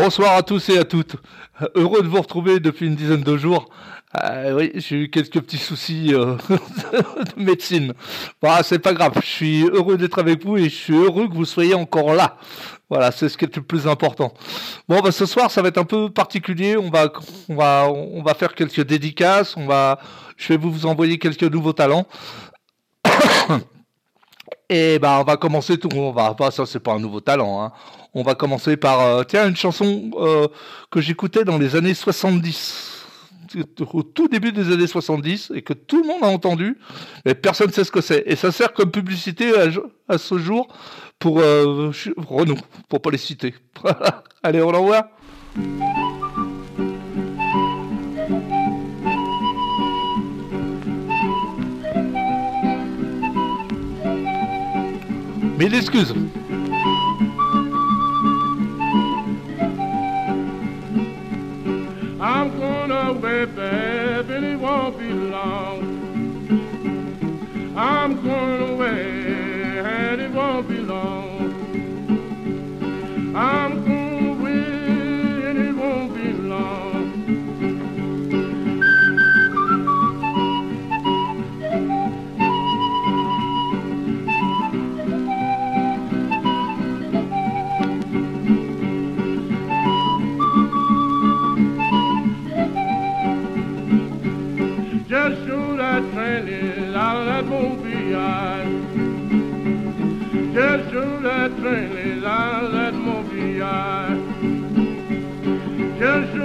Bonsoir 0.00 0.36
à 0.36 0.44
tous 0.44 0.68
et 0.68 0.78
à 0.78 0.84
toutes. 0.84 1.16
Heureux 1.74 2.02
de 2.02 2.06
vous 2.06 2.20
retrouver 2.20 2.60
depuis 2.60 2.86
une 2.86 2.94
dizaine 2.94 3.24
de 3.24 3.36
jours. 3.36 3.68
Euh, 4.22 4.54
oui, 4.56 4.70
j'ai 4.76 4.94
eu 4.94 5.10
quelques 5.10 5.40
petits 5.40 5.58
soucis 5.58 6.14
euh, 6.14 6.36
de 6.50 7.42
médecine. 7.42 7.94
Bon, 8.40 8.52
c'est 8.62 8.78
pas 8.78 8.92
grave. 8.92 9.14
Je 9.20 9.26
suis 9.26 9.64
heureux 9.64 9.96
d'être 9.96 10.20
avec 10.20 10.44
vous 10.44 10.56
et 10.56 10.68
je 10.68 10.76
suis 10.76 10.94
heureux 10.94 11.26
que 11.26 11.34
vous 11.34 11.44
soyez 11.44 11.74
encore 11.74 12.14
là. 12.14 12.36
Voilà, 12.88 13.10
c'est 13.10 13.28
ce 13.28 13.36
qui 13.36 13.44
est 13.44 13.56
le 13.56 13.62
plus 13.62 13.88
important. 13.88 14.32
Bon, 14.88 15.00
bah, 15.00 15.10
ce 15.10 15.26
soir, 15.26 15.50
ça 15.50 15.62
va 15.62 15.68
être 15.68 15.78
un 15.78 15.84
peu 15.84 16.08
particulier. 16.10 16.76
On 16.76 16.90
va, 16.90 18.34
faire 18.34 18.54
quelques 18.54 18.86
dédicaces. 18.86 19.56
Je 19.56 20.48
vais 20.48 20.58
vous 20.58 20.86
envoyer 20.86 21.18
quelques 21.18 21.42
nouveaux 21.42 21.72
talents. 21.72 22.06
Et 24.70 24.98
bah, 24.98 25.18
on 25.20 25.24
va 25.24 25.36
commencer 25.36 25.78
tout. 25.78 25.88
On 25.94 26.12
va, 26.12 26.34
bah, 26.34 26.50
ça, 26.50 26.66
c'est 26.66 26.80
pas 26.80 26.92
un 26.92 26.98
nouveau 26.98 27.20
talent. 27.20 27.62
Hein. 27.62 27.72
On 28.14 28.22
va 28.22 28.34
commencer 28.34 28.76
par, 28.76 29.00
euh, 29.00 29.22
tiens, 29.24 29.48
une 29.48 29.56
chanson 29.56 30.10
euh, 30.18 30.48
que 30.90 31.00
j'écoutais 31.00 31.44
dans 31.44 31.58
les 31.58 31.76
années 31.76 31.94
70 31.94 32.96
au 33.92 34.02
tout 34.02 34.28
début 34.28 34.52
des 34.52 34.72
années 34.72 34.86
70 34.86 35.52
et 35.54 35.62
que 35.62 35.72
tout 35.72 36.02
le 36.02 36.06
monde 36.06 36.22
a 36.22 36.26
entendu, 36.26 36.76
mais 37.24 37.34
personne 37.34 37.68
ne 37.68 37.72
sait 37.72 37.84
ce 37.84 37.90
que 37.90 38.00
c'est. 38.00 38.22
Et 38.26 38.36
ça 38.36 38.52
sert 38.52 38.72
comme 38.72 38.90
publicité 38.90 39.52
à, 40.08 40.18
ce 40.18 40.38
jour 40.38 40.68
pour 41.18 41.40
euh, 41.40 41.90
Renault, 42.16 42.58
pour 42.88 43.00
pas 43.00 43.10
les 43.10 43.18
citer. 43.18 43.54
Allez, 44.42 44.62
on 44.62 44.70
l'envoie. 44.70 45.10
Mille 55.58 55.74
excuses. 55.74 56.16
I'm 62.20 62.56
going 62.60 62.92
away, 62.92 63.44
baby, 63.46 64.34
and 64.34 64.44
it 64.44 64.60
won't 64.60 64.96
be 65.00 65.10
long. 65.12 65.82
I'm 67.76 68.22
going 68.22 68.70
away, 68.70 69.80
and 69.80 70.20
it 70.20 70.30
won't 70.30 70.68
be 70.68 70.78
long. 70.78 71.52
I'm 73.34 73.87
train 101.60 101.96
is 101.96 102.24
out 102.24 102.70
that 102.72 102.94
movie 102.94 103.60
eye. 103.60 104.14
Just 105.98 106.37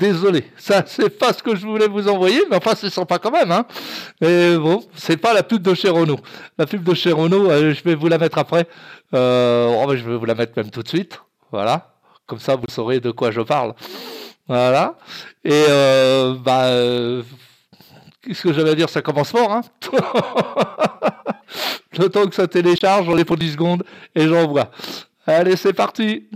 désolé, 0.00 0.44
ça 0.56 0.82
c'est 0.86 1.10
pas 1.10 1.32
ce 1.32 1.42
que 1.42 1.54
je 1.54 1.66
voulais 1.66 1.86
vous 1.86 2.08
envoyer, 2.08 2.42
mais 2.50 2.56
enfin 2.56 2.72
c'est 2.74 2.90
sympa 2.90 3.18
quand 3.18 3.30
même. 3.30 3.52
Hein. 3.52 3.66
Et 4.20 4.56
bon, 4.56 4.82
c'est 4.94 5.18
pas 5.18 5.34
la 5.34 5.42
pub 5.42 5.62
de 5.62 5.74
chez 5.74 5.90
Renault. 5.90 6.18
La 6.58 6.66
pub 6.66 6.82
de 6.82 6.94
chez 6.94 7.12
Renault, 7.12 7.50
euh, 7.50 7.74
je 7.74 7.84
vais 7.84 7.94
vous 7.94 8.08
la 8.08 8.18
mettre 8.18 8.38
après. 8.38 8.66
Euh, 9.14 9.84
oh, 9.86 9.94
je 9.94 10.02
vais 10.02 10.16
vous 10.16 10.24
la 10.24 10.34
mettre 10.34 10.54
même 10.56 10.70
tout 10.70 10.82
de 10.82 10.88
suite. 10.88 11.20
Voilà, 11.52 11.94
comme 12.26 12.38
ça 12.38 12.56
vous 12.56 12.64
saurez 12.68 13.00
de 13.00 13.10
quoi 13.10 13.30
je 13.30 13.42
parle. 13.42 13.74
Voilà. 14.48 14.96
Et 15.44 15.66
euh, 15.68 16.34
bah, 16.34 16.64
qu'est-ce 18.22 18.42
que 18.42 18.52
j'avais 18.52 18.70
à 18.70 18.74
dire? 18.74 18.88
Ça 18.88 19.02
commence 19.02 19.30
fort. 19.30 19.52
Hein 19.52 19.62
Le 21.98 22.08
temps 22.08 22.26
que 22.26 22.34
ça 22.34 22.48
télécharge, 22.48 23.06
j'en 23.06 23.18
ai 23.18 23.24
pour 23.24 23.36
10 23.36 23.52
secondes 23.52 23.84
et 24.14 24.26
j'envoie. 24.26 24.70
Allez, 25.26 25.56
c'est 25.56 25.72
parti. 25.72 26.28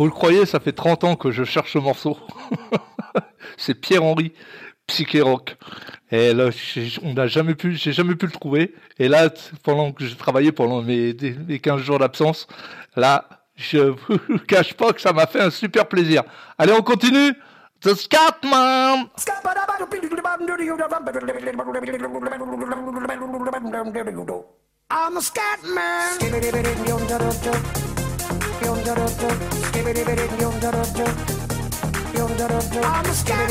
Vous 0.00 0.06
le 0.06 0.12
croyez, 0.12 0.46
ça 0.46 0.60
fait 0.60 0.72
30 0.72 1.04
ans 1.04 1.14
que 1.14 1.30
je 1.30 1.44
cherche 1.44 1.74
ce 1.74 1.78
morceau. 1.78 2.16
c'est 3.58 3.74
Pierre-Henri, 3.74 4.32
Psyché 4.86 5.20
Rock. 5.20 5.58
Et 6.10 6.32
là, 6.32 6.48
on 7.02 7.12
n'a 7.12 7.26
jamais 7.26 7.54
pu, 7.54 7.76
j'ai 7.76 7.92
jamais 7.92 8.14
pu 8.14 8.24
le 8.24 8.32
trouver. 8.32 8.74
Et 8.98 9.08
là, 9.08 9.28
pendant 9.62 9.92
que 9.92 10.06
j'ai 10.06 10.16
travaillé 10.16 10.52
pendant 10.52 10.80
mes, 10.80 11.14
mes 11.46 11.58
15 11.58 11.82
jours 11.82 11.98
d'absence, 11.98 12.46
là, 12.96 13.28
je 13.56 13.76
vous 13.76 14.38
cache 14.48 14.72
pas 14.72 14.94
que 14.94 15.02
ça 15.02 15.12
m'a 15.12 15.26
fait 15.26 15.42
un 15.42 15.50
super 15.50 15.86
plaisir. 15.86 16.22
Allez, 16.56 16.72
on 16.72 16.80
continue 16.80 17.34
The 17.82 17.94
Scatman 17.94 19.10
I'm 27.62 27.89
a 33.06 33.14
scat 33.14 33.50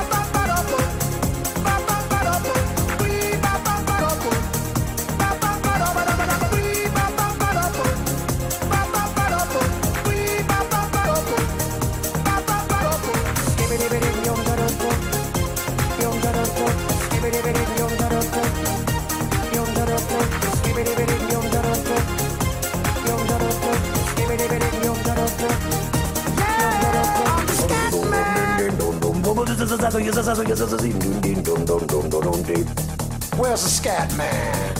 Where's 33.37 33.63
the 33.63 33.69
scat 33.69 34.17
man? 34.17 34.75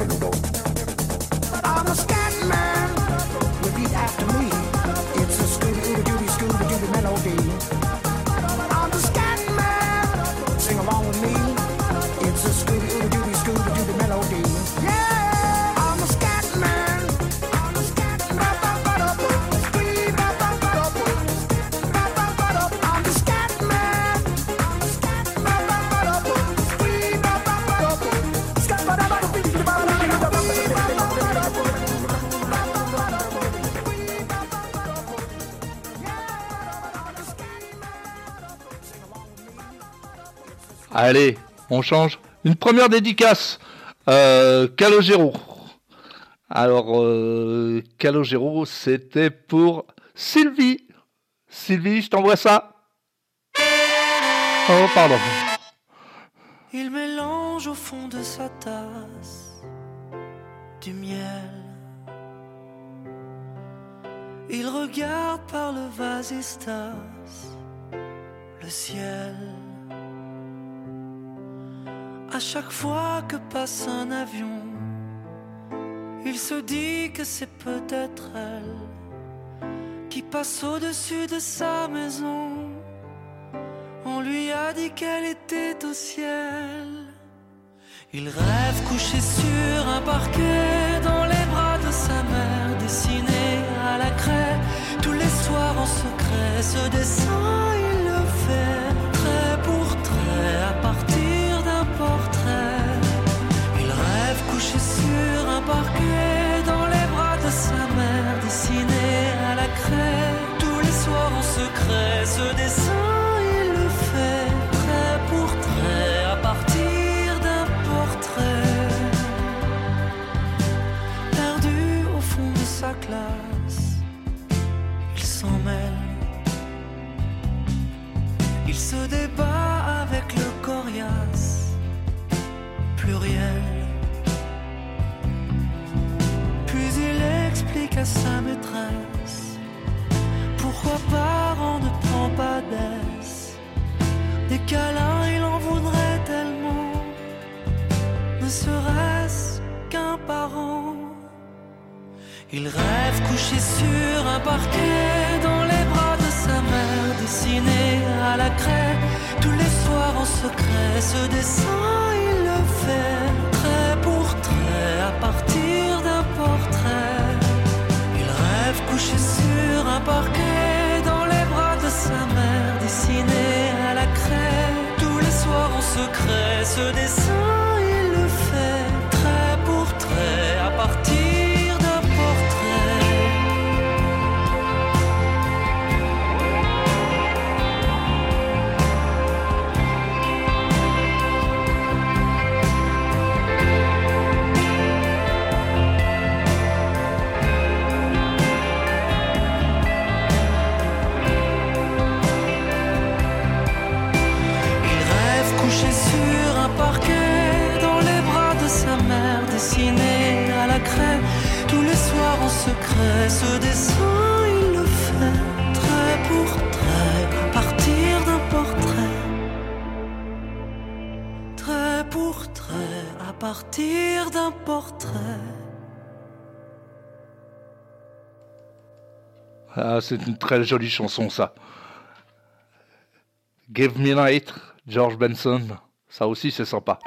I'm 0.00 0.17
Allez, 41.00 41.38
on 41.70 41.80
change. 41.80 42.18
Une 42.44 42.56
première 42.56 42.88
dédicace. 42.88 43.60
Euh, 44.08 44.66
Calogero. 44.66 45.32
Alors, 46.50 47.00
euh, 47.00 47.84
Calogero, 47.98 48.66
c'était 48.66 49.30
pour 49.30 49.86
Sylvie. 50.16 50.88
Sylvie, 51.48 52.02
je 52.02 52.10
t'envoie 52.10 52.34
ça. 52.34 52.72
Oh, 54.68 54.86
pardon. 54.92 55.14
Il 56.72 56.90
mélange 56.90 57.68
au 57.68 57.74
fond 57.74 58.08
de 58.08 58.20
sa 58.20 58.48
tasse 58.48 59.62
du 60.80 60.92
miel. 60.92 61.48
Il 64.50 64.66
regarde 64.66 65.42
par 65.48 65.70
le 65.70 65.88
vasistas 65.96 66.96
le 68.60 68.68
ciel. 68.68 69.36
À 72.30 72.40
chaque 72.40 72.70
fois 72.70 73.22
que 73.26 73.36
passe 73.36 73.88
un 73.88 74.10
avion, 74.10 74.60
il 76.26 76.38
se 76.38 76.60
dit 76.60 77.10
que 77.12 77.24
c'est 77.24 77.50
peut-être 77.58 78.30
elle 78.34 78.76
qui 80.10 80.20
passe 80.22 80.62
au-dessus 80.62 81.26
de 81.26 81.38
sa 81.38 81.88
maison. 81.88 82.50
On 84.04 84.20
lui 84.20 84.52
a 84.52 84.72
dit 84.74 84.90
qu'elle 84.90 85.24
était 85.24 85.84
au 85.84 85.94
ciel. 85.94 86.88
Il 88.12 88.28
rêve 88.28 88.82
couché 88.88 89.20
sur 89.20 89.88
un 89.88 90.02
parquet 90.02 91.00
dans 91.02 91.24
les 91.24 91.44
bras 91.50 91.78
de 91.78 91.90
sa 91.90 92.22
mère, 92.22 92.78
dessiné 92.78 93.64
à 93.90 93.98
la 93.98 94.10
craie 94.10 94.58
tous 95.02 95.12
les 95.12 95.32
soirs 95.44 95.78
en 95.78 95.86
secret. 95.86 96.62
Ce 96.62 96.88
dessin, 96.90 97.57
sa 138.08 138.34
maîtresse. 138.46 139.42
Pourquoi 140.62 140.96
parent 141.10 141.78
ne 141.86 141.90
prend 142.04 142.30
pas 142.42 142.60
d'aise? 142.70 143.36
Des 144.48 144.60
câlins, 144.72 145.24
il 145.36 145.42
en 145.42 145.58
voudrait 145.58 146.20
tellement. 146.32 146.92
Ne 148.42 148.48
serait-ce 148.48 149.60
qu'un 149.90 150.16
parent. 150.26 150.94
Il 152.50 152.66
rêve 152.66 153.18
couché 153.28 153.58
sur 153.78 154.18
un 154.36 154.40
parquet 154.52 155.22
dans 155.48 155.64
les 155.72 155.84
bras 155.92 156.16
de 156.24 156.30
sa 156.44 156.56
mère, 156.72 157.10
dessiné 157.20 157.82
à 158.30 158.36
la 158.42 158.50
craie. 158.60 158.96
Tous 159.42 159.56
les 159.62 159.72
soirs 159.82 160.16
en 160.24 160.28
secret, 160.42 160.94
ce 161.12 161.22
dessin 161.36 161.84
il 162.26 162.38
le 162.50 162.60
fait, 162.82 163.24
trait 163.56 163.96
pour 164.06 164.26
trait, 164.46 164.94
à 165.10 165.12
partir 165.26 165.67
dans 170.06 171.24
les 171.26 171.44
bras 171.50 171.76
de 171.76 171.88
sa 171.88 172.26
mère, 172.34 172.78
dessiné 172.80 173.70
à 173.90 173.94
la 173.94 174.06
craie. 174.06 174.72
Tous 174.98 175.18
les 175.18 175.30
soirs 175.30 175.70
en 175.76 175.80
secret 175.80 176.64
ce 176.64 176.92
dessin. 176.92 177.57
Tous 211.66 211.82
les 211.82 211.94
soirs 211.94 212.40
en 212.42 212.48
secret 212.48 213.28
se 213.28 213.58
descend, 213.58 214.46
il 214.46 214.72
le 214.78 214.84
fait. 214.84 215.38
Trait 215.74 216.18
pour 216.28 216.50
trait, 216.70 217.52
partir 217.52 218.24
d'un 218.26 218.38
portrait. 218.50 219.14
Trait 221.56 222.04
pour 222.10 222.52
trait, 222.52 223.04
à 223.28 223.32
partir 223.32 224.30
d'un 224.30 224.52
portrait. 224.64 225.42
Ah, 229.74 229.98
c'est 230.00 230.26
une 230.26 230.38
très 230.38 230.64
jolie 230.64 230.90
chanson, 230.90 231.28
ça. 231.28 231.54
Give 233.72 233.98
Me 233.98 234.14
Light, 234.14 234.54
George 234.86 235.18
Benson. 235.18 235.62
Ça 236.08 236.26
aussi, 236.26 236.50
c'est 236.50 236.64
sympa. 236.64 236.98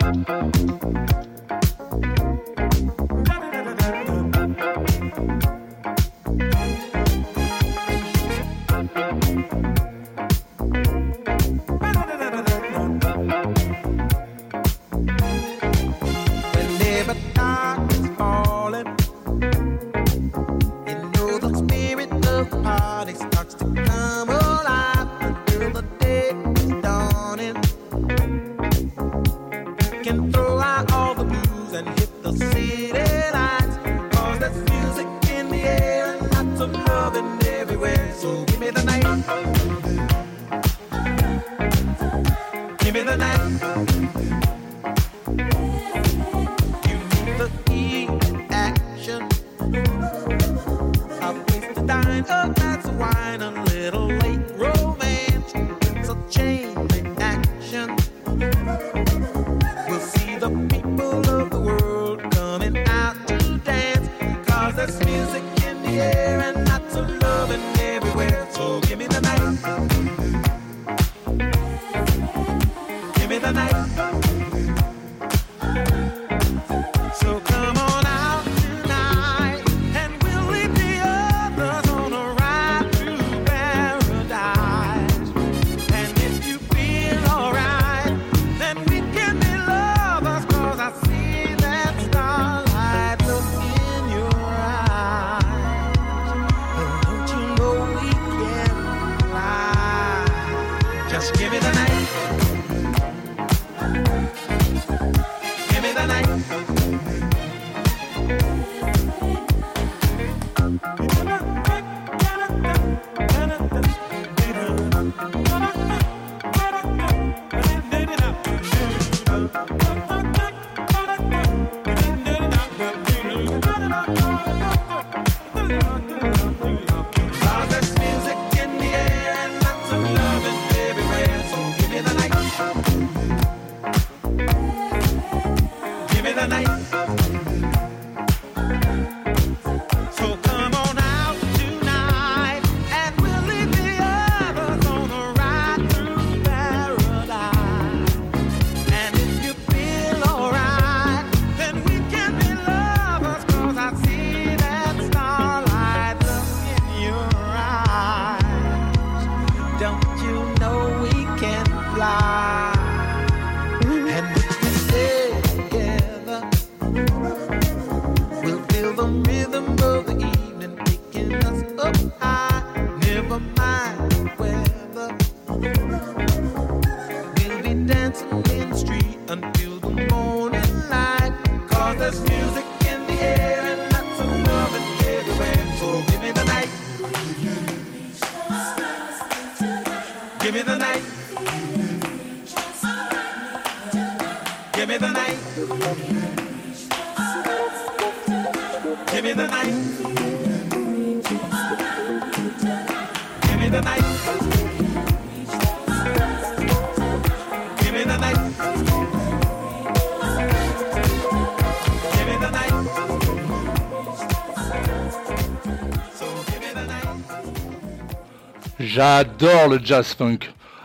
J'adore 218.82 219.68
le 219.70 219.80
jazz 219.84 220.14
funk. 220.14 220.40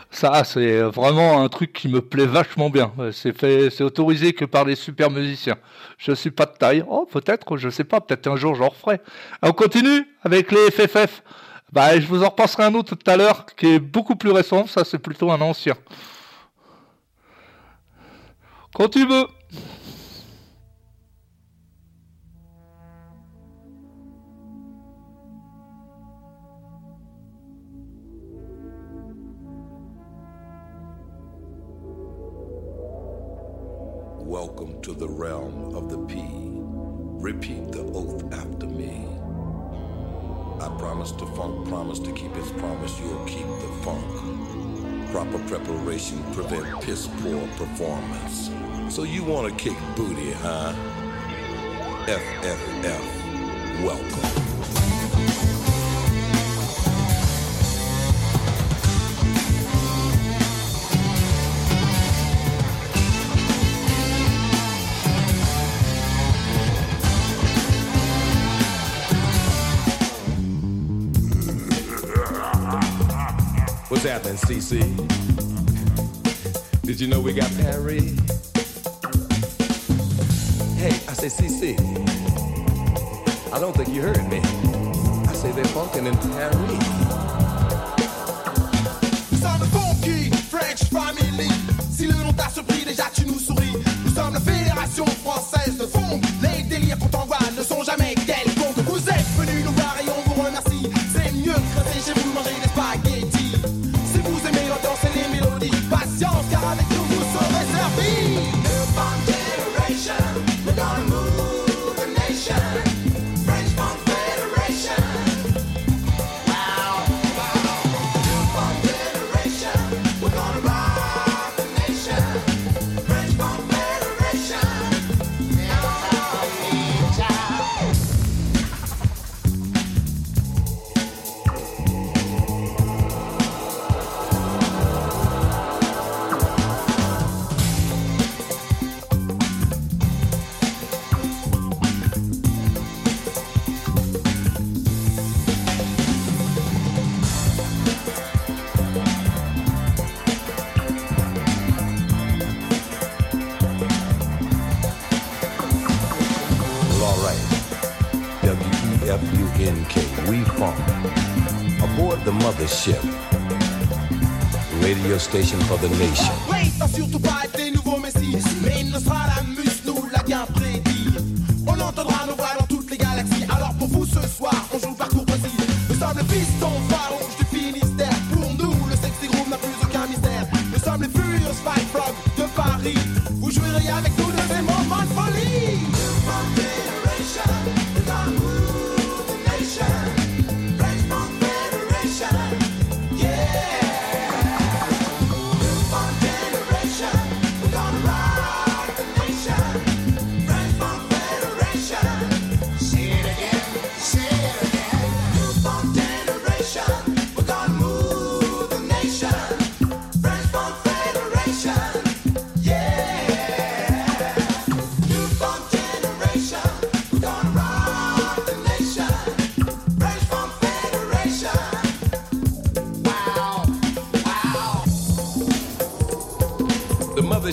Ça, 0.09 0.43
c'est 0.43 0.81
vraiment 0.81 1.41
un 1.43 1.49
truc 1.49 1.73
qui 1.73 1.87
me 1.89 2.01
plaît 2.01 2.25
vachement 2.25 2.69
bien. 2.69 2.91
C'est 3.11 3.37
fait, 3.37 3.69
c'est 3.69 3.83
autorisé 3.83 4.33
que 4.33 4.45
par 4.45 4.65
les 4.65 4.75
super 4.75 5.11
musiciens. 5.11 5.57
Je 5.97 6.11
suis 6.13 6.31
pas 6.31 6.45
de 6.45 6.53
taille. 6.57 6.83
Oh, 6.87 7.07
peut-être, 7.11 7.57
je 7.57 7.69
sais 7.69 7.83
pas. 7.83 7.99
Peut-être 8.01 8.27
un 8.27 8.35
jour 8.35 8.55
j'en 8.55 8.69
referai. 8.69 9.01
On 9.41 9.51
continue 9.51 10.07
avec 10.23 10.51
les 10.51 10.71
FFF. 10.71 11.23
Bah, 11.73 11.99
je 11.99 12.07
vous 12.07 12.23
en 12.23 12.29
repasserai 12.29 12.63
un 12.63 12.73
autre 12.75 12.95
tout 12.95 13.11
à 13.11 13.17
l'heure 13.17 13.45
qui 13.45 13.67
est 13.67 13.79
beaucoup 13.79 14.15
plus 14.15 14.31
récent. 14.31 14.65
Ça, 14.67 14.85
c'est 14.85 14.99
plutôt 14.99 15.31
un 15.31 15.41
ancien. 15.41 15.75
Quand 18.73 18.89
tu 18.89 19.05
veux. 19.05 19.25
To 34.87 34.93
the 34.93 35.09
realm 35.09 35.75
of 35.75 35.89
the 35.89 35.97
P. 36.05 36.23
Repeat 37.19 37.73
the 37.73 37.81
oath 37.93 38.23
after 38.31 38.67
me. 38.67 39.05
I 40.61 40.73
promise 40.79 41.11
to 41.11 41.25
funk, 41.35 41.67
promise 41.67 41.99
to 41.99 42.13
keep 42.13 42.33
its 42.37 42.51
promise, 42.51 42.97
you'll 43.01 43.25
keep 43.25 43.45
the 43.45 43.67
funk. 43.83 45.11
Proper 45.11 45.39
preparation 45.39 46.23
prevent 46.31 46.81
piss 46.83 47.07
poor 47.19 47.45
performance. 47.57 48.49
So 48.87 49.03
you 49.03 49.25
wanna 49.25 49.51
kick 49.51 49.75
booty, 49.97 50.31
huh? 50.31 50.73
FFF, 52.07 53.83
welcome. 53.83 54.47
What's 73.97 74.09
happening, 74.09 74.37
CC? 74.37 74.77
Did 76.83 77.01
you 77.01 77.07
know 77.07 77.19
we 77.19 77.33
got 77.33 77.49
Perry? 77.57 78.13
Hey, 80.77 80.93
I 81.09 81.13
say 81.13 81.29
CC. 81.33 81.73
I 83.51 83.59
don't 83.59 83.75
think 83.75 83.89
you 83.89 84.03
heard 84.03 84.23
me. 84.29 84.37
I 84.37 85.33
say 85.33 85.51
they're 85.51 85.65
funkin' 85.73 86.05
in 86.05 86.15
Paris. 86.29 86.77
Nous 89.31 89.39
sommes 89.39 89.61
le 89.61 89.65
funky 89.65 90.29
French 90.51 90.83
Family. 90.91 91.49
Si 91.89 92.05
le 92.05 92.13
nom 92.23 92.33
t'a 92.33 92.49
surpris, 92.49 92.85
déjà 92.85 93.05
tu 93.15 93.25
nous 93.25 93.39
souris. 93.39 93.73
Nous 94.05 94.13
sommes 94.13 94.35
la 94.35 94.39
fédération 94.39 95.07
française 95.25 95.75
de 95.75 95.87
funk. 95.87 96.21
Les 96.43 96.61
délires 96.61 96.99
qu'on 96.99 97.07
t'envoie 97.07 97.39
ne 97.57 97.63
sont 97.63 97.81
jamais 97.83 98.13
quelconques. 98.13 98.77
Vous 98.85 99.09
êtes 99.09 99.27
venus 99.39 99.65
nous 99.65 99.71
voir 99.71 99.97
et 99.99 100.07
on 100.07 100.29
vous 100.29 100.43
remercie. 100.43 100.87
C'est 101.15 101.33
mieux 101.33 101.53
que 101.53 101.77
chez 102.05 102.13
vous 102.13 102.36
the 165.89 165.95
nation. 165.99 166.26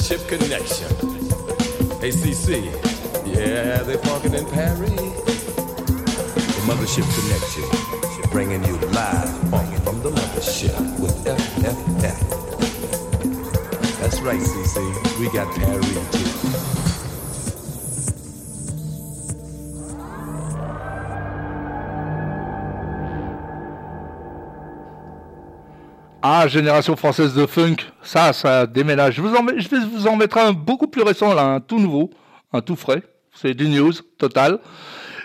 Mothership 0.04 0.28
connection. 0.28 0.90
Hey, 1.98 2.10
CC. 2.10 2.66
Yeah, 3.24 3.82
they're 3.84 3.96
funkin' 3.96 4.34
in 4.34 4.44
Paris. 4.50 4.90
The 4.90 6.62
mothership 6.66 7.08
connection. 7.16 7.64
Bringing 8.30 8.62
you 8.64 8.76
live 8.88 9.30
funk 9.48 9.82
from 9.82 10.02
the 10.02 10.10
mothership 10.10 10.76
with 11.00 11.24
FFF. 11.24 12.20
That's 13.98 14.20
right, 14.20 14.40
CC. 14.40 15.18
We 15.18 15.30
got 15.32 15.48
Paris 15.56 15.88
too. 16.12 16.73
Ah, 26.26 26.48
génération 26.48 26.96
française 26.96 27.34
de 27.34 27.44
funk, 27.44 27.76
ça, 28.02 28.32
ça 28.32 28.66
déménage. 28.66 29.16
Je, 29.16 29.20
vous 29.20 29.34
en 29.34 29.46
je 29.58 29.68
vais 29.68 29.84
vous 29.84 30.06
en 30.06 30.16
mettre 30.16 30.38
un 30.38 30.54
beaucoup 30.54 30.87
plus 30.87 31.02
récent, 31.02 31.34
là, 31.34 31.42
un 31.42 31.60
tout 31.60 31.78
nouveau, 31.78 32.08
un 32.54 32.62
tout 32.62 32.76
frais. 32.76 33.02
C'est 33.34 33.52
du 33.52 33.68
news 33.68 33.92
total. 34.16 34.58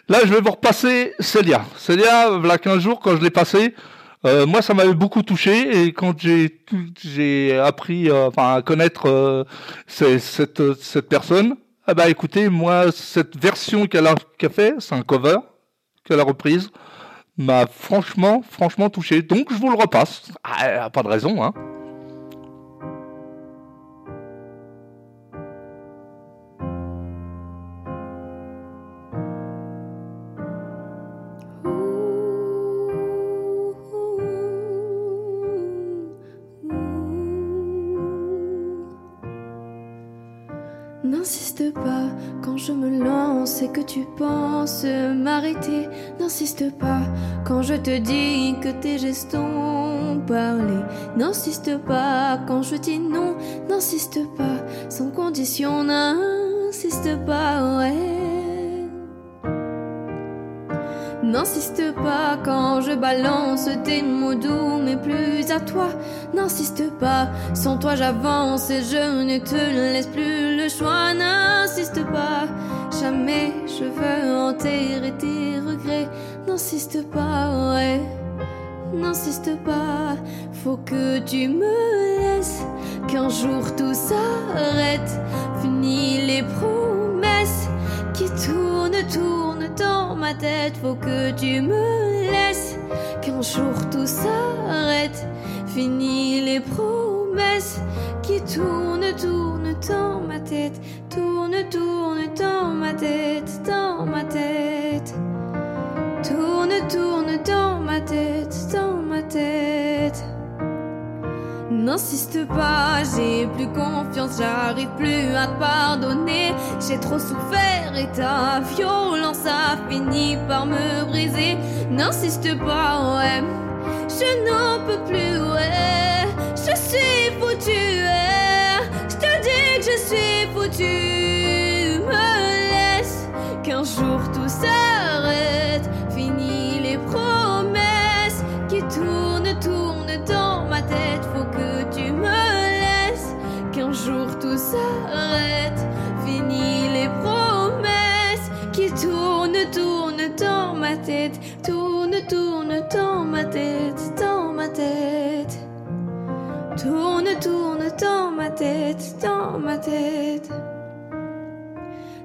Là, 0.09 0.19
je 0.25 0.33
vais 0.33 0.41
vous 0.41 0.51
repasser 0.51 1.13
Célia. 1.21 1.63
Célia, 1.77 2.31
voilà 2.31 2.57
15 2.57 2.79
jours, 2.79 2.99
quand 2.99 3.15
je 3.15 3.21
l'ai 3.21 3.29
passé, 3.29 3.75
euh, 4.25 4.45
moi, 4.45 4.62
ça 4.62 4.73
m'avait 4.73 4.93
beaucoup 4.93 5.23
touché. 5.23 5.85
Et 5.85 5.93
quand 5.93 6.19
j'ai 6.19 7.57
appris 7.57 8.09
euh, 8.09 8.27
enfin, 8.27 8.55
à 8.55 8.62
connaître 8.62 9.07
euh, 9.07 9.45
cette, 9.88 10.81
cette 10.81 11.07
personne, 11.07 11.55
ah 11.88 11.93
bah 11.93 12.09
écoutez, 12.09 12.49
moi, 12.49 12.91
cette 12.91 13.41
version 13.41 13.88
qu'elle 13.88 14.05
a, 14.05 14.15
qu'elle 14.38 14.49
a 14.49 14.53
fait, 14.53 14.75
c'est 14.79 14.95
un 14.95 15.03
cover 15.03 15.38
qu'elle 16.03 16.19
a 16.19 16.23
reprise 16.23 16.71
m'a 17.39 17.65
franchement, 17.65 18.43
franchement 18.47 18.89
touché. 18.89 19.23
Donc 19.23 19.52
je 19.52 19.58
vous 19.58 19.69
le 19.69 19.78
repasse. 19.78 20.32
Ah, 20.43 20.65
euh, 20.65 20.89
pas 20.89 21.02
de 21.02 21.08
raison, 21.08 21.41
hein. 21.41 21.54
N'insiste 41.04 41.73
pas 41.73 42.08
quand 42.43 42.58
je 42.58 42.73
me 42.73 43.04
lance 43.04 43.28
et 43.62 43.69
que 43.69 43.81
tu 43.81 44.05
penses 44.17 44.85
m'arrêter. 44.85 45.89
N'insiste 46.19 46.77
pas 46.77 47.01
quand 47.45 47.62
je 47.63 47.73
te 47.73 47.97
dis 47.97 48.55
que 48.62 48.69
tes 48.69 48.97
gestes 48.99 49.35
ont 49.35 50.21
parlé. 50.27 50.79
N'insiste 51.17 51.77
pas 51.79 52.39
quand 52.47 52.62
je 52.62 52.75
dis 52.75 52.99
non. 52.99 53.35
N'insiste 53.67 54.19
pas 54.38 54.59
sans 54.89 55.09
condition. 55.09 55.83
N'insiste 55.83 57.17
pas, 57.25 57.79
ouais. 57.79 58.29
N'insiste 61.23 61.93
pas 61.95 62.39
quand 62.43 62.81
je 62.81 62.93
balance 62.93 63.69
tes 63.83 64.01
mots 64.01 64.33
doux, 64.33 64.77
mais 64.83 64.97
plus 64.97 65.51
à 65.51 65.59
toi. 65.59 65.89
N'insiste 66.33 66.89
pas, 66.97 67.27
sans 67.53 67.77
toi 67.77 67.95
j'avance 67.95 68.69
et 68.71 68.81
je 68.81 69.23
ne 69.23 69.38
te 69.38 69.53
laisse 69.55 70.07
plus 70.07 70.57
le 70.57 70.67
choix. 70.69 71.13
N'insiste 71.13 72.03
pas, 72.05 72.47
jamais 72.99 73.53
je 73.65 73.85
veux 73.85 74.35
enterrer 74.35 75.13
tes 75.17 75.59
regrets. 75.59 76.09
N'insiste 76.47 77.09
pas, 77.09 77.73
ouais. 77.73 78.01
N'insiste 78.93 79.55
pas, 79.63 80.17
faut 80.51 80.77
que 80.77 81.19
tu 81.19 81.47
me 81.47 82.17
laisses. 82.19 82.62
Qu'un 83.07 83.29
jour 83.29 83.75
tout 83.75 83.93
s'arrête, 83.93 85.12
fini 85.62 86.25
les 86.25 86.43
promesses 86.43 87.69
qui 88.13 88.25
tournent, 88.45 89.07
tournent 89.13 89.69
dans 89.77 90.15
ma 90.15 90.33
tête. 90.33 90.75
Faut 90.81 90.95
que 90.95 91.31
tu 91.31 91.62
me 91.62 92.31
laisses. 92.31 92.77
Qu'un 93.21 93.41
jour 93.41 93.75
tout 93.91 94.07
s'arrête, 94.07 95.25
fini 95.67 96.41
les 96.41 96.59
promesses 96.59 97.18
qui 98.21 98.41
tournent, 98.41 99.15
tournent 99.15 99.75
dans 99.88 100.21
ma 100.21 100.39
tête. 100.39 100.80
Tourne, 101.10 101.56
tourne 101.69 102.34
dans 102.38 102.73
ma 102.73 102.93
tête, 102.93 103.62
dans 103.65 104.06
ma 104.06 104.23
tête. 104.23 105.13
Tourne, 106.23 106.88
tourne 106.89 107.39
dans 107.45 107.80
ma 107.80 107.99
tête, 108.02 108.56
dans 108.73 108.93
ma 108.93 109.21
tête. 109.23 110.23
N'insiste 111.71 112.47
pas, 112.47 113.04
j'ai 113.15 113.47
plus 113.47 113.67
confiance, 113.67 114.38
j'arrive 114.39 114.89
plus 114.97 115.36
à 115.36 115.47
te 115.47 115.60
pardonner. 115.60 116.54
J'ai 116.88 116.99
trop 116.99 117.19
souffert 117.19 117.95
et 117.95 118.08
ta 118.12 118.60
violence 118.75 119.45
a 119.45 119.78
fini 119.89 120.38
par 120.47 120.65
me 120.65 121.06
briser. 121.06 121.58
N'insiste 121.89 122.58
pas, 122.60 123.15
ouais, 123.15 123.43
je 124.08 124.30
n'en 124.45 124.86
peux 124.86 125.04
plus, 125.06 125.39
ouais. 125.54 126.18
Je 126.69 126.75
suis 126.75 127.32
foutu, 127.39 127.71
ouais. 127.71 128.84
Je 129.10 129.15
te 129.15 129.32
dis 129.41 129.79
que 129.79 129.84
je 129.91 129.97
suis 130.08 130.47
foutu. 130.53 131.99
Me 132.05 132.25
laisse 132.69 133.27
qu'un 133.63 133.84
jour 133.84 134.19
tout 134.34 134.47
s'arrête. 134.47 135.89
Fini 136.15 136.79
les 136.79 136.97
promesses 136.97 138.43
qui 138.67 138.82
tournent, 138.84 139.60
tournent 139.60 140.23
dans 140.27 140.65
ma 140.65 140.82
tête. 140.84 141.23
Faut 141.34 141.45
que 141.45 141.84
tu 141.95 142.12
me 142.12 142.29
laisses 142.29 143.34
qu'un 143.71 143.91
jour 143.91 144.38
tout 144.39 144.58
s'arrête. 144.58 145.82
Fini 146.25 146.89
les 146.93 147.10
promesses 147.23 148.51
qui 148.73 148.91
tournent, 148.91 149.71
tournent 149.71 150.36
dans 150.38 150.75
ma 150.75 150.97
tête. 150.97 151.39
Tourne, 151.63 152.15
tourne 152.29 152.84
dans 152.93 153.23
ma 153.25 153.43
tête, 153.43 154.13
dans 154.19 154.53
ma 154.53 154.67
tête. 154.67 155.68
Tourne, 156.81 157.27
tourne 157.41 157.87
dans 157.99 158.31
ma 158.31 158.49
tête, 158.49 159.15
dans 159.21 159.59
ma 159.59 159.77
tête. 159.77 160.49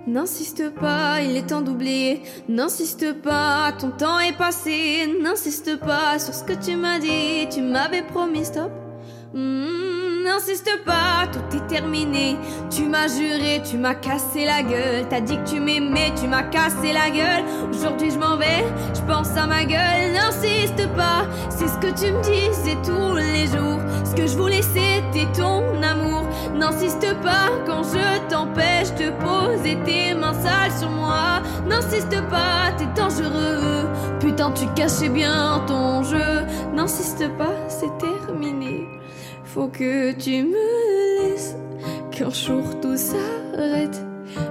N'insiste 0.06 0.70
pas, 0.74 1.20
il 1.22 1.36
est 1.36 1.46
temps 1.48 1.62
d'oublier. 1.62 2.22
N'insiste 2.48 3.14
pas, 3.22 3.72
ton 3.78 3.90
temps 3.90 4.18
est 4.20 4.36
passé. 4.36 5.08
N'insiste 5.22 5.76
pas 5.80 6.18
sur 6.18 6.34
ce 6.34 6.44
que 6.44 6.52
tu 6.52 6.76
m'as 6.76 6.98
dit. 6.98 7.48
Tu 7.50 7.62
m'avais 7.62 8.02
promis 8.02 8.44
stop. 8.44 8.70
Hmm, 9.32 10.22
N'insiste 10.24 10.70
pas, 10.86 11.26
tout 11.32 11.56
est 11.56 11.66
terminé. 11.66 12.36
Tu 12.70 12.84
m'as 12.84 13.08
juré, 13.08 13.60
tu 13.68 13.76
m'as 13.76 13.94
cassé 13.94 14.44
la 14.44 14.62
gueule. 14.62 15.06
T'as 15.10 15.20
dit 15.20 15.36
que 15.38 15.48
tu 15.50 15.60
m'aimais, 15.60 16.12
tu 16.20 16.28
m'as 16.28 16.44
cassé 16.44 16.92
la 16.92 17.10
gueule. 17.10 17.44
Aujourd'hui 17.70 18.10
je 18.10 18.18
m'en 18.18 18.36
vais, 18.36 18.64
je 18.94 19.00
pense 19.12 19.36
à 19.36 19.46
ma 19.46 19.64
gueule. 19.64 20.12
N'insiste 20.14 20.86
pas, 20.94 21.26
c'est 21.50 21.68
ce 21.68 21.78
que 21.78 21.92
tu 21.98 22.12
me 22.12 22.22
disais 22.22 22.76
tous 22.84 23.16
les 23.16 23.33
N'insiste 26.64 27.14
pas 27.22 27.50
quand 27.66 27.82
je 27.82 28.30
t'empêche 28.30 28.88
de 28.94 29.10
poser 29.22 29.76
tes 29.84 30.14
mains 30.14 30.32
sales 30.32 30.72
sur 30.72 30.88
moi. 30.88 31.42
N'insiste 31.68 32.18
pas, 32.30 32.72
t'es 32.78 32.86
dangereux. 32.98 33.86
Putain, 34.18 34.50
tu 34.52 34.66
cachais 34.74 35.10
bien 35.10 35.62
ton 35.66 36.02
jeu. 36.02 36.46
N'insiste 36.74 37.28
pas, 37.36 37.52
c'est 37.68 37.92
terminé. 37.98 38.88
Faut 39.44 39.68
que 39.68 40.12
tu 40.12 40.44
me 40.44 41.28
laisses. 41.28 41.54
Qu'un 42.10 42.30
jour 42.30 42.80
tout 42.80 42.96
s'arrête. 42.96 44.02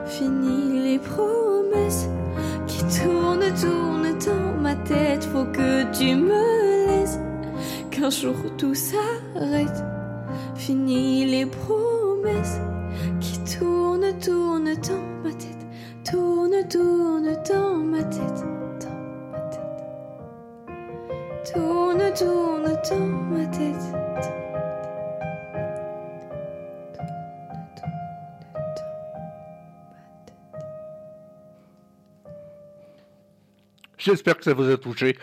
Fini 0.05 0.81
les 0.83 0.99
promesses 0.99 2.07
qui 2.67 2.83
tournent, 2.99 3.53
tournent 3.59 4.19
dans 4.19 4.61
ma 4.61 4.75
tête. 4.75 5.23
Faut 5.33 5.45
que 5.45 5.91
tu 5.91 6.13
me 6.13 6.85
laisses. 6.89 7.17
Qu'un 7.89 8.11
jour 8.11 8.35
tout 8.59 8.75
s'arrête. 8.75 9.83
Fini 10.53 11.25
les 11.25 11.47
promesses 11.47 12.02
qui 13.19 13.39
tournent, 13.57 14.17
tournent 14.19 14.75
dans 14.75 15.23
ma 15.23 15.33
tête. 15.33 15.65
Tourne, 16.09 16.67
tourne 16.69 17.37
dans 17.49 17.77
ma 17.77 18.03
tête. 18.03 18.43
Dans 18.81 19.31
ma 19.31 19.39
tête. 19.49 19.61
Tourne, 21.53 22.13
tourne 22.13 22.77
dans 22.89 23.07
ma 23.29 23.45
tête. 23.47 23.93
J'espère 33.97 34.37
que 34.37 34.43
ça 34.43 34.53
vous 34.53 34.69
a 34.69 34.77
touché. 34.77 35.17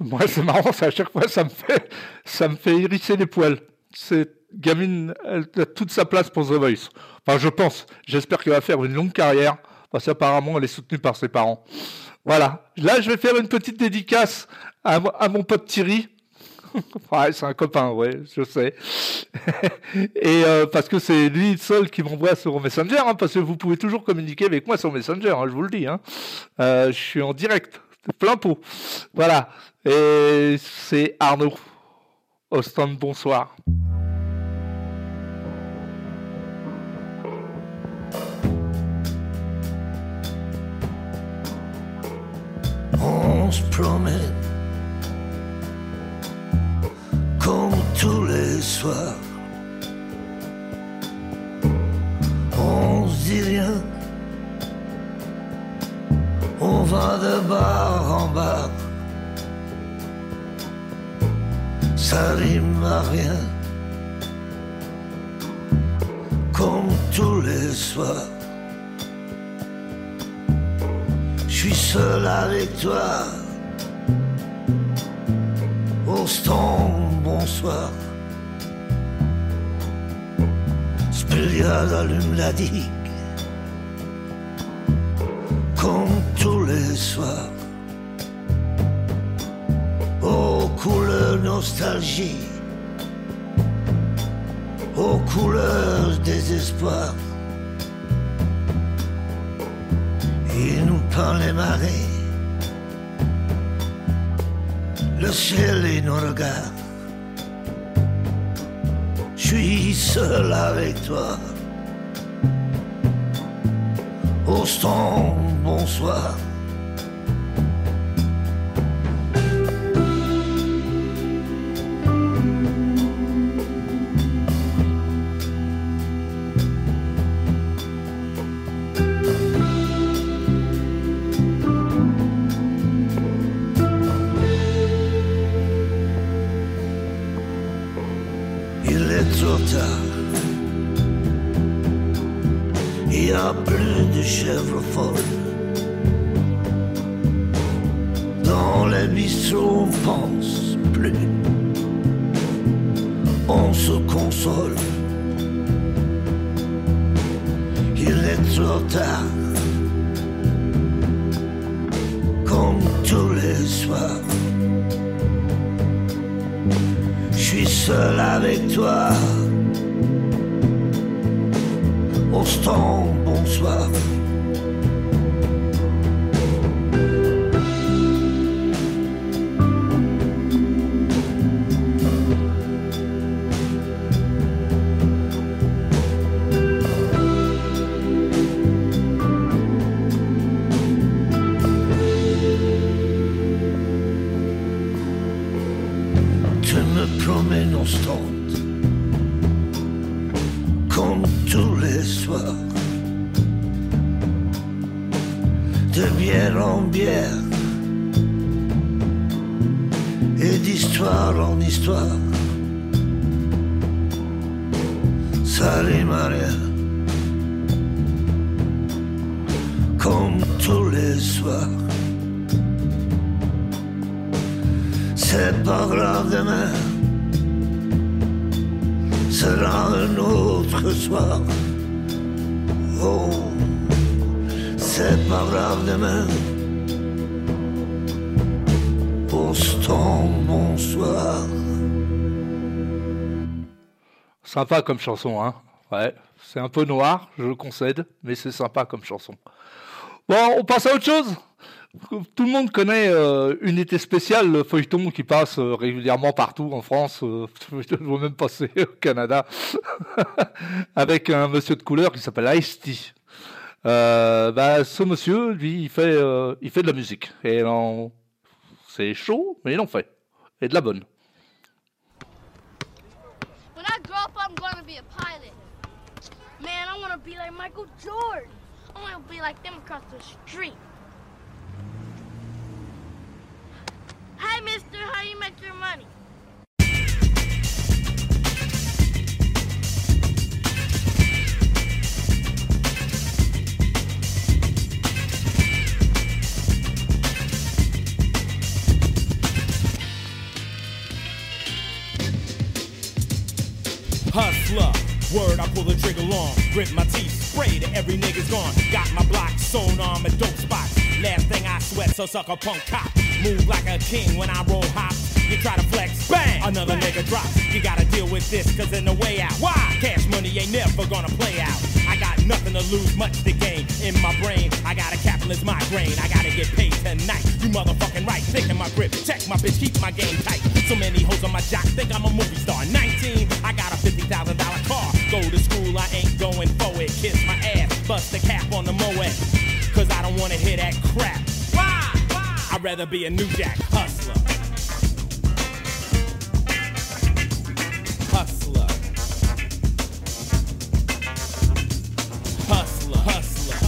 Moi, 0.00 0.20
c'est 0.26 0.42
marrant, 0.42 0.72
ça, 0.72 0.86
à 0.86 0.90
chaque 0.90 1.10
fois, 1.10 1.28
ça 1.28 1.44
me 1.44 1.50
fait, 1.50 1.90
ça 2.24 2.48
me 2.48 2.56
fait 2.56 2.76
hérisser 2.76 3.16
les 3.16 3.26
poils. 3.26 3.60
Cette 3.94 4.43
gamine, 4.58 5.14
elle 5.24 5.46
a 5.56 5.66
toute 5.66 5.90
sa 5.90 6.04
place 6.04 6.30
pour 6.30 6.46
The 6.46 6.52
Voice. 6.52 6.88
Enfin, 7.26 7.38
je 7.38 7.48
pense. 7.48 7.86
J'espère 8.06 8.38
qu'elle 8.38 8.52
va 8.52 8.60
faire 8.60 8.82
une 8.84 8.94
longue 8.94 9.12
carrière, 9.12 9.56
parce 9.90 10.04
qu'apparemment, 10.04 10.58
elle 10.58 10.64
est 10.64 10.68
soutenue 10.68 10.98
par 10.98 11.16
ses 11.16 11.28
parents. 11.28 11.64
Voilà. 12.24 12.64
Là, 12.76 13.00
je 13.00 13.10
vais 13.10 13.16
faire 13.16 13.36
une 13.36 13.48
petite 13.48 13.78
dédicace 13.78 14.48
à, 14.82 15.00
mo- 15.00 15.12
à 15.18 15.28
mon 15.28 15.42
pote 15.42 15.66
Thierry. 15.66 16.08
ouais, 17.12 17.32
c'est 17.32 17.46
un 17.46 17.54
copain, 17.54 17.90
ouais, 17.90 18.20
je 18.34 18.42
sais. 18.42 18.74
Et 19.94 20.42
euh, 20.44 20.66
parce 20.66 20.88
que 20.88 20.98
c'est 20.98 21.28
lui 21.28 21.56
seul 21.58 21.88
qui 21.90 22.02
m'envoie 22.02 22.34
sur 22.34 22.60
Messenger, 22.60 22.98
hein, 23.06 23.14
parce 23.14 23.34
que 23.34 23.38
vous 23.38 23.56
pouvez 23.56 23.76
toujours 23.76 24.02
communiquer 24.02 24.46
avec 24.46 24.66
moi 24.66 24.76
sur 24.76 24.92
Messenger, 24.92 25.30
hein, 25.36 25.44
je 25.46 25.52
vous 25.52 25.62
le 25.62 25.70
dis. 25.70 25.86
Hein. 25.86 26.00
Euh, 26.60 26.88
je 26.88 26.98
suis 26.98 27.22
en 27.22 27.32
direct, 27.32 27.80
plein 28.18 28.36
pot. 28.36 28.58
Voilà. 29.12 29.50
Et 29.84 30.56
c'est 30.58 31.16
Arnaud. 31.20 31.54
Au 32.50 32.60
bonsoir. 33.00 33.56
On 43.00 43.50
se 43.50 43.62
promène 43.70 44.34
comme 47.38 47.74
tous 47.98 48.24
les 48.26 48.60
soirs. 48.60 49.16
On 52.58 53.08
se 53.08 53.24
dit 53.24 53.42
rien, 53.42 53.74
on 56.60 56.82
va 56.84 57.18
de 57.18 57.40
bar 57.48 58.22
en 58.22 58.28
bar. 58.28 58.70
Ça 61.96 62.34
rime 62.34 62.84
à 62.84 63.00
rien, 63.10 63.40
comme 66.52 66.90
tous 67.12 67.40
les 67.40 67.72
soirs. 67.72 68.33
Suis 71.64 71.74
seul 71.74 72.26
avec 72.26 72.78
toi. 72.78 73.24
Stand, 76.26 77.22
bonsoir. 77.22 77.90
Spéliade 81.10 81.92
allume 81.92 82.34
la 82.34 82.52
digue. 82.52 82.90
Comme 85.76 86.16
tous 86.38 86.64
les 86.64 86.96
soirs. 86.96 87.50
Aux 90.22 90.68
couleurs 90.82 91.38
nostalgie. 91.42 92.40
Aux 94.96 95.18
couleurs 95.32 96.18
désespoir. 96.24 97.14
Il 100.66 100.86
nous 100.86 101.02
peint 101.14 101.38
les 101.38 101.52
marées, 101.52 102.08
le 105.20 105.30
ciel 105.30 105.84
et 105.84 106.00
nos 106.00 106.14
regards. 106.14 106.72
Je 109.36 109.48
suis 109.48 109.94
seul 109.94 110.50
avec 110.52 110.94
toi. 111.04 111.38
Austin, 114.46 115.34
bonsoir. 115.62 116.34
Sympa 244.54 244.82
comme 244.82 245.00
chanson, 245.00 245.42
hein. 245.42 245.52
Ouais, 245.90 246.14
c'est 246.40 246.60
un 246.60 246.68
peu 246.68 246.84
noir, 246.84 247.28
je 247.36 247.42
le 247.42 247.56
concède, 247.56 248.06
mais 248.22 248.36
c'est 248.36 248.52
sympa 248.52 248.84
comme 248.84 249.02
chanson. 249.02 249.34
Bon, 250.28 250.36
on 250.56 250.62
passe 250.62 250.86
à 250.86 250.94
autre 250.94 251.04
chose. 251.04 251.34
Tout 252.08 252.44
le 252.44 252.50
monde 252.52 252.70
connaît 252.70 253.08
euh, 253.08 253.56
Unité 253.62 253.98
spéciale, 253.98 254.52
le 254.52 254.62
feuilleton 254.62 255.10
qui 255.10 255.24
passe 255.24 255.58
euh, 255.58 255.74
régulièrement 255.74 256.32
partout 256.32 256.70
en 256.72 256.82
France, 256.82 257.24
euh, 257.24 257.48
je 257.80 257.96
dois 257.96 258.20
même 258.20 258.34
passer 258.34 258.70
au 258.76 258.94
Canada, 259.00 259.44
avec 260.94 261.30
un 261.30 261.48
monsieur 261.48 261.74
de 261.74 261.82
couleur 261.82 262.12
qui 262.12 262.20
s'appelle 262.20 262.56
Ice-T. 262.56 263.12
Bah, 263.82 264.84
ce 264.84 265.02
monsieur, 265.02 265.50
lui, 265.50 265.82
il 265.82 265.88
fait, 265.88 266.16
il 266.62 266.70
fait 266.70 266.82
de 266.82 266.86
la 266.86 266.92
musique. 266.92 267.32
Et 267.42 267.62
c'est 268.88 269.14
chaud, 269.14 269.60
mais 269.64 269.72
il 269.72 269.80
en 269.80 269.88
fait. 269.88 270.08
Et 270.60 270.68
de 270.68 270.74
la 270.74 270.80
bonne. 270.80 271.04
I'm 274.64 274.76
gonna 274.76 274.86
be 274.86 274.96
a 274.96 275.02
pilot. 275.04 275.52
Man, 276.60 276.88
I 276.88 276.98
wanna 276.98 277.18
be 277.18 277.36
like 277.36 277.52
Michael 277.52 277.86
Jordan. 278.02 278.50
I 278.96 279.02
wanna 279.02 279.24
be 279.28 279.40
like 279.40 279.62
them 279.62 279.74
across 279.74 280.02
the 280.10 280.20
street. 280.20 280.74
Hi, 284.38 284.60
mister, 284.64 284.98
how 285.12 285.22
you 285.24 285.38
make 285.38 285.60
your 285.62 285.74
money? 285.74 286.06
Hustler, 304.36 304.90
word 305.32 305.60
I 305.60 305.68
pull 305.68 305.84
the 305.84 305.94
trigger 305.94 306.22
long, 306.22 306.56
grit 306.72 306.92
my 306.92 307.04
teeth, 307.04 307.30
spray 307.30 307.78
to 307.78 307.86
every 307.94 308.18
nigga's 308.18 308.50
gone. 308.50 308.74
Got 308.90 309.08
my 309.12 309.24
block 309.26 309.56
sewn 309.60 310.00
on 310.00 310.24
my 310.24 310.28
dope 310.30 310.56
spots. 310.56 310.98
Last 311.22 311.46
thing 311.46 311.64
I 311.64 311.78
sweat, 311.78 312.16
so 312.16 312.26
suck 312.26 312.48
a 312.48 312.56
punk 312.56 312.84
cop. 312.86 313.14
Move 313.44 313.68
like 313.68 313.86
a 313.86 313.96
king 313.98 314.36
when 314.36 314.50
I 314.50 314.64
roll 314.64 314.82
hop. 314.86 315.33
You 315.54 315.60
try 315.62 315.76
to 315.76 315.86
flex, 315.86 316.28
bang, 316.28 316.66
another 316.66 316.96
nigga 316.96 317.24
drops. 317.28 317.54
You 317.72 317.80
gotta 317.80 318.04
deal 318.06 318.26
with 318.26 318.50
this, 318.50 318.76
cause 318.76 318.92
in 318.92 319.04
the 319.04 319.14
way 319.14 319.40
out. 319.40 319.54
Why? 319.62 319.70
Cash 320.02 320.26
money 320.26 320.50
ain't 320.58 320.72
never 320.72 321.06
gonna 321.06 321.28
play 321.38 321.60
out. 321.60 321.78
I 322.10 322.16
got 322.18 322.44
nothing 322.44 322.74
to 322.74 322.82
lose, 322.90 323.16
much 323.16 323.44
to 323.44 323.52
gain. 323.52 323.86
In 324.02 324.20
my 324.20 324.34
brain, 324.42 324.68
I 324.84 324.98
got 324.98 325.14
a 325.14 325.18
capitalist 325.18 325.64
migraine. 325.64 326.18
I 326.18 326.26
gotta 326.26 326.50
get 326.50 326.66
paid 326.74 326.90
tonight. 327.06 327.46
You 327.62 327.70
motherfucking 327.70 328.26
right, 328.26 328.42
picking 328.50 328.76
my 328.76 328.90
grip. 328.98 329.12
Check 329.12 329.46
my 329.46 329.54
bitch, 329.54 329.78
keep 329.78 329.94
my 330.02 330.10
game 330.10 330.34
tight. 330.42 330.58
So 330.90 330.96
many 330.96 331.22
hoes 331.22 331.44
on 331.44 331.52
my 331.52 331.60
jock, 331.70 331.86
think 331.94 332.12
I'm 332.12 332.24
a 332.24 332.30
movie 332.30 332.58
star. 332.58 332.84
19, 332.86 333.46
I 333.62 333.70
got 333.74 333.94
a 333.94 333.96
$50,000 334.02 334.58
car. 334.90 335.06
Go 335.30 335.38
to 335.38 335.58
school, 335.62 335.96
I 335.96 336.08
ain't 336.10 336.36
going 336.36 336.66
for 336.82 336.90
it. 337.00 337.14
Kiss 337.22 337.38
my 337.46 337.54
ass, 337.78 337.94
bust 338.08 338.32
the 338.32 338.40
cap 338.40 338.66
on 338.72 338.86
the 338.86 338.92
Moet. 338.92 339.30
Cause 339.94 340.10
I 340.10 340.20
don't 340.20 340.34
wanna 340.34 340.58
hear 340.58 340.78
that 340.78 340.98
crap. 341.14 341.38
Why? 341.70 342.10
I'd 342.72 342.82
rather 342.82 343.06
be 343.06 343.26
a 343.26 343.30
new 343.30 343.46
jack 343.54 343.78
hustler. 343.94 344.53
Hustler. 348.34 348.90
Hustler. 352.66 353.22
Hustler. 353.30 353.78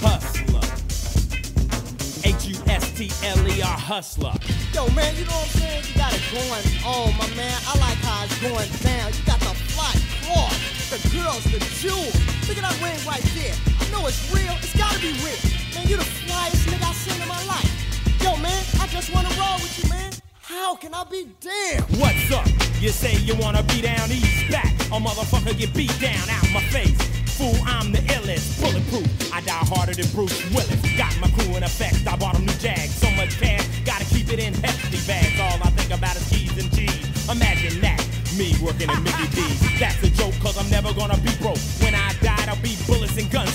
Hustler. 0.00 0.64
H-U-S-T-L-E-R. 2.24 3.76
Yo, 4.72 4.88
man, 4.94 5.14
you 5.16 5.26
know 5.26 5.36
what 5.36 5.44
I'm 5.44 5.60
saying? 5.60 5.84
You 5.84 5.94
got 6.00 6.14
it 6.16 6.24
going 6.32 6.64
on, 6.86 7.12
my 7.18 7.28
man. 7.36 7.60
I 7.68 7.76
like 7.76 8.00
how 8.00 8.24
it's 8.24 8.40
going 8.40 8.70
down. 8.80 9.12
You 9.12 9.22
got 9.26 9.38
the 9.40 9.52
fly 9.76 9.92
cloth, 10.24 10.56
the 10.88 10.96
girls, 11.12 11.44
the 11.44 11.60
jewels. 11.76 12.16
Look 12.48 12.56
at 12.56 12.64
that 12.64 12.80
ring 12.80 12.96
right 13.06 13.20
there. 13.36 13.52
I 13.78 13.84
know 13.92 14.06
it's 14.06 14.32
real. 14.32 14.56
It's 14.64 14.74
gotta 14.74 14.98
be 14.98 15.12
real. 15.20 15.36
Man, 15.74 15.86
you 15.88 15.98
the 15.98 16.08
flyest 16.24 16.64
nigga 16.72 16.88
I've 16.88 16.96
seen 16.96 17.20
in 17.20 17.28
my 17.28 17.44
life. 17.44 17.68
Yo, 18.22 18.34
man, 18.38 18.64
I 18.80 18.86
just 18.86 19.12
wanna 19.12 19.28
roll 19.36 19.60
with 19.60 19.76
you, 19.84 19.90
man. 19.90 20.17
How 20.48 20.76
can 20.76 20.94
I 20.94 21.04
be 21.04 21.28
damned? 21.44 21.84
What's 22.00 22.32
up? 22.32 22.48
You 22.80 22.88
say 22.88 23.16
you 23.20 23.36
wanna 23.36 23.62
be 23.64 23.82
down 23.82 24.10
east 24.10 24.50
back. 24.50 24.72
A 24.88 24.96
motherfucker 24.96 25.52
get 25.52 25.74
beat 25.74 25.92
down 26.00 26.24
out 26.30 26.48
my 26.54 26.64
face. 26.72 26.96
Fool, 27.36 27.54
I'm 27.66 27.92
the 27.92 27.98
illest, 28.16 28.56
bulletproof. 28.56 29.04
I 29.30 29.42
die 29.42 29.52
harder 29.68 29.92
than 29.92 30.08
Bruce 30.16 30.40
Willis. 30.56 30.80
Got 30.96 31.12
my 31.20 31.28
crew 31.36 31.54
in 31.54 31.62
effect. 31.64 32.00
I 32.08 32.16
bought 32.16 32.34
'em 32.34 32.46
new 32.46 32.54
jags. 32.64 32.94
So 32.94 33.10
much 33.10 33.36
cash, 33.38 33.60
gotta 33.84 34.06
keep 34.06 34.32
it 34.32 34.38
in 34.38 34.54
hefty 34.64 34.96
bags. 35.06 35.38
All 35.38 35.60
I 35.62 35.68
think 35.76 35.92
about 35.92 36.16
is 36.16 36.26
keys 36.30 36.56
and 36.56 36.72
G's. 36.72 37.28
Imagine 37.28 37.82
that. 37.82 38.00
Me 38.38 38.56
working 38.64 38.88
at 38.88 39.02
Mickey 39.02 39.28
D's. 39.36 39.60
That's 39.78 40.02
a 40.02 40.08
joke, 40.08 40.32
cause 40.40 40.56
I'm 40.56 40.70
never 40.70 40.94
gonna 40.94 41.18
be 41.18 41.32
broke. 41.42 41.60
When 41.84 41.94
I 41.94 42.14
die, 42.24 42.48
I'll 42.48 42.56
be 42.62 42.74
bullets 42.86 43.18
and 43.18 43.30
guns 43.30 43.52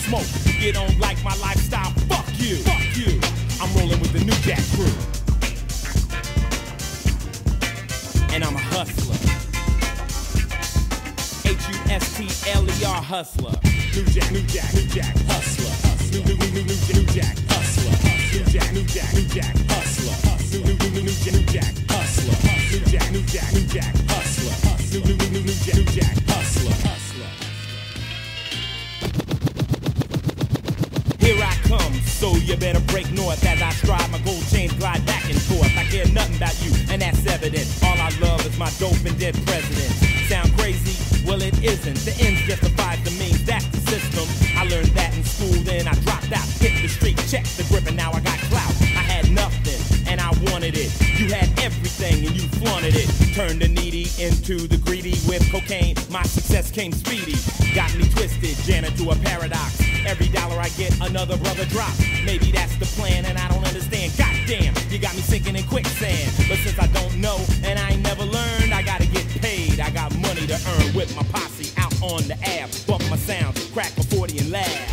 You 0.62 0.72
don't 0.72 1.00
like 1.00 1.18
my 1.24 1.34
lifestyle? 1.38 1.90
Fuck 2.06 2.30
you. 2.38 2.58
Fuck 2.58 2.86
you. 2.96 3.20
I'm 3.60 3.74
rolling 3.74 4.00
with 4.00 4.14
the 4.14 4.24
New 4.24 4.38
Jack 4.46 4.62
crew. 4.76 5.23
And 8.34 8.44
I'm 8.44 8.56
a 8.56 8.58
hustler. 8.58 9.14
H-U-S-T-L-E-R 11.46 13.02
hustler. 13.04 13.54
New 13.94 14.06
Jack, 14.06 14.32
New 14.32 14.42
Jack, 14.48 14.74
New 14.74 14.88
Jack, 14.88 15.16
hustler. 15.30 15.70
New, 16.10 16.26
new, 16.26 16.36
new, 16.38 16.64
new, 16.66 16.74
new, 16.98 17.06
Jack, 17.14 17.38
hustler. 17.48 17.94
New 18.34 18.44
Jack, 18.50 18.74
New 18.74 18.84
Jack, 18.86 19.14
New 19.14 19.28
Jack, 19.30 19.56
hustler. 19.70 20.18
New, 20.50 20.66
new, 20.66 20.74
new, 20.74 21.02
new, 21.04 21.32
new, 21.32 21.46
Jack, 21.46 21.74
hustler. 21.88 22.34
New 22.72 22.80
Jack, 22.90 23.12
New 23.12 23.22
Jack, 23.22 23.54
New 23.54 23.68
Jack, 23.68 23.94
hustler. 24.10 24.56
New, 24.98 25.06
new, 25.06 25.30
new, 25.30 25.44
New 25.44 25.86
Jack, 25.94 26.18
hustler. 26.26 27.03
Come, 31.78 31.94
so 32.02 32.36
you 32.38 32.56
better 32.58 32.80
break 32.92 33.10
north 33.12 33.44
as 33.46 33.62
I 33.62 33.72
stride 33.72 34.10
my 34.12 34.20
gold 34.20 34.46
chains 34.50 34.74
glide 34.74 35.06
back 35.06 35.26
and 35.30 35.40
forth. 35.42 35.72
I 35.78 35.84
care 35.86 36.08
nothing 36.12 36.38
about 36.38 36.56
you, 36.64 36.72
and 36.90 37.02
that's 37.02 37.26
evident. 37.26 37.68
All 37.84 37.98
I 37.98 38.10
love 38.20 38.46
is 38.46 38.58
my 38.58 38.70
dope 38.80 39.04
and 39.06 39.18
dead 39.20 39.36
president. 39.46 39.92
Sound 40.30 40.56
crazy? 40.58 40.96
Well, 41.26 41.42
it 41.42 41.56
isn't. 41.64 41.98
The 42.06 42.14
ends 42.20 42.42
justifies 42.42 43.02
the 43.04 43.12
means. 43.12 43.44
That's 43.46 43.66
the 43.68 43.82
system. 43.90 44.28
I 44.58 44.66
learned 44.66 44.92
that 45.00 45.16
in 45.16 45.24
school, 45.24 45.58
then 45.64 45.88
I 45.88 45.94
dropped 46.06 46.32
out. 46.32 46.48
Hit 46.60 46.82
the 46.82 46.90
street, 46.90 47.18
check 47.28 47.46
the 47.58 47.64
grip, 47.70 47.88
and 47.88 47.98
now 47.98 48.12
I 48.12 48.20
got 48.20 48.38
clout. 48.52 48.74
I 48.82 49.04
had 49.04 49.32
nothing, 49.32 49.73
wanted 50.54 50.78
it. 50.78 50.94
You 51.18 51.34
had 51.34 51.50
everything, 51.66 52.28
and 52.28 52.36
you 52.36 52.48
flaunted 52.62 52.94
it. 52.94 53.10
Turned 53.34 53.60
the 53.60 53.68
needy 53.68 54.06
into 54.22 54.68
the 54.68 54.78
greedy 54.78 55.18
with 55.28 55.42
cocaine. 55.52 55.96
My 56.12 56.22
success 56.22 56.70
came 56.70 56.92
speedy. 56.92 57.34
Got 57.74 57.90
me 57.98 58.06
twisted, 58.14 58.56
jam 58.64 58.86
into 58.86 59.10
a 59.10 59.16
paradox. 59.16 59.82
Every 60.06 60.28
dollar 60.28 60.60
I 60.60 60.70
get, 60.78 60.94
another 61.02 61.38
brother 61.38 61.66
drops. 61.66 61.98
Maybe 62.24 62.52
that's 62.52 62.76
the 62.78 62.86
plan, 62.86 63.26
and 63.26 63.36
I 63.40 63.50
don't 63.50 63.66
understand. 63.66 64.14
Goddamn, 64.16 64.76
you 64.92 65.00
got 65.00 65.16
me 65.16 65.22
sinking 65.22 65.56
in 65.56 65.66
quicksand. 65.66 66.30
But 66.48 66.62
since 66.62 66.78
I 66.78 66.86
don't 66.94 67.18
know, 67.18 67.42
and 67.66 67.80
I 67.80 67.98
ain't 67.98 68.04
never 68.04 68.24
learned, 68.24 68.74
I 68.74 68.84
gotta 68.84 69.08
get 69.08 69.26
paid. 69.42 69.80
I 69.80 69.90
got 69.90 70.16
money 70.20 70.46
to 70.46 70.54
earn 70.54 70.94
with 70.94 71.16
my 71.16 71.24
posse 71.34 71.74
out 71.82 71.94
on 72.04 72.22
the 72.28 72.38
app. 72.46 72.70
Bump 72.86 73.02
my 73.10 73.18
sound, 73.18 73.58
crack 73.74 73.98
a 73.98 74.04
40 74.04 74.38
and 74.38 74.52
laugh. 74.52 74.93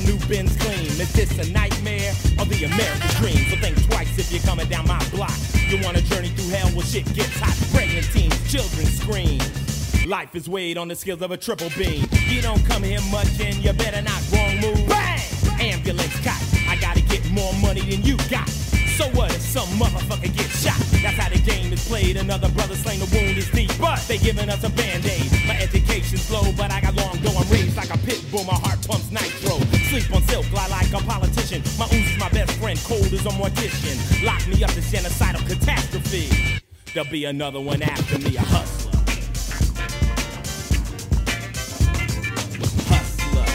My 0.00 0.06
new 0.06 0.18
bins 0.26 0.56
clean. 0.56 0.86
Is 1.00 1.12
this 1.12 1.30
a 1.38 1.52
nightmare 1.52 2.12
or 2.38 2.44
the 2.46 2.64
American 2.64 3.10
dream? 3.20 3.44
So 3.50 3.56
think 3.56 3.76
twice 3.88 4.18
if 4.18 4.32
you're 4.32 4.42
coming 4.42 4.68
down 4.68 4.86
my 4.86 5.02
block. 5.10 5.32
You 5.68 5.80
want 5.82 5.96
to 5.96 6.04
journey 6.04 6.28
through 6.28 6.50
hell 6.50 6.68
where 6.70 6.84
shit 6.84 7.06
gets 7.14 7.38
hot. 7.38 7.56
Pregnant 7.72 8.06
teens, 8.12 8.34
children 8.50 8.86
scream. 8.86 9.40
Life 10.08 10.34
is 10.34 10.48
weighed 10.48 10.78
on 10.78 10.88
the 10.88 10.96
scales 10.96 11.22
of 11.22 11.30
a 11.30 11.36
triple 11.36 11.70
beam. 11.78 12.06
You 12.28 12.42
don't 12.42 12.64
come 12.66 12.82
here 12.82 13.00
much 13.10 13.40
and 13.40 13.56
you 13.56 13.72
better 13.72 14.02
not 14.02 14.20
wrong 14.32 14.60
move. 14.60 14.88
Bang! 14.88 15.20
Ambulance 15.60 16.18
cot. 16.24 16.40
I 16.68 16.76
gotta 16.80 17.02
get 17.02 17.28
more 17.30 17.52
money 17.54 17.82
than 17.82 18.02
you 18.02 18.16
got. 18.28 18.48
So 18.96 19.08
what 19.16 19.30
if 19.30 19.40
some 19.40 19.68
motherfucker 19.80 20.28
gets 20.36 20.62
shot? 20.62 20.78
That's 21.00 21.16
how 21.16 21.28
the 21.30 21.38
game 21.38 21.72
is 21.72 21.86
played. 21.88 22.16
Another 22.16 22.48
brother 22.50 22.74
slain, 22.74 23.00
the 23.00 23.08
wound 23.16 23.38
is 23.38 23.50
deep. 23.50 23.70
But 23.80 24.00
they 24.08 24.18
giving 24.18 24.48
us 24.50 24.62
a 24.64 24.70
band-aid. 24.70 25.32
My 25.46 25.56
education's 25.56 26.30
low, 26.30 26.52
but 26.56 26.70
I 26.70 26.80
got 26.80 26.94
long 26.96 27.16
though 27.20 27.36
I'm 27.36 27.48
raised 27.48 27.76
like 27.76 27.88
a 27.94 27.98
pit 27.98 28.22
bull. 28.30 28.44
My 28.44 28.54
heart 28.54 28.86
pumps 28.86 29.10
nitro. 29.10 29.56
Sleep 29.90 30.14
on 30.14 30.22
silk, 30.28 30.52
lie 30.52 30.68
like 30.68 30.92
a 30.92 31.04
politician. 31.04 31.62
My 31.76 31.84
ooze 31.86 32.12
is 32.12 32.16
my 32.16 32.28
best 32.28 32.52
friend, 32.60 32.78
cold 32.84 33.06
as 33.06 33.26
a 33.26 33.30
mortician. 33.30 34.24
Lock 34.24 34.46
me 34.46 34.62
up 34.62 34.70
to 34.70 34.80
genocidal 34.80 35.44
catastrophe. 35.48 36.60
There'll 36.94 37.10
be 37.10 37.24
another 37.24 37.60
one 37.60 37.82
after 37.82 38.20
me, 38.20 38.36
a 38.36 38.40
hustler. 38.40 38.92
Hustler. 42.86 43.46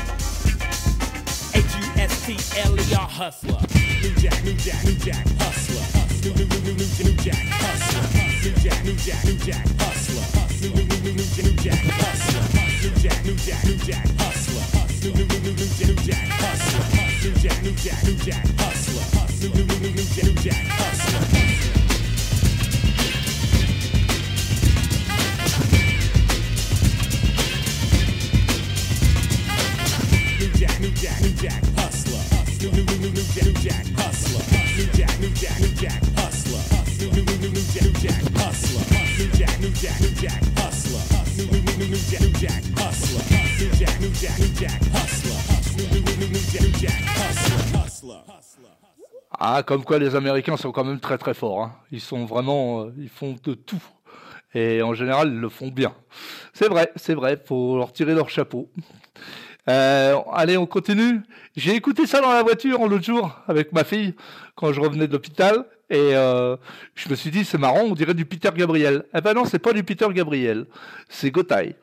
H-U-S-T-L-E-R 1.55 3.07
hustler. 3.07 3.61
New 4.01 4.13
Jack, 4.19 4.43
New 4.43 4.55
Jack, 4.55 4.83
New 4.83 4.95
Jack, 4.95 5.25
hustler. 5.39 5.87
New, 6.21 6.35
new, 6.35 6.45
new, 6.47 6.59
new, 6.59 6.73
new, 6.75 7.03
new 7.05 7.15
Jack, 7.23 7.45
hustler. 7.47 8.03
New 8.43 8.55
Jack, 8.59 8.83
New 8.83 8.95
Jack, 8.97 9.23
New 9.23 9.37
Jack, 9.37 9.65
hustler. 9.79 10.67
New, 10.67 10.75
new, 10.75 10.83
new, 10.83 10.99
new, 10.99 11.13
new, 11.15 11.43
new 11.43 11.55
Jack, 11.63 11.79
hustler. 11.79 12.43
New 12.83 12.93
Jack, 12.97 13.23
New 13.23 13.35
Jack, 13.35 13.63
New 13.63 13.77
Jack, 13.77 14.05
hustler. 14.19 14.74
New, 15.05 15.13
new, 15.13 15.27
new, 15.27 15.95
Jack, 16.01 16.27
hustler. 16.29 17.29
New 17.29 17.35
Jack, 17.37 17.61
New 17.61 17.71
Jack, 17.73 18.03
New 18.05 18.15
Jack, 18.15 18.43
hustler. 18.57 19.05
New, 19.39 19.53
new, 19.53 19.65
new, 19.65 19.77
new, 19.77 19.91
new, 19.93 20.23
new 20.23 20.33
Jack, 20.41 20.65
hustler. 20.65 21.21
New 30.39 30.49
Jack, 30.57 30.79
New 30.81 30.89
Jack, 30.89 31.21
New 31.21 31.33
Jack, 31.33 31.74
Ah, 49.47 49.61
comme 49.61 49.83
quoi 49.83 49.99
les 49.99 50.15
Américains 50.15 50.57
sont 50.57 50.71
quand 50.71 50.83
même 50.83 50.99
très 50.99 51.19
très 51.19 51.35
forts. 51.35 51.61
hein. 51.61 51.71
Ils 51.91 52.01
sont 52.01 52.25
vraiment, 52.25 52.81
euh, 52.81 52.93
ils 52.97 53.09
font 53.09 53.35
de 53.43 53.53
tout. 53.53 53.83
Et 54.55 54.81
en 54.81 54.95
général, 54.95 55.27
ils 55.27 55.39
le 55.39 55.49
font 55.49 55.67
bien. 55.67 55.93
C'est 56.51 56.67
vrai, 56.67 56.91
c'est 56.95 57.13
vrai. 57.13 57.39
Faut 57.45 57.77
leur 57.77 57.93
tirer 57.93 58.15
leur 58.15 58.27
chapeau. 58.27 58.71
Euh, 59.69 60.15
allez, 60.33 60.57
on 60.57 60.65
continue. 60.65 61.21
J'ai 61.55 61.75
écouté 61.75 62.07
ça 62.07 62.21
dans 62.21 62.31
la 62.31 62.41
voiture 62.41 62.87
l'autre 62.87 63.03
jour 63.03 63.39
avec 63.47 63.71
ma 63.71 63.83
fille 63.83 64.15
quand 64.55 64.73
je 64.73 64.81
revenais 64.81 65.07
de 65.07 65.13
l'hôpital 65.13 65.65
et 65.91 66.15
euh, 66.15 66.57
je 66.95 67.07
me 67.09 67.13
suis 67.13 67.29
dit 67.29 67.45
c'est 67.45 67.59
marrant, 67.59 67.81
on 67.81 67.93
dirait 67.93 68.15
du 68.15 68.25
Peter 68.25 68.49
Gabriel. 68.55 69.05
Eh 69.15 69.21
ben 69.21 69.35
non, 69.35 69.45
c'est 69.45 69.59
pas 69.59 69.73
du 69.73 69.83
Peter 69.83 70.07
Gabriel, 70.11 70.65
c'est 71.07 71.29
Gotai. 71.29 71.75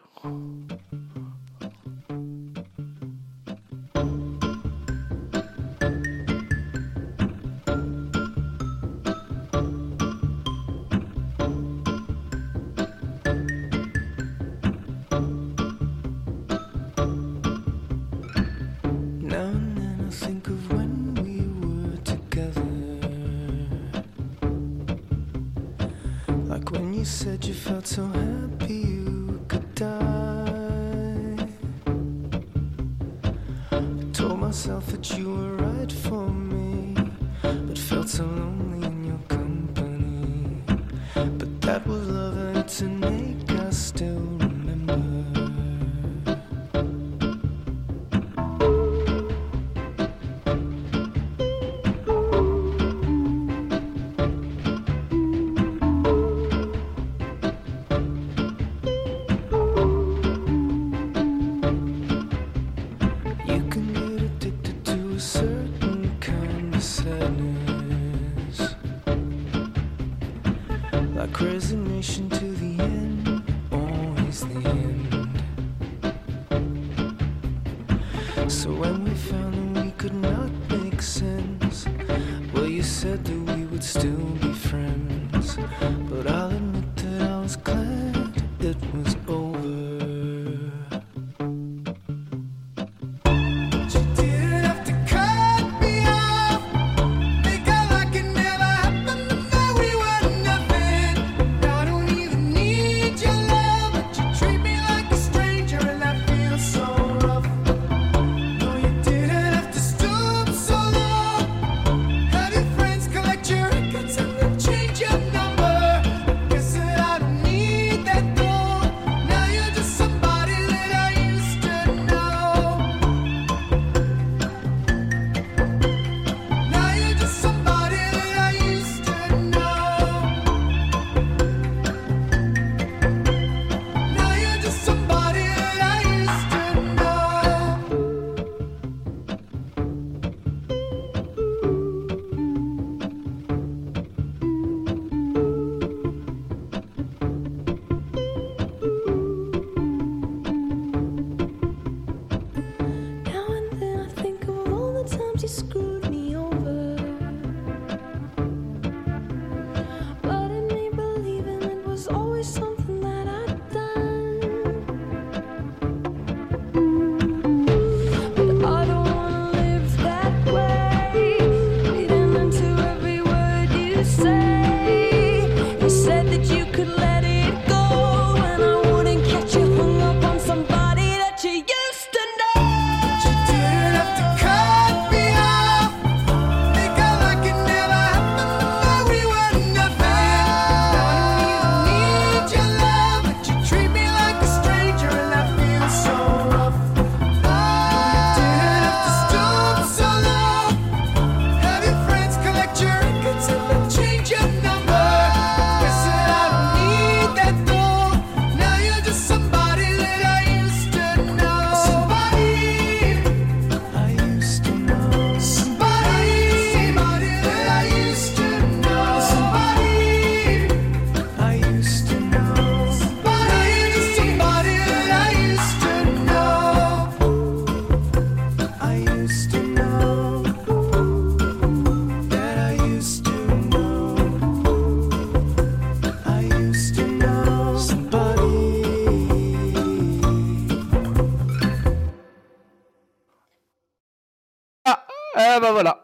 voilà. 245.83 246.03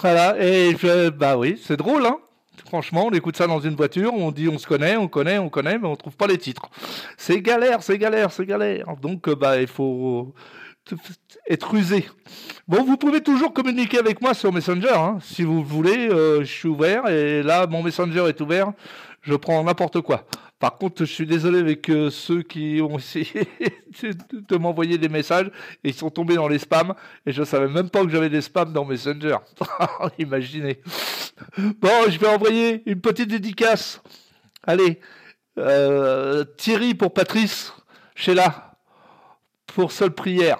voilà, 0.00 0.36
et 0.42 0.74
bah 1.10 1.36
oui, 1.36 1.60
c'est 1.62 1.76
drôle, 1.76 2.06
hein 2.06 2.18
Franchement, 2.66 3.06
on 3.06 3.10
écoute 3.10 3.36
ça 3.36 3.46
dans 3.46 3.58
une 3.58 3.74
voiture, 3.74 4.14
on 4.14 4.30
dit 4.30 4.48
on 4.48 4.58
se 4.58 4.66
connaît, 4.66 4.96
on 4.96 5.08
connaît, 5.08 5.38
on 5.38 5.48
connaît, 5.48 5.78
mais 5.78 5.88
on 5.88 5.96
trouve 5.96 6.16
pas 6.16 6.26
les 6.26 6.38
titres. 6.38 6.70
C'est 7.16 7.40
galère, 7.40 7.82
c'est 7.82 7.98
galère, 7.98 8.30
c'est 8.30 8.46
galère. 8.46 8.96
Donc, 9.02 9.28
euh, 9.28 9.34
bah, 9.34 9.60
il 9.60 9.66
faut 9.66 10.32
être 11.48 11.74
usé. 11.74 12.06
Bon, 12.68 12.84
vous 12.84 12.96
pouvez 12.96 13.22
toujours 13.22 13.52
communiquer 13.52 13.98
avec 13.98 14.20
moi 14.20 14.34
sur 14.34 14.52
Messenger, 14.52 14.94
hein. 14.94 15.18
si 15.20 15.42
vous 15.42 15.64
voulez. 15.64 16.08
Euh, 16.10 16.40
je 16.40 16.52
suis 16.52 16.68
ouvert 16.68 17.08
et 17.08 17.42
là, 17.42 17.66
mon 17.66 17.82
Messenger 17.82 18.26
est 18.28 18.40
ouvert. 18.40 18.72
Je 19.22 19.34
prends 19.34 19.64
n'importe 19.64 20.00
quoi. 20.02 20.24
Par 20.60 20.76
contre, 20.76 21.06
je 21.06 21.12
suis 21.12 21.26
désolé 21.26 21.58
avec 21.58 21.90
ceux 22.10 22.42
qui 22.42 22.80
ont 22.82 22.98
essayé 22.98 23.48
de, 24.02 24.56
m'envoyer 24.58 24.98
des 24.98 25.08
messages 25.08 25.46
et 25.82 25.88
ils 25.88 25.94
sont 25.94 26.10
tombés 26.10 26.34
dans 26.34 26.48
les 26.48 26.58
spams 26.58 26.94
et 27.24 27.32
je 27.32 27.40
ne 27.40 27.46
savais 27.46 27.66
même 27.66 27.88
pas 27.88 28.04
que 28.04 28.10
j'avais 28.10 28.28
des 28.28 28.42
spams 28.42 28.72
dans 28.72 28.84
Messenger. 28.84 29.38
Imaginez. 30.18 30.82
Bon, 31.56 32.10
je 32.10 32.18
vais 32.18 32.28
envoyer 32.28 32.82
une 32.84 33.00
petite 33.00 33.30
dédicace. 33.30 34.02
Allez, 34.62 35.00
euh, 35.56 36.44
Thierry 36.58 36.94
pour 36.94 37.14
Patrice, 37.14 37.72
Sheila 38.14 38.76
pour 39.66 39.92
seule 39.92 40.14
prière. 40.14 40.58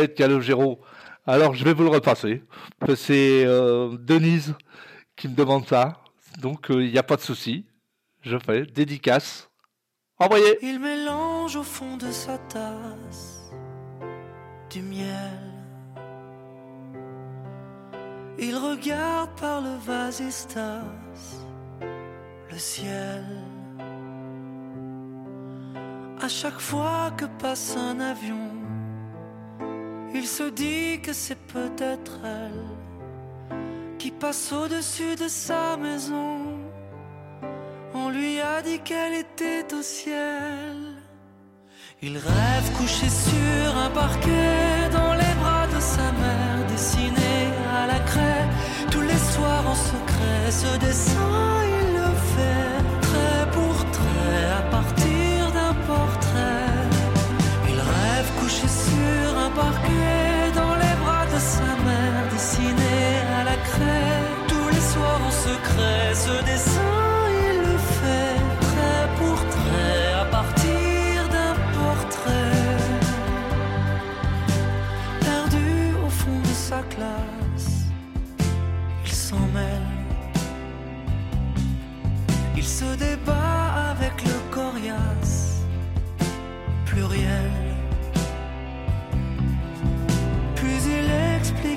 De 0.00 0.06
Calogero. 0.06 0.80
Alors, 1.26 1.54
je 1.54 1.64
vais 1.64 1.72
vous 1.72 1.84
le 1.84 1.90
repasser. 1.90 2.42
C'est 2.96 3.44
euh, 3.44 3.96
Denise 3.98 4.54
qui 5.16 5.28
me 5.28 5.34
demande 5.34 5.66
ça. 5.66 5.98
Donc, 6.40 6.66
il 6.70 6.90
n'y 6.90 6.98
a 6.98 7.02
pas 7.02 7.16
de 7.16 7.20
souci. 7.20 7.66
Je 8.22 8.36
fais 8.38 8.64
dédicace. 8.64 9.50
Envoyé. 10.18 10.58
Il 10.62 10.80
mélange 10.80 11.56
au 11.56 11.62
fond 11.62 11.96
de 11.96 12.10
sa 12.10 12.38
tasse 12.38 13.52
du 14.70 14.82
miel. 14.82 15.52
Il 18.38 18.56
regarde 18.56 19.30
par 19.38 19.60
le 19.60 19.76
vasistas 19.84 20.82
le 22.52 22.58
ciel. 22.58 23.24
À 26.20 26.28
chaque 26.28 26.60
fois 26.60 27.10
que 27.16 27.24
passe 27.40 27.76
un 27.76 27.98
avion, 27.98 28.50
il 30.14 30.26
se 30.26 30.44
dit 30.44 31.00
que 31.02 31.12
c'est 31.12 31.38
peut-être 31.56 32.18
elle 32.24 32.64
qui 33.98 34.10
passe 34.10 34.52
au-dessus 34.52 35.14
de 35.16 35.28
sa 35.28 35.76
maison. 35.76 36.38
On 37.94 38.08
lui 38.08 38.40
a 38.40 38.60
dit 38.62 38.80
qu'elle 38.80 39.14
était 39.14 39.66
au 39.74 39.82
ciel. 39.82 40.76
Il 42.02 42.16
rêve 42.16 42.68
couché 42.78 43.08
sur 43.08 43.68
un 43.86 43.90
parquet 43.90 44.88
dans 44.92 45.14
les 45.14 45.34
bras 45.40 45.66
de 45.68 45.80
sa 45.80 46.06
mère, 46.20 46.66
dessiné 46.68 47.34
à 47.80 47.86
la 47.86 48.00
craie. 48.00 48.48
Tous 48.90 49.02
les 49.02 49.22
soirs 49.32 49.64
en 49.74 49.74
secret, 49.74 50.44
ce 50.50 50.78
dessin 50.84 51.42
il 51.78 51.88
le 52.00 52.10
fait 52.32 52.76
trait 53.06 53.44
pour 53.56 53.76
trait 53.98 54.44
à 54.60 54.62
partir 54.76 55.38
d'un 55.56 55.74
portrait. 55.86 56.80
Il 57.68 57.78
rêve 57.78 58.28
couché 58.40 58.66
sur 58.66 59.01
parquet 59.54 60.50
dans 60.54 60.74
les 60.82 60.94
bras 61.02 61.26
de 61.26 61.38
sa 61.38 61.70
mère, 61.86 62.24
dessiné 62.32 62.98
à 63.38 63.44
la 63.44 63.56
craie. 63.68 64.20
Tous 64.48 64.68
les 64.74 64.84
soirs 64.92 65.20
en 65.26 65.30
secret, 65.30 66.14
ce 66.14 66.44
dessin 66.44 67.00
il 67.44 67.56
le 67.68 67.78
fait 67.98 68.38
trait 68.66 69.06
pour 69.18 69.38
trait 69.56 70.12
à 70.22 70.24
partir 70.38 71.28
d'un 71.34 71.54
portrait. 71.78 72.60
Perdu 75.20 75.70
au 76.06 76.10
fond 76.20 76.40
de 76.50 76.54
sa 76.68 76.80
classe, 76.94 77.70
il 79.04 79.12
s'en 79.12 79.44
mêle. 79.54 79.88
Il 82.56 82.64
se 82.64 82.88
débat 82.96 83.51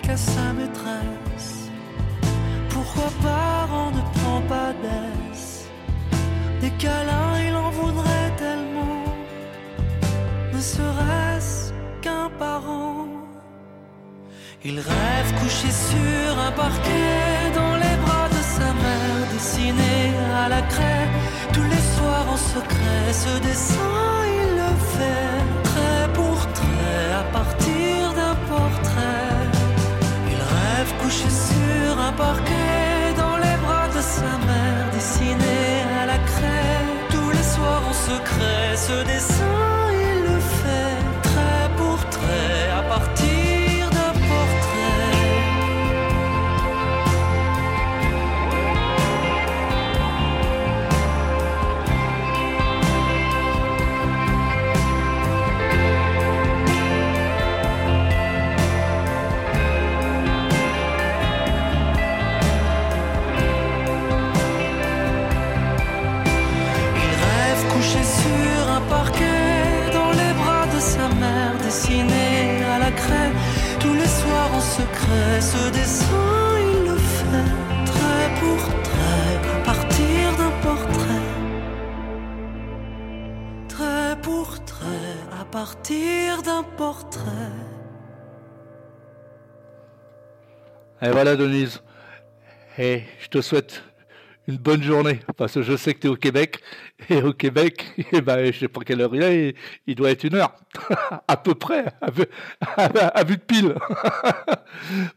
explique 0.05 0.09
à 0.09 0.17
sa 0.17 0.53
maîtresse 0.53 1.69
pourquoi 2.69 3.09
parent 3.21 3.91
ne 3.91 4.01
prend 4.19 4.41
pas 4.47 4.73
d'aise? 4.83 5.67
Des 6.61 6.71
câlins, 6.71 7.39
il 7.47 7.55
en 7.55 7.69
voudrait 7.69 8.31
tellement, 8.37 9.03
ne 10.53 10.59
serait-ce 10.59 11.71
qu'un 12.01 12.29
parent. 12.39 13.07
Il 14.63 14.79
rêve 14.79 15.29
couché 15.41 15.69
sur 15.69 16.39
un 16.39 16.51
parquet 16.51 17.51
dans 17.53 17.75
les 17.75 17.95
bras 18.03 18.27
de 18.29 18.41
sa 18.57 18.69
mère, 18.83 19.25
dessiné 19.31 20.13
à 20.43 20.49
la 20.49 20.61
craie. 20.61 21.09
Tous 21.53 21.63
les 21.73 21.83
soirs 21.95 22.27
en 22.29 22.37
secret, 22.37 23.05
ce 23.13 23.39
dessin 23.47 24.01
il 24.37 24.49
le 24.61 24.71
fait 24.95 25.37
trait 25.63 26.07
pour 26.13 26.37
trait 26.53 27.13
à 27.21 27.23
partir 27.31 27.74
couché 31.05 31.29
sur 31.29 31.99
un 31.99 32.13
parquet 32.13 33.13
dans 33.15 33.37
les 33.37 33.57
bras 33.63 33.87
de 33.89 34.01
sa 34.01 34.31
mère, 34.47 34.89
dessiné 34.91 35.83
à 36.01 36.05
la 36.07 36.17
craie. 36.17 36.81
Tous 37.11 37.29
les 37.29 37.43
soirs 37.43 37.83
en 37.87 37.93
secret, 37.93 38.75
ce 38.75 39.05
dessin 39.05 39.64
secret, 75.15 75.41
ce 75.41 75.71
dessin 75.71 76.57
il 76.59 76.89
le 76.89 76.97
fait 76.97 77.85
trait 77.85 78.29
pour 78.39 78.61
trait 78.83 79.37
à 79.53 79.63
partir 79.63 80.35
d'un 80.37 80.51
portrait. 80.61 81.29
Trait 83.67 84.21
pour 84.21 84.65
trait 84.65 84.85
à 85.39 85.45
partir 85.45 86.41
d'un 86.43 86.63
portrait. 86.77 87.51
Et 91.01 91.09
voilà, 91.11 91.35
Denise. 91.35 91.81
Et 92.77 93.03
je 93.19 93.27
te 93.27 93.41
souhaite 93.41 93.83
une 94.47 94.57
bonne 94.57 94.81
journée, 94.83 95.19
parce 95.37 95.53
que 95.53 95.61
je 95.61 95.75
sais 95.75 95.93
que 95.93 95.99
tu 95.99 96.07
es 96.07 96.09
au 96.09 96.15
Québec, 96.15 96.59
et 97.09 97.21
au 97.21 97.33
Québec, 97.33 97.85
eh 98.11 98.21
ben, 98.21 98.51
je 98.51 98.59
sais 98.59 98.67
pas 98.67 98.81
quelle 98.81 99.01
heure 99.01 99.15
il 99.15 99.23
est, 99.23 99.55
il- 99.87 99.95
doit 99.95 100.11
être 100.11 100.23
une 100.23 100.35
heure, 100.35 100.53
à 101.27 101.37
peu 101.37 101.55
près, 101.55 101.85
à 102.01 102.11
vue, 102.11 102.25
de 103.37 103.41
pile. 103.41 103.75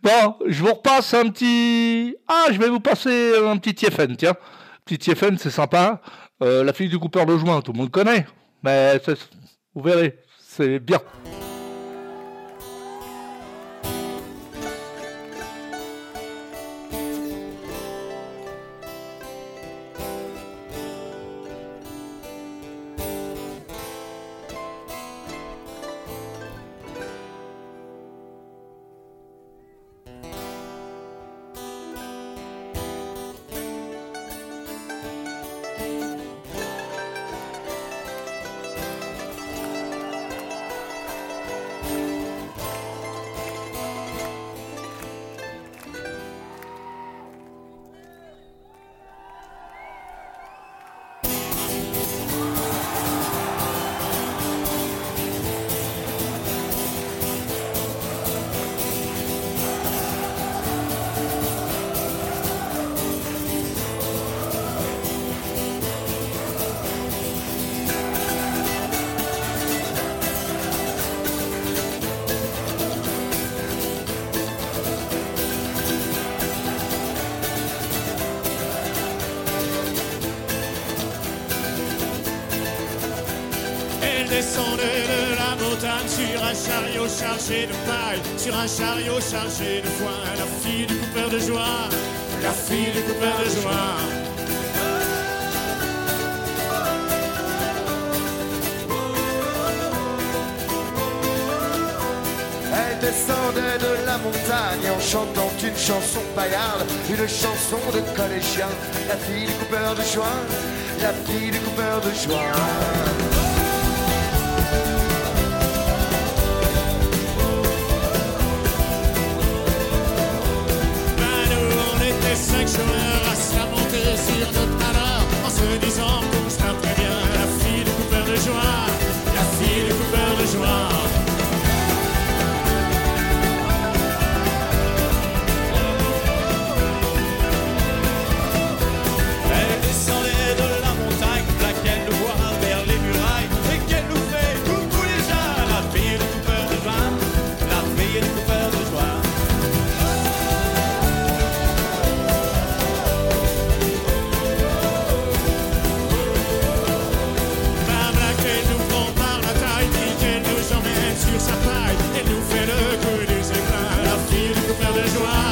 bon, 0.03 0.37
je 0.47 0.62
vous 0.62 0.72
repasse 0.74 1.12
un 1.14 1.29
petit... 1.31 2.16
Ah, 2.26 2.47
je 2.53 2.59
vais 2.59 2.68
vous 2.68 2.81
passer 2.81 3.33
un 3.45 3.57
petit 3.57 3.74
TFN, 3.74 4.16
tiens. 4.16 4.35
Petit 4.85 4.99
TFN, 4.99 5.37
c'est 5.39 5.51
sympa. 5.51 6.01
Euh, 6.43 6.64
la 6.64 6.72
fille 6.72 6.89
du 6.89 6.99
coupeur 6.99 7.26
de 7.26 7.37
joint, 7.37 7.61
tout 7.61 7.72
le 7.72 7.79
monde 7.79 7.91
connaît, 7.91 8.26
mais 8.62 9.01
vous 9.74 9.83
verrez, 9.83 10.18
c'est 10.39 10.79
bien. 10.79 11.01
chariot 86.67 87.09
chargé 87.09 87.67
de 87.67 87.73
paille, 87.87 88.21
sur 88.37 88.55
un 88.57 88.67
chariot 88.67 89.21
chargé 89.21 89.81
de 89.83 89.89
foin, 89.99 90.19
la 90.37 90.47
fille 90.61 90.87
du 90.87 90.97
coupeur 90.97 91.31
de 91.31 91.39
joie, 91.39 91.89
la 92.43 92.53
fille 92.53 92.93
du 92.93 93.03
coupeur 93.03 93.39
de 93.45 93.51
joie. 93.61 93.97
Elle 102.81 102.99
descendait 102.99 103.79
de 103.79 104.07
la 104.07 104.19
montagne 104.19 104.87
en 104.97 105.01
chantant 105.01 105.51
une 105.63 105.77
chanson 105.77 106.23
paillarde, 106.35 106.85
une 107.09 107.29
chanson 107.29 107.81
de 107.95 108.01
collégien, 108.17 108.69
la 109.09 109.17
fille 109.17 109.47
du 109.47 109.53
coupeur 109.53 109.95
de 109.95 110.03
joie, 110.03 110.41
la 111.01 111.13
fille 111.13 111.51
du 111.51 111.61
coupeur 111.61 112.01
de 112.01 112.11
joie. 112.11 113.28
excellent. 122.69 123.08
try. 165.19 165.48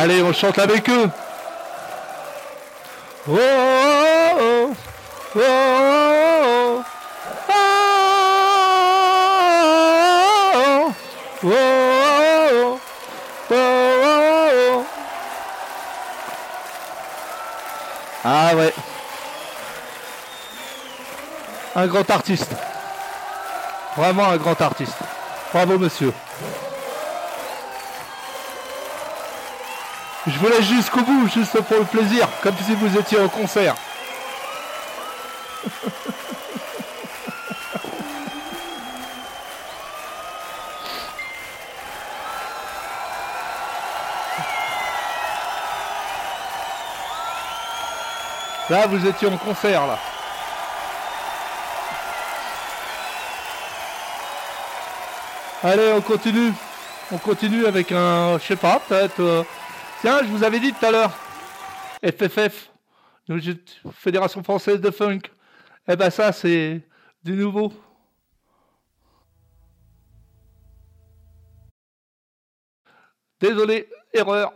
Allez, 0.00 0.22
on 0.22 0.32
chante 0.32 0.60
avec 0.60 0.88
eux. 0.88 1.10
Ah 18.24 18.54
ouais. 18.54 18.72
Un 21.74 21.86
grand 21.88 22.08
artiste. 22.08 22.52
Vraiment 23.96 24.28
un 24.28 24.36
grand 24.36 24.60
artiste. 24.60 24.94
Bravo 25.52 25.76
monsieur. 25.76 26.12
Je 30.28 30.38
vous 30.38 30.48
laisse 30.48 30.66
jusqu'au 30.66 31.00
bout, 31.00 31.26
juste 31.28 31.58
pour 31.62 31.78
le 31.78 31.84
plaisir, 31.84 32.28
comme 32.42 32.54
si 32.66 32.74
vous 32.74 32.98
étiez 32.98 33.18
au 33.18 33.30
concert. 33.30 33.74
Là, 48.68 48.86
vous 48.86 49.06
étiez 49.06 49.28
en 49.28 49.38
concert, 49.38 49.86
là. 49.86 49.98
Allez, 55.64 55.92
on 55.94 56.02
continue. 56.02 56.52
On 57.10 57.16
continue 57.16 57.64
avec 57.64 57.92
un, 57.92 58.38
je 58.38 58.46
sais 58.46 58.56
pas, 58.56 58.78
peut-être... 58.86 59.20
Euh 59.20 59.42
Tiens, 60.00 60.22
je 60.22 60.28
vous 60.28 60.44
avais 60.44 60.60
dit 60.60 60.72
tout 60.72 60.86
à 60.86 60.92
l'heure, 60.92 61.10
FFF, 62.04 62.70
Fédération 63.90 64.44
Française 64.44 64.80
de 64.80 64.92
Funk. 64.92 65.22
Eh 65.88 65.96
ben 65.96 66.08
ça, 66.08 66.30
c'est 66.30 66.86
du 67.24 67.32
nouveau. 67.32 67.72
Désolé, 73.40 73.88
erreur. 74.12 74.52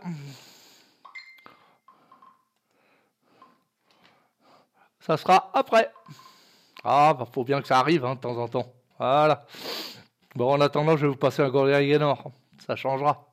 Ça 5.01 5.17
sera 5.17 5.51
après. 5.53 5.91
Ah, 6.85 7.13
bah, 7.13 7.27
faut 7.29 7.43
bien 7.43 7.61
que 7.61 7.67
ça 7.67 7.79
arrive 7.79 8.05
hein, 8.05 8.15
de 8.15 8.21
temps 8.21 8.37
en 8.37 8.47
temps. 8.47 8.73
Voilà. 8.97 9.45
Bon, 10.35 10.53
en 10.53 10.61
attendant, 10.61 10.95
je 10.95 11.05
vais 11.05 11.11
vous 11.11 11.17
passer 11.17 11.41
un 11.41 11.49
Gorilla 11.49 11.83
Gaynor. 11.83 12.31
Ça 12.65 12.77
changera. 12.77 13.27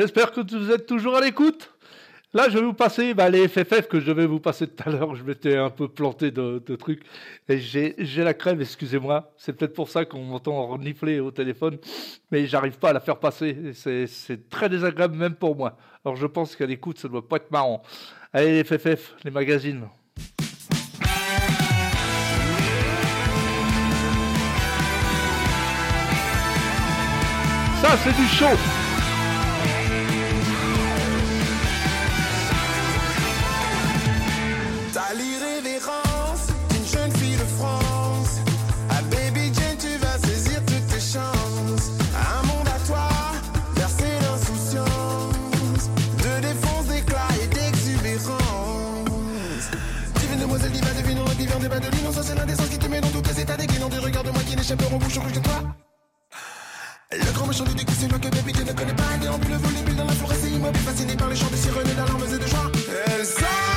J'espère 0.00 0.32
que 0.32 0.40
vous 0.40 0.70
êtes 0.70 0.86
toujours 0.86 1.18
à 1.18 1.20
l'écoute. 1.20 1.74
Là, 2.32 2.48
je 2.48 2.56
vais 2.56 2.64
vous 2.64 2.72
passer 2.72 3.12
bah, 3.12 3.28
les 3.28 3.46
FFF 3.46 3.86
que 3.86 4.00
je 4.00 4.06
devais 4.06 4.24
vous 4.24 4.40
passer 4.40 4.66
tout 4.66 4.82
à 4.88 4.90
l'heure. 4.90 5.14
Je 5.14 5.22
m'étais 5.22 5.58
un 5.58 5.68
peu 5.68 5.88
planté 5.88 6.30
de, 6.30 6.58
trucs. 6.76 7.02
Et 7.50 7.58
j'ai 7.58 8.24
la 8.24 8.32
crève, 8.32 8.62
excusez-moi. 8.62 9.34
C'est 9.36 9.52
peut-être 9.52 9.74
pour 9.74 9.90
ça 9.90 10.06
qu'on 10.06 10.22
m'entend 10.22 10.68
renifler 10.68 11.20
au 11.20 11.30
téléphone. 11.30 11.76
Mais 12.30 12.46
j'arrive 12.46 12.78
pas 12.78 12.90
à 12.90 12.92
la 12.94 13.00
faire 13.00 13.18
passer. 13.18 13.72
C'est 13.74 14.48
très 14.48 14.70
désagréable 14.70 15.18
même 15.18 15.34
pour 15.34 15.54
moi. 15.54 15.76
Alors 16.02 16.16
je 16.16 16.26
pense 16.26 16.56
qu'à 16.56 16.64
l'écoute, 16.64 16.98
ça 16.98 17.08
doit 17.08 17.28
pas 17.28 17.36
être 17.36 17.50
marrant. 17.50 17.82
Allez, 18.32 18.52
les 18.52 18.64
FFF, 18.64 19.16
les 19.22 19.30
magazines. 19.30 19.86
Ça, 27.82 27.98
c'est 28.02 28.16
du 28.16 28.26
chaud. 28.28 28.79
Le 54.70 54.76
grand 57.32 57.46
méchant 57.48 57.64
du 57.64 57.74
décu, 57.74 57.92
c'est 57.98 58.08
moi 58.08 58.20
que 58.20 58.28
baby 58.28 58.54
Jane 58.54 58.68
ne 58.68 58.72
connaît 58.72 58.94
pas. 58.94 59.16
Déambule, 59.20 59.54
volubile 59.54 59.96
dans 59.96 60.04
la 60.04 60.12
forêt, 60.12 60.36
c'est 60.40 60.50
immobile, 60.50 60.80
fasciné 60.82 61.16
par 61.16 61.28
les 61.28 61.34
chants 61.34 61.50
de 61.50 61.56
sirènes 61.56 61.88
et 61.88 61.94
d'alarmes 61.94 62.22
et 62.22 62.38
de 62.38 62.46
joie. 62.46 62.70
S'en 63.24 63.69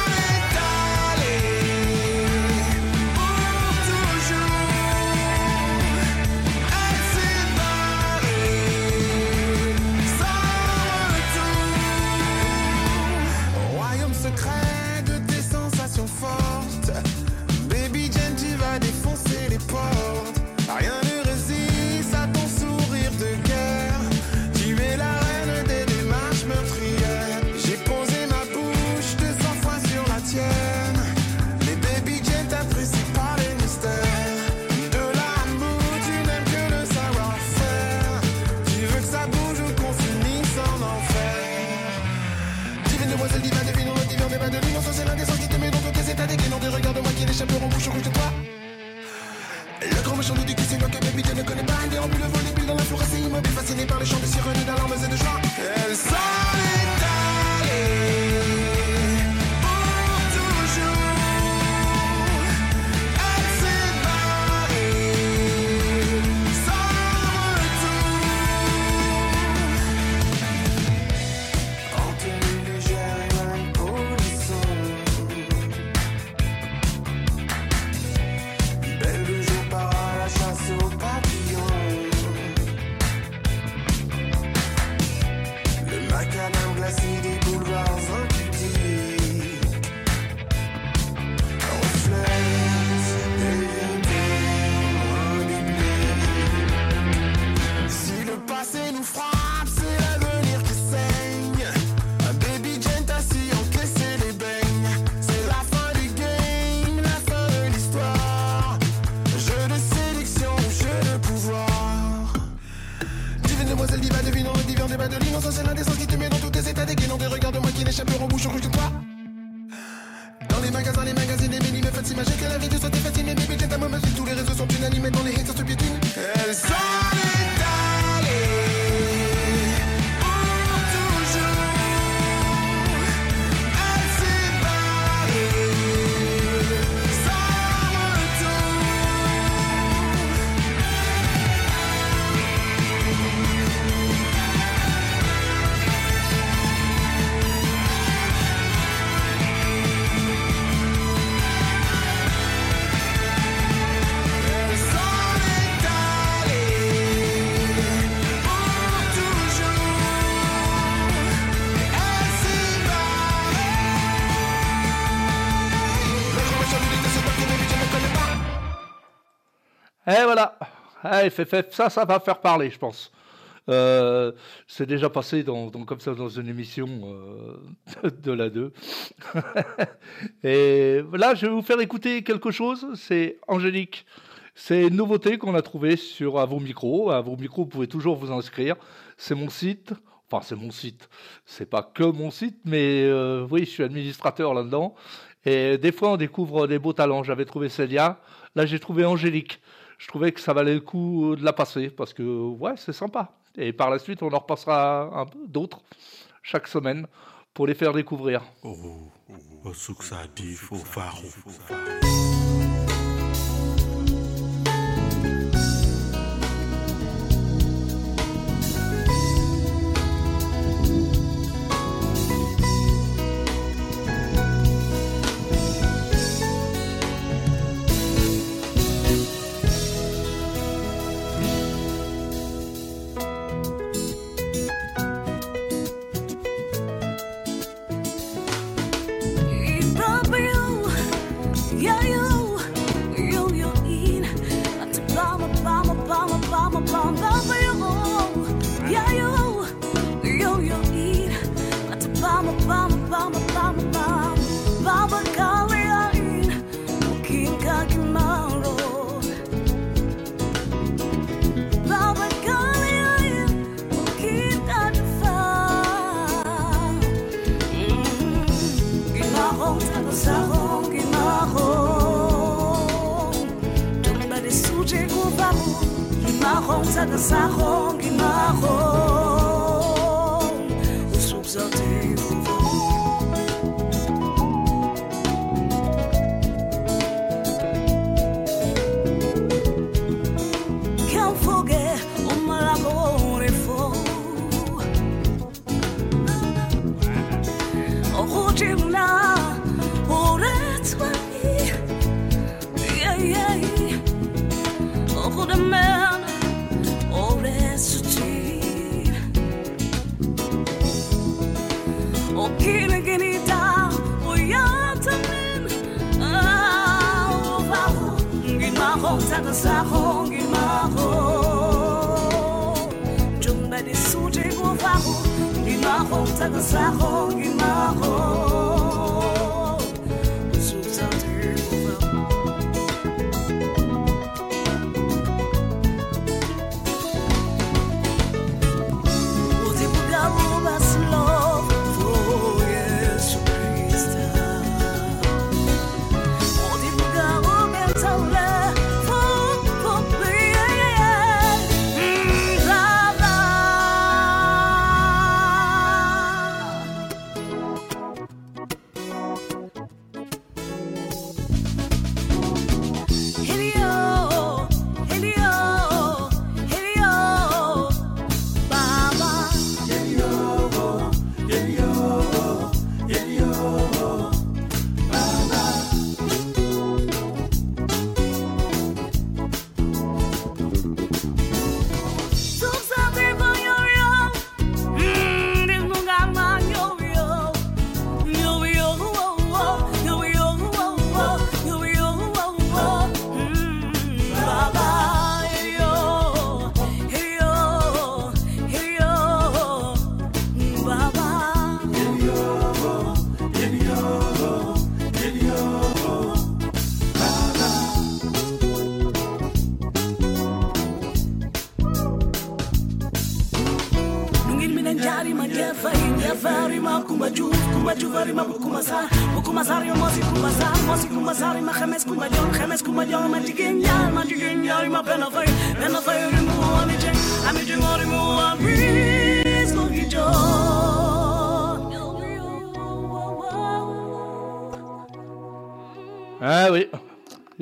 fasciné 53.50 53.86
par 53.86 54.00
les 54.00 54.06
chants 54.06 54.20
de 54.20 54.26
sirènes 54.26 54.64
d'alarmes 54.66 54.94
et 54.94 55.08
de 55.08 55.18
joie. 55.18 55.43
Les 122.10 122.16
méli 122.16 122.20
me 122.20 122.24
faites 122.24 122.36
s'imaginer 122.36 122.38
que 122.38 122.50
la 122.50 122.58
vie 122.58 122.70
de 122.70 122.78
soit 122.78 122.96
fascinée. 122.96 123.36
Baby, 123.36 123.58
Jane, 123.60 123.70
ta 123.70 123.78
maman, 123.78 123.98
tous 124.16 124.26
les 124.26 124.34
réseaux 124.34 124.54
sont 124.54 124.68
unanimes 124.68 125.06
et 125.06 125.12
dans 125.12 125.24
les 125.24 125.34
haters 125.34 125.58
se 125.58 125.64
piétinent. 125.64 126.00
Elle 126.36 126.54
s'en 126.54 127.03
Et 170.14 170.24
voilà. 170.26 170.58
FFF, 171.30 171.72
ça, 171.72 171.90
ça 171.90 172.06
va 172.06 172.20
faire 172.20 172.40
parler, 172.40 172.70
je 172.70 172.78
pense. 172.78 173.12
Euh, 173.70 174.34
c'est 174.68 174.86
déjà 174.86 175.10
passé 175.10 175.44
dans, 175.44 175.70
comme 175.70 176.00
ça 176.00 176.14
dans 176.14 176.30
une 176.30 176.48
émission 176.50 176.88
euh, 177.06 178.10
de 178.24 178.32
la 178.32 178.50
2. 178.50 178.74
Et 180.44 181.02
là, 181.14 181.34
je 181.34 181.46
vais 181.46 181.52
vous 181.52 181.62
faire 181.62 181.80
écouter 181.80 182.24
quelque 182.24 182.52
chose. 182.52 182.86
C'est 182.96 183.38
Angélique. 183.48 184.06
C'est 184.56 184.88
une 184.88 184.96
nouveauté 184.96 185.38
qu'on 185.38 185.56
a 185.56 185.62
trouvée 185.62 185.96
sur 185.96 186.40
à 186.40 186.46
vos 186.46 186.60
micros. 186.60 187.12
Vos 187.24 187.38
micros, 187.38 187.64
vous 187.64 187.70
pouvez 187.70 187.88
toujours 187.88 188.16
vous 188.16 188.32
inscrire. 188.32 188.76
C'est 189.18 189.36
mon 189.36 189.50
site. 189.50 189.94
Enfin, 190.30 190.46
c'est 190.46 190.56
mon 190.56 190.72
site. 190.72 191.10
C'est 191.46 191.70
pas 191.70 191.84
que 191.84 192.04
mon 192.04 192.32
site, 192.32 192.58
mais 192.66 193.04
euh, 193.04 193.48
oui, 193.50 193.62
je 193.66 193.70
suis 193.70 193.84
administrateur 193.84 194.54
là-dedans. 194.54 194.94
Et 195.46 195.78
des 195.78 195.92
fois, 195.92 196.12
on 196.12 196.18
découvre 196.18 196.68
des 196.68 196.80
beaux 196.80 196.94
talents. 196.94 197.24
J'avais 197.24 197.46
trouvé 197.46 197.70
Célia. 197.70 198.20
Là, 198.56 198.66
j'ai 198.66 198.80
trouvé 198.80 199.06
Angélique. 199.06 199.60
Je 199.98 200.08
trouvais 200.08 200.32
que 200.32 200.40
ça 200.40 200.54
valait 200.54 200.76
le 200.76 200.82
coup 200.82 201.36
de 201.36 201.44
la 201.44 201.54
passer 201.54 201.90
parce 201.90 202.14
que, 202.14 202.24
ouais, 202.24 202.74
c'est 202.78 202.94
sympa. 202.94 203.32
Et 203.56 203.74
par 203.74 203.90
la 203.90 204.00
suite, 204.00 204.24
on 204.24 204.32
en 204.32 204.40
repassera 204.40 205.26
d'autres 205.48 205.82
chaque 206.42 206.68
semaine 206.68 207.08
pour 207.54 207.68
les 207.68 207.76
faire 207.76 207.94
découvrir. 207.94 208.42
Marrom, 208.64 209.10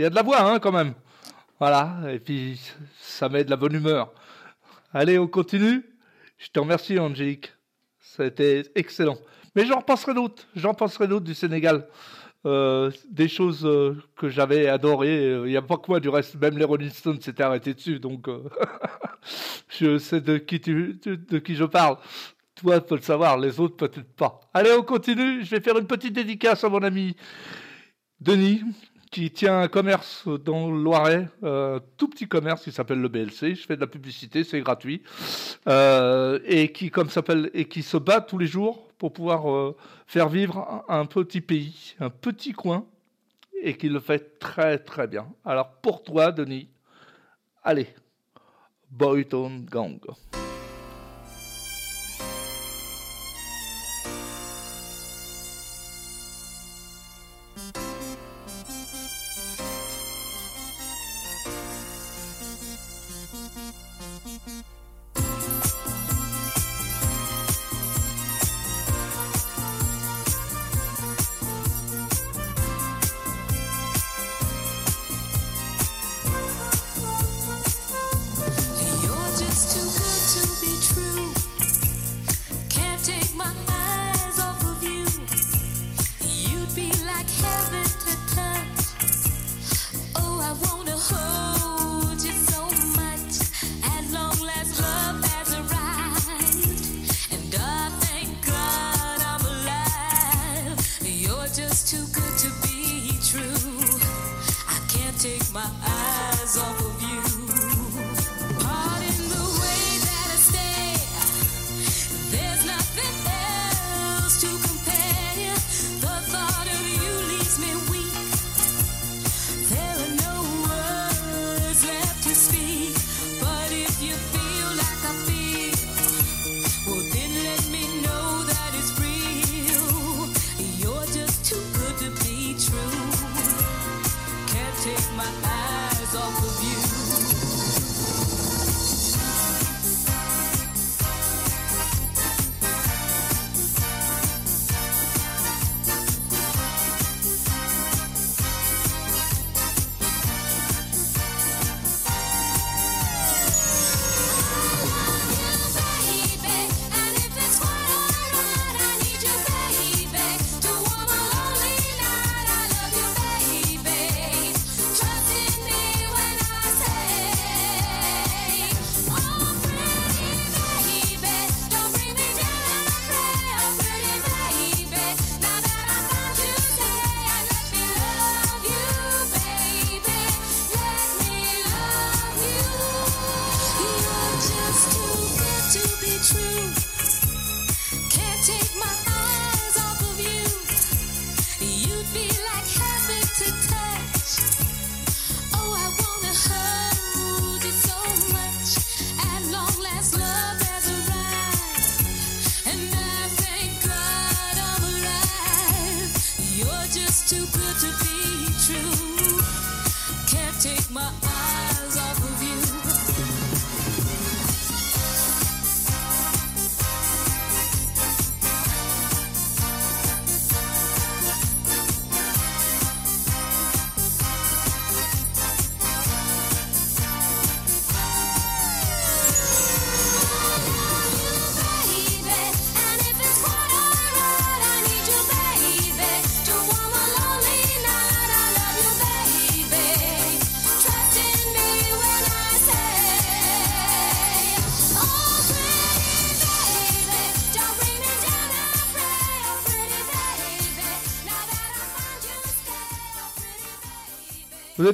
il 0.01 0.05
y 0.05 0.07
a 0.07 0.09
de 0.09 0.15
la 0.15 0.23
voix 0.23 0.41
hein, 0.41 0.57
quand 0.57 0.71
même. 0.71 0.95
Voilà, 1.59 1.99
et 2.09 2.17
puis 2.17 2.59
ça 2.99 3.29
met 3.29 3.43
de 3.43 3.51
la 3.51 3.55
bonne 3.55 3.75
humeur. 3.75 4.11
Allez, 4.95 5.19
on 5.19 5.27
continue. 5.27 5.85
Je 6.39 6.49
te 6.49 6.59
remercie, 6.59 6.97
Angélique. 6.97 7.53
Ça 7.99 8.23
a 8.23 8.25
été 8.25 8.63
excellent. 8.73 9.17
Mais 9.55 9.67
j'en 9.67 9.79
penserai 9.79 10.15
d'autres. 10.15 10.47
J'en 10.55 10.73
penserai 10.73 11.07
d'autres 11.07 11.25
du 11.25 11.35
Sénégal. 11.35 11.87
Euh, 12.47 12.89
des 13.11 13.27
choses 13.27 13.63
euh, 13.63 13.95
que 14.17 14.27
j'avais 14.27 14.67
adorées. 14.67 15.23
Euh, 15.23 15.43
Il 15.45 15.51
n'y 15.51 15.57
a 15.57 15.61
pas 15.61 15.77
que 15.77 15.85
moi, 15.87 15.99
du 15.99 16.09
reste, 16.09 16.33
même 16.41 16.57
les 16.57 16.65
Rolling 16.65 16.89
Stones 16.89 17.21
s'étaient 17.21 17.43
arrêtés 17.43 17.75
dessus. 17.75 17.99
Donc, 17.99 18.27
je 19.69 19.99
sais 19.99 20.19
de 20.19 20.39
qui, 20.39 20.59
je 21.55 21.65
parle. 21.65 21.97
Toi, 22.55 22.81
peux 22.81 22.95
le 22.95 23.01
savoir. 23.01 23.37
Les 23.37 23.59
autres, 23.59 23.75
peut-être 23.75 24.11
pas. 24.15 24.39
Allez, 24.51 24.71
on 24.71 24.81
continue. 24.81 25.45
Je 25.45 25.51
vais 25.51 25.61
faire 25.61 25.77
une 25.77 25.85
petite 25.85 26.13
dédicace 26.13 26.63
à 26.63 26.69
mon 26.69 26.81
ami 26.81 27.15
Denis, 28.21 28.61
qui 29.11 29.29
tient 29.29 29.59
un 29.59 29.67
commerce 29.67 30.27
dans 30.27 30.71
le 30.71 30.81
Loiret, 30.81 31.27
euh, 31.43 31.79
tout 31.97 32.07
petit 32.07 32.27
commerce 32.27 32.63
qui 32.63 32.71
s'appelle 32.71 33.01
le 33.01 33.09
BLC. 33.09 33.55
Je 33.55 33.65
fais 33.67 33.75
de 33.75 33.81
la 33.81 33.87
publicité, 33.87 34.43
c'est 34.43 34.61
gratuit, 34.61 35.03
Euh, 35.67 36.39
et 36.45 36.71
qui 36.71 36.89
comme 36.89 37.09
s'appelle 37.09 37.51
et 37.53 37.65
qui 37.65 37.83
se 37.83 37.97
bat 37.97 38.21
tous 38.21 38.39
les 38.39 38.47
jours 38.47 38.87
pour 38.97 39.13
pouvoir 39.13 39.51
euh, 39.51 39.75
faire 40.07 40.27
vivre 40.27 40.83
un, 40.87 41.01
un 41.01 41.05
petit 41.05 41.41
pays, 41.41 41.93
un 41.99 42.09
petit 42.09 42.53
coin, 42.53 42.85
et 43.61 43.77
qui 43.77 43.89
le 43.89 43.99
fait 43.99 44.39
très 44.39 44.79
très 44.79 45.07
bien. 45.07 45.27
Alors 45.45 45.69
pour 45.81 46.01
toi, 46.01 46.31
Denis, 46.31 46.69
allez, 47.63 47.89
Boyton 48.89 49.65
Gang. 49.69 49.99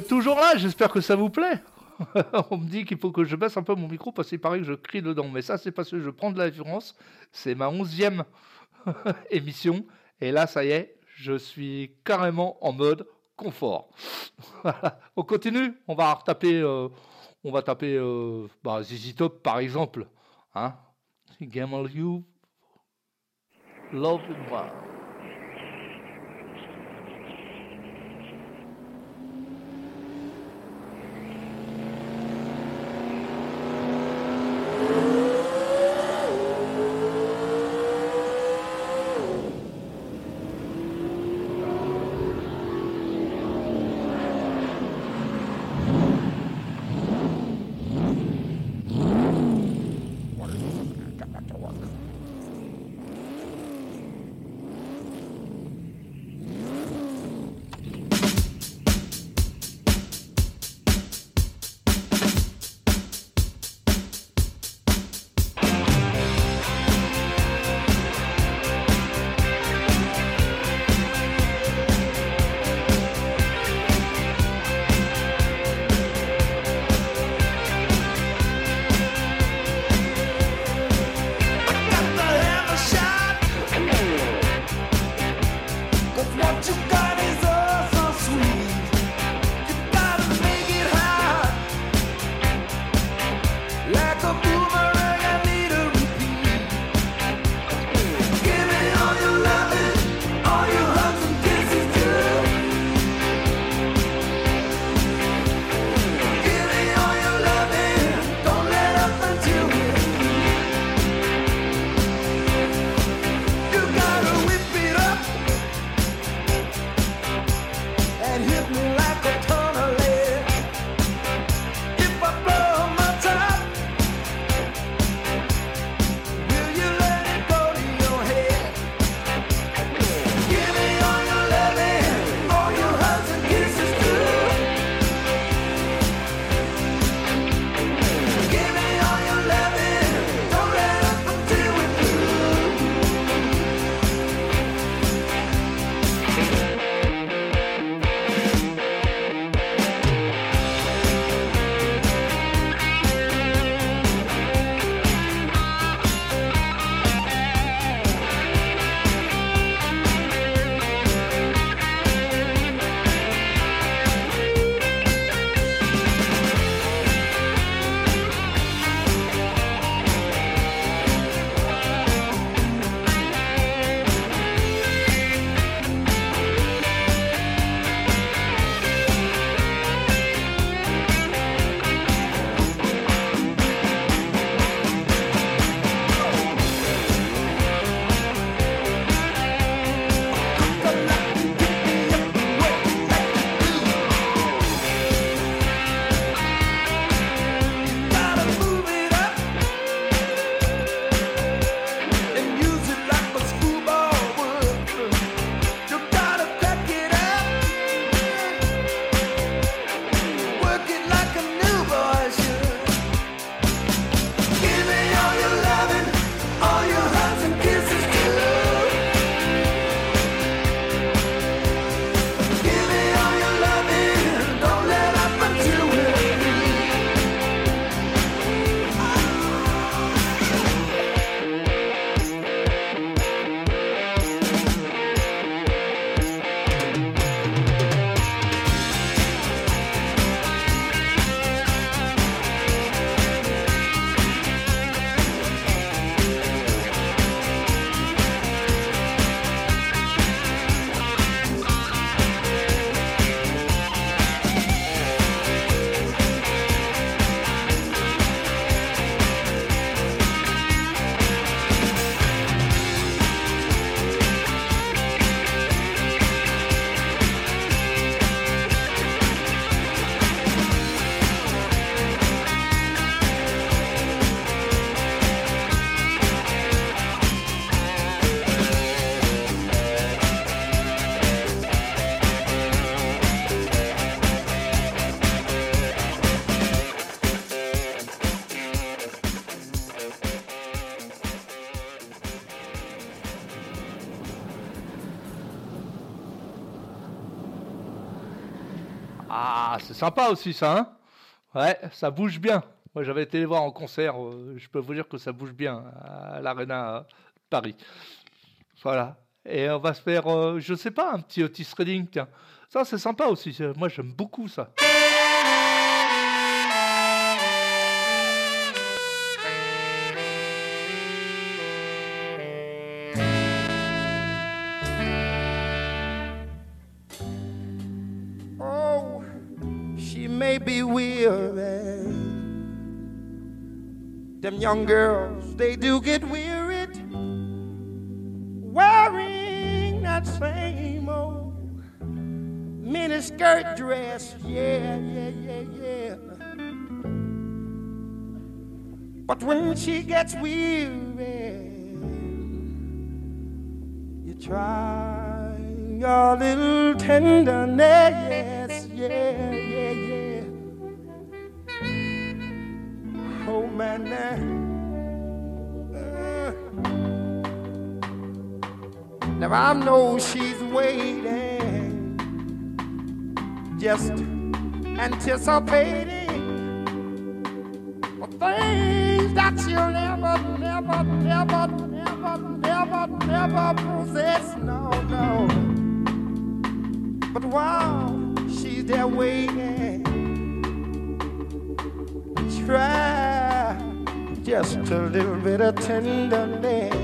Toujours 0.00 0.36
là, 0.36 0.56
j'espère 0.56 0.90
que 0.90 1.00
ça 1.00 1.16
vous 1.16 1.30
plaît. 1.30 1.62
On 2.50 2.58
me 2.58 2.68
dit 2.68 2.84
qu'il 2.84 2.98
faut 2.98 3.10
que 3.10 3.24
je 3.24 3.36
baisse 3.36 3.56
un 3.56 3.62
peu 3.62 3.74
mon 3.74 3.88
micro 3.88 4.12
parce 4.12 4.28
qu'il 4.28 4.40
paraît 4.40 4.58
que 4.58 4.64
je 4.64 4.74
crie 4.74 5.02
dedans. 5.02 5.28
Mais 5.28 5.42
ça, 5.42 5.58
c'est 5.58 5.72
parce 5.72 5.90
que 5.90 6.00
je 6.00 6.10
prends 6.10 6.30
de 6.30 6.38
l'assurance. 6.38 6.96
C'est 7.32 7.54
ma 7.54 7.68
onzième 7.68 8.24
émission. 9.30 9.84
Et 10.20 10.30
là, 10.30 10.46
ça 10.46 10.64
y 10.64 10.70
est, 10.70 10.98
je 11.16 11.36
suis 11.36 11.96
carrément 12.04 12.64
en 12.64 12.72
mode 12.72 13.06
confort. 13.36 13.90
On 15.16 15.22
continue 15.22 15.74
On 15.86 15.94
va 15.94 16.14
retaper, 16.14 16.60
euh, 16.60 16.88
on 17.44 17.52
va 17.52 17.62
taper 17.62 17.96
euh, 17.96 18.46
bah, 18.62 18.80
par 19.42 19.58
exemple. 19.60 20.06
Hein 20.54 20.74
Gamble 21.40 21.90
You 21.92 22.24
Love 23.92 24.22
Moi. 24.48 24.66
Sympa 299.98 300.28
aussi 300.28 300.52
ça, 300.52 300.78
hein 300.78 300.88
Ouais, 301.54 301.76
ça 301.92 302.10
bouge 302.10 302.38
bien. 302.38 302.62
Moi, 302.94 303.02
j'avais 303.02 303.24
été 303.24 303.38
les 303.38 303.46
voir 303.46 303.62
en 303.62 303.72
concert. 303.72 304.22
euh, 304.22 304.54
je 304.56 304.68
peux 304.68 304.78
vous 304.78 304.94
dire 304.94 305.08
que 305.08 305.18
ça 305.18 305.32
bouge 305.32 305.52
bien 305.52 305.82
à 306.00 306.40
l'Arena 306.40 306.96
euh, 306.96 307.00
Paris. 307.50 307.74
Voilà. 308.82 309.16
Et 309.44 309.68
on 309.70 309.78
va 309.78 309.94
se 309.94 310.02
faire, 310.02 310.26
euh, 310.28 310.60
je 310.60 310.74
sais 310.74 310.90
pas, 310.90 311.12
un 311.12 311.20
petit 311.20 311.42
Otis 311.42 311.66
Redding, 311.76 312.06
tiens. 312.06 312.28
Ça, 312.68 312.84
c'est 312.84 312.98
sympa 312.98 313.26
aussi. 313.26 313.56
Moi, 313.76 313.88
j'aime 313.88 314.12
beaucoup 314.12 314.46
ça. 314.46 314.70
Them 334.48 334.62
young 334.62 334.86
girls, 334.86 335.56
they 335.56 335.76
do 335.76 336.00
get 336.00 336.26
wearied 336.26 336.96
wearing 338.72 340.00
that 340.00 340.26
same 340.26 341.06
old 341.06 341.52
miniskirt 342.00 343.76
dress. 343.76 344.36
Yeah, 344.46 344.96
yeah, 344.96 345.28
yeah, 345.28 345.64
yeah. 345.82 346.14
But 349.26 349.42
when 349.42 349.76
she 349.76 350.02
gets 350.02 350.34
weary, 350.36 350.88
you 354.24 354.34
try 354.40 355.58
your 355.92 356.36
little 356.38 356.94
tenderness. 356.94 358.88
Yeah, 358.94 359.67
Oh 363.50 363.66
man, 363.66 364.12
uh, 364.12 364.36
now 369.38 369.52
I 369.52 369.72
know 369.72 370.18
she's 370.18 370.62
waiting, 370.64 372.18
just 373.78 374.12
anticipating 375.00 376.28
for 378.18 378.26
things 378.26 379.32
that 379.32 379.58
she'll 379.64 379.92
never, 379.92 380.36
never, 380.58 381.02
never, 381.04 381.66
never, 381.88 382.38
never, 382.58 383.06
never 383.26 383.74
possess. 383.82 384.56
No, 384.58 384.90
no. 385.08 385.48
But 387.32 387.44
while 387.46 388.34
she's 388.50 388.84
there 388.84 389.06
waiting, 389.06 390.04
try 392.66 393.37
just 394.48 394.78
a 394.90 395.02
little 395.08 395.36
bit 395.36 395.60
of 395.60 395.74
tenderness. 395.74 396.94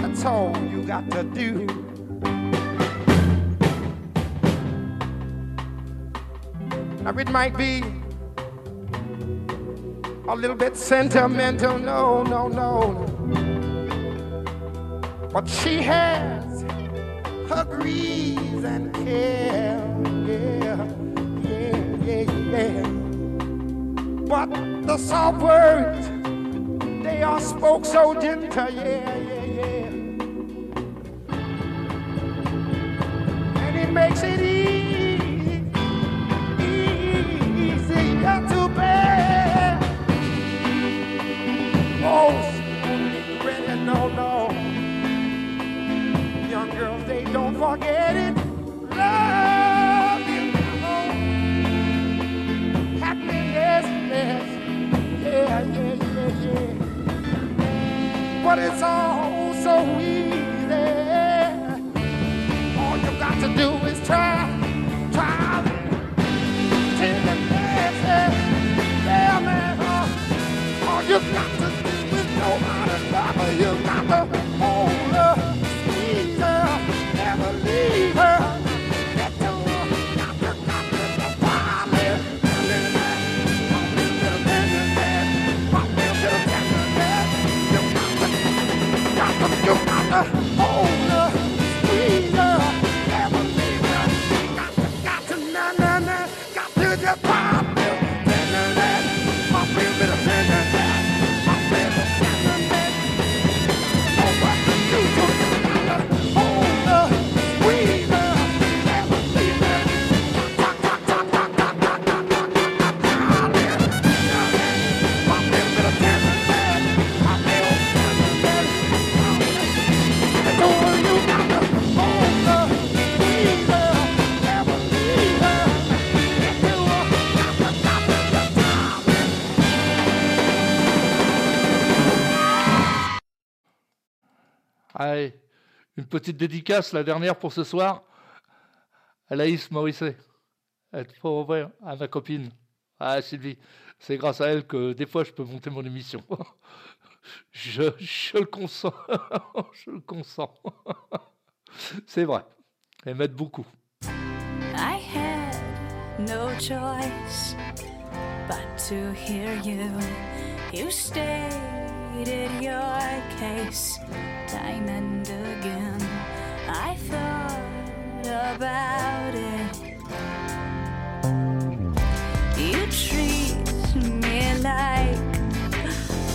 That's 0.00 0.24
all 0.24 0.56
you 0.70 0.84
got 0.84 1.10
to 1.10 1.24
do. 1.24 1.66
Now 7.02 7.18
it 7.18 7.28
might 7.28 7.56
be 7.56 7.82
a 10.28 10.36
little 10.36 10.54
bit 10.54 10.76
sentimental, 10.76 11.76
no, 11.76 12.22
no, 12.22 12.46
no. 12.46 12.94
But 15.32 15.48
she 15.48 15.82
has 15.82 16.62
her 17.48 17.66
griefs 17.68 18.64
and 18.64 18.94
care, 18.94 19.82
yeah, 20.24 20.86
yeah, 21.42 21.76
yeah, 22.04 22.30
yeah. 22.30 22.95
The 24.86 24.98
soft 24.98 25.42
words, 25.42 26.08
they 27.02 27.20
are 27.20 27.40
spoke 27.40 27.84
so 27.84 28.14
gentle, 28.14 28.70
yeah, 28.70 29.16
yeah, 29.16 29.44
yeah. 29.44 29.86
And 33.64 33.76
it 33.76 33.90
makes 33.90 34.22
it 34.22 34.40
easy, 34.40 35.64
easier 36.62 38.40
to 38.48 38.68
bear. 38.76 39.78
Oh, 42.04 42.30
really, 43.44 43.76
no, 43.80 44.08
no. 44.08 44.50
Young 46.48 46.70
girls, 46.70 47.04
they 47.06 47.24
don't 47.24 47.56
forget 47.56 48.05
But 58.46 58.60
it's 58.60 58.80
all 58.80 59.54
so 59.54 59.98
easy. 59.98 60.15
Une 135.96 136.06
petite 136.06 136.36
dédicace, 136.36 136.92
la 136.92 137.02
dernière 137.02 137.38
pour 137.38 137.52
ce 137.52 137.64
soir. 137.64 138.02
À 139.28 139.36
Laïs 139.36 139.70
Morisset. 139.70 140.16
Elle 140.92 141.06
ouvrir 141.24 141.70
à 141.84 141.96
ma 141.96 142.08
copine. 142.08 142.50
Ah, 142.98 143.20
Sylvie. 143.20 143.58
C'est 143.98 144.16
grâce 144.16 144.40
à 144.40 144.48
elle 144.48 144.66
que 144.66 144.92
des 144.92 145.06
fois 145.06 145.24
je 145.24 145.32
peux 145.32 145.44
monter 145.44 145.70
mon 145.70 145.84
émission. 145.84 146.22
Je, 147.50 147.82
je 147.98 148.38
le 148.38 148.44
consens. 148.44 148.94
je 149.72 149.90
le 149.90 150.00
consens. 150.00 150.48
C'est 152.06 152.24
vrai. 152.24 152.44
Elle 153.04 153.16
m'aide 153.16 153.34
beaucoup. 153.34 153.66
I 154.04 155.00
had 155.12 155.56
no 156.20 156.50
choice 156.60 157.56
but 158.46 158.78
to 158.88 159.12
hear 159.12 159.56
you. 159.64 159.90
You 160.72 160.90
stated 162.16 162.50
your 162.62 163.22
case 163.38 163.98
time 164.48 164.88
and 164.88 165.28
again. 165.28 166.00
I 166.66 166.94
thought 167.10 167.60
about 168.54 169.34
it. 169.34 169.76
You 172.56 172.86
treat 173.04 173.56
me 174.22 174.56
like 174.62 175.18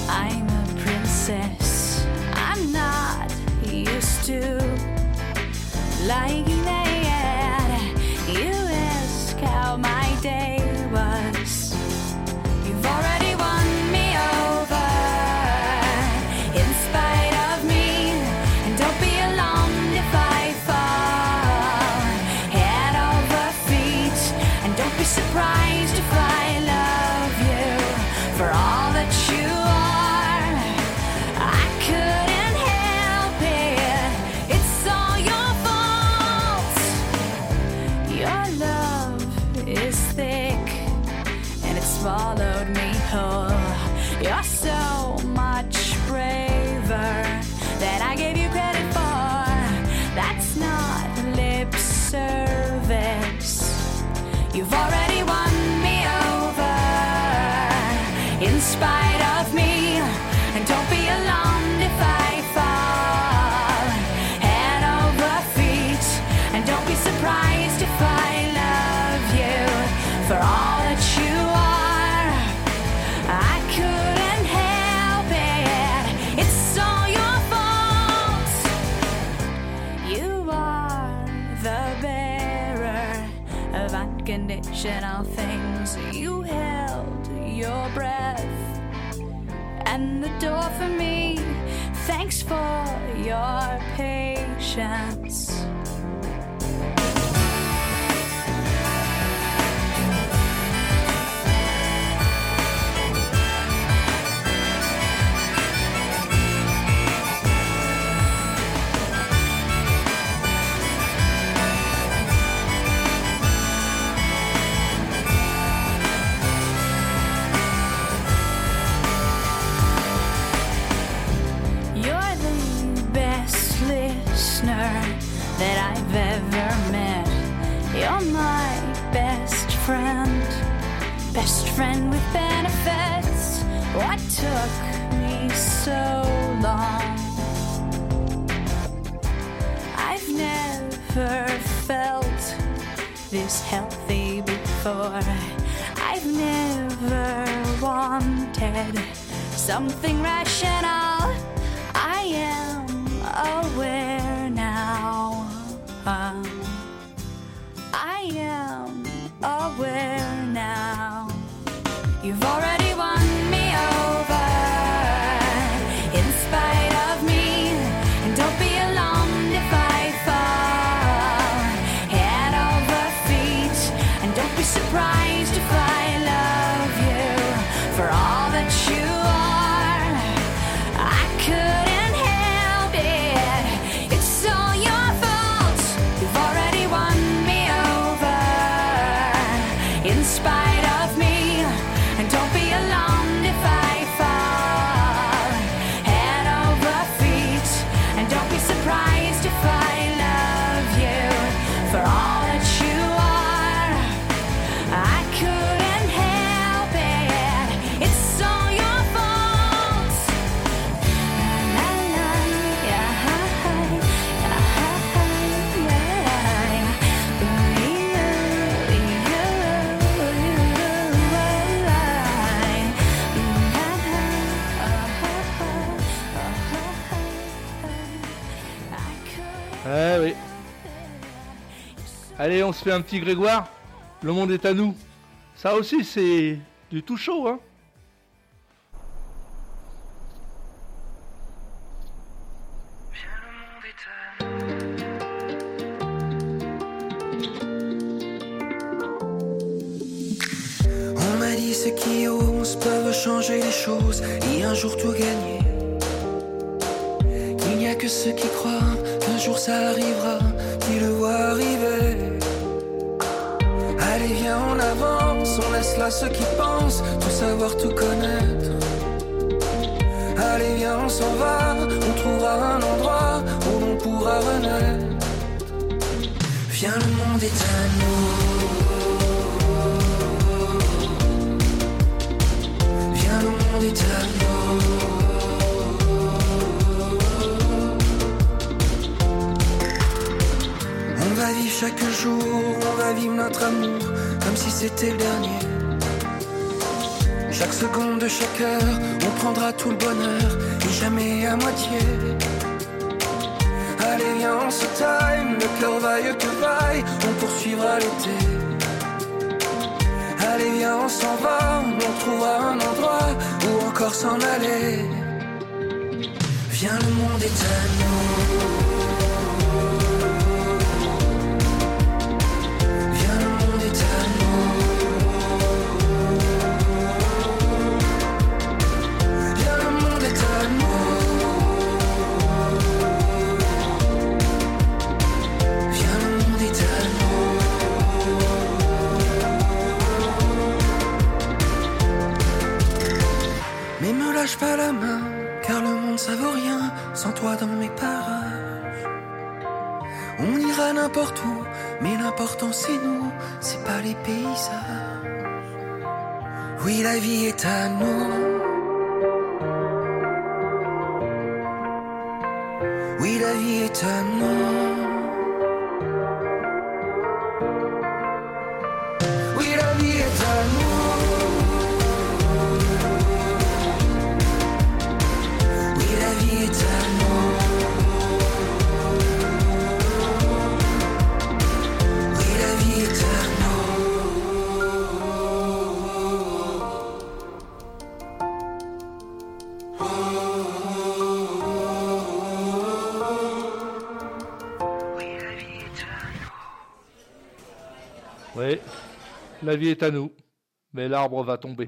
I'm 0.08 0.48
a 0.48 0.66
princess. 0.84 2.06
I'm 2.34 2.72
not 2.72 3.34
used 3.66 4.26
to 4.26 4.60
lying 6.06 6.61
for 90.82 90.90
me. 90.90 91.38
Thanks 92.08 92.42
for 92.42 92.86
your 93.16 93.80
patience. 93.96 95.21
Friend 131.82 132.12
with 132.12 132.28
benefits. 132.32 133.64
What 134.02 134.20
took 134.44 134.74
me 135.20 135.50
so 135.50 136.22
long? 136.62 137.10
I've 140.10 140.28
never 140.30 141.48
felt 141.88 142.44
this 143.32 143.64
healthy 143.64 144.42
before. 144.42 145.24
I've 146.10 146.28
never 146.48 147.48
wanted 147.82 148.94
something 149.70 150.22
rational. 150.22 151.34
I 151.96 152.22
am 152.54 152.86
aware 153.58 154.52
now. 154.52 155.50
Um, 156.06 156.46
I 157.92 158.30
am 158.36 159.04
aware. 159.42 160.21
You've 162.24 162.44
already 162.44 162.81
On 232.64 232.74
se 232.74 232.84
fait 232.84 232.92
un 232.92 233.02
petit 233.02 233.20
Grégoire. 233.20 233.68
Le 234.22 234.32
monde 234.34 234.52
est 234.52 234.66
à 234.66 234.74
nous. 234.74 234.96
Ça 235.56 235.76
aussi, 235.76 236.04
c'est 236.06 236.60
du 236.92 237.02
tout 237.02 237.18
chaud, 237.18 237.48
hein. 237.48 237.60
On 251.16 251.38
m'a 251.40 251.56
dit 251.56 251.74
ceux 251.74 251.92
qui 251.92 252.28
osent 252.28 252.76
peuvent 252.78 253.14
changer 253.14 253.60
les 253.60 253.72
choses 253.72 254.22
et 254.54 254.64
un 254.64 254.76
jour 254.76 254.96
tout 254.98 255.14
gagner. 255.14 255.60
Qu'il 257.58 257.78
n'y 257.78 257.88
a 257.88 257.96
que 257.96 258.08
ceux 258.08 258.34
qui 258.34 258.48
croient 258.50 258.96
qu'un 259.20 259.38
jour 259.38 259.58
ça 259.58 259.90
arrivera, 259.90 260.38
qui 260.82 261.00
le 261.00 261.08
voient 261.08 261.32
arriver. 261.54 262.31
Allez, 264.24 264.34
viens, 264.36 264.60
on 264.70 264.80
avance, 264.80 265.60
on 265.66 265.72
laisse 265.72 265.98
là 265.98 266.12
ceux 266.12 266.30
qui 266.30 266.44
pensent 266.56 267.02
tout 267.20 267.30
savoir, 267.30 267.76
tout 267.76 267.90
connaître. 267.90 268.70
Allez, 270.38 270.76
viens, 270.76 271.00
on 271.04 271.10
s'en 271.10 271.34
va, 271.40 271.76
on 271.80 272.14
trouvera 272.20 272.76
un 272.76 272.82
endroit 272.82 273.42
où 273.66 273.80
l'on 273.80 273.96
pourra 273.98 274.40
renaître. 274.40 275.26
Viens, 276.70 276.94
le 276.94 277.08
monde 277.18 277.42
est 277.42 277.62
à 277.78 277.82
nous. 278.00 278.28
Viens, 283.16 283.40
le 283.42 283.50
monde 283.50 283.84
est 283.84 284.02
à 284.02 284.22
nous. 284.40 284.82
On 291.18 291.34
va 291.34 291.48
vivre 291.54 291.76
chaque 291.80 292.04
jour, 292.22 292.44
on 292.92 292.96
va 293.02 293.14
vivre 293.14 293.34
notre 293.34 293.64
amour 293.64 294.11
comme 294.52 294.58
si 294.58 294.72
c'était 294.72 295.12
le 295.12 295.18
dernier. 295.18 295.60
Chaque 297.52 297.74
seconde 297.74 298.20
de 298.20 298.28
chaque 298.28 298.60
heure, 298.60 299.00
on 299.26 299.40
prendra 299.40 299.72
tout 299.72 299.92
le 299.92 299.96
bonheur 299.96 300.50
et 300.86 300.94
jamais 301.02 301.46
à 301.46 301.56
moitié. 301.56 302.00
Allez, 304.12 304.34
viens, 304.40 304.58
on 304.68 304.70
se 304.70 304.86
time, 304.98 305.54
le 305.58 305.80
cœur 305.80 306.00
vaille 306.00 306.36
que 306.38 306.52
vaille, 306.66 307.04
on 307.28 307.34
poursuivra 307.40 308.00
l'été. 308.00 308.38
Allez, 310.52 310.72
viens, 310.80 310.98
on 310.98 311.08
s'en 311.08 311.36
va, 311.36 311.82
on 311.86 312.20
trouvera 312.20 312.58
un 312.72 312.80
endroit 312.92 313.30
où 313.64 313.88
encore 313.88 314.14
s'en 314.14 314.36
aller. 314.56 315.06
Viens, 316.72 317.00
le 317.06 317.14
monde 317.20 317.42
est 317.42 317.62
à 317.76 317.80
nous. 318.00 318.91
La 344.78 344.94
main, 344.94 345.22
car 345.64 345.82
le 345.82 345.90
monde 345.90 346.18
ça 346.18 346.34
vaut 346.36 346.52
rien 346.52 346.94
sans 347.14 347.34
toi 347.34 347.56
dans 347.58 347.68
mes 347.68 347.90
parages. 347.90 349.06
On 350.40 350.58
ira 350.58 350.94
n'importe 350.94 351.40
où, 351.44 351.64
Mais 352.02 352.16
l'important 352.18 352.72
c'est 352.72 353.00
nous, 353.04 353.32
c'est 353.60 353.84
pas 353.84 354.00
les 354.02 354.16
paysages. 354.16 355.22
Oui, 356.86 357.02
la 357.04 357.18
vie 357.20 357.46
est 357.48 357.66
à 357.66 357.90
nous. 357.90 358.28
Oui, 363.20 363.40
la 363.40 363.54
vie 363.54 363.84
est 363.84 364.04
à 364.04 364.22
nous. 364.24 364.31
La 399.72 399.78
vie 399.78 399.88
est 399.88 400.04
à 400.04 400.12
nous, 400.12 400.30
mais 400.92 401.08
l'arbre 401.08 401.42
va 401.46 401.58
tomber. 401.58 401.88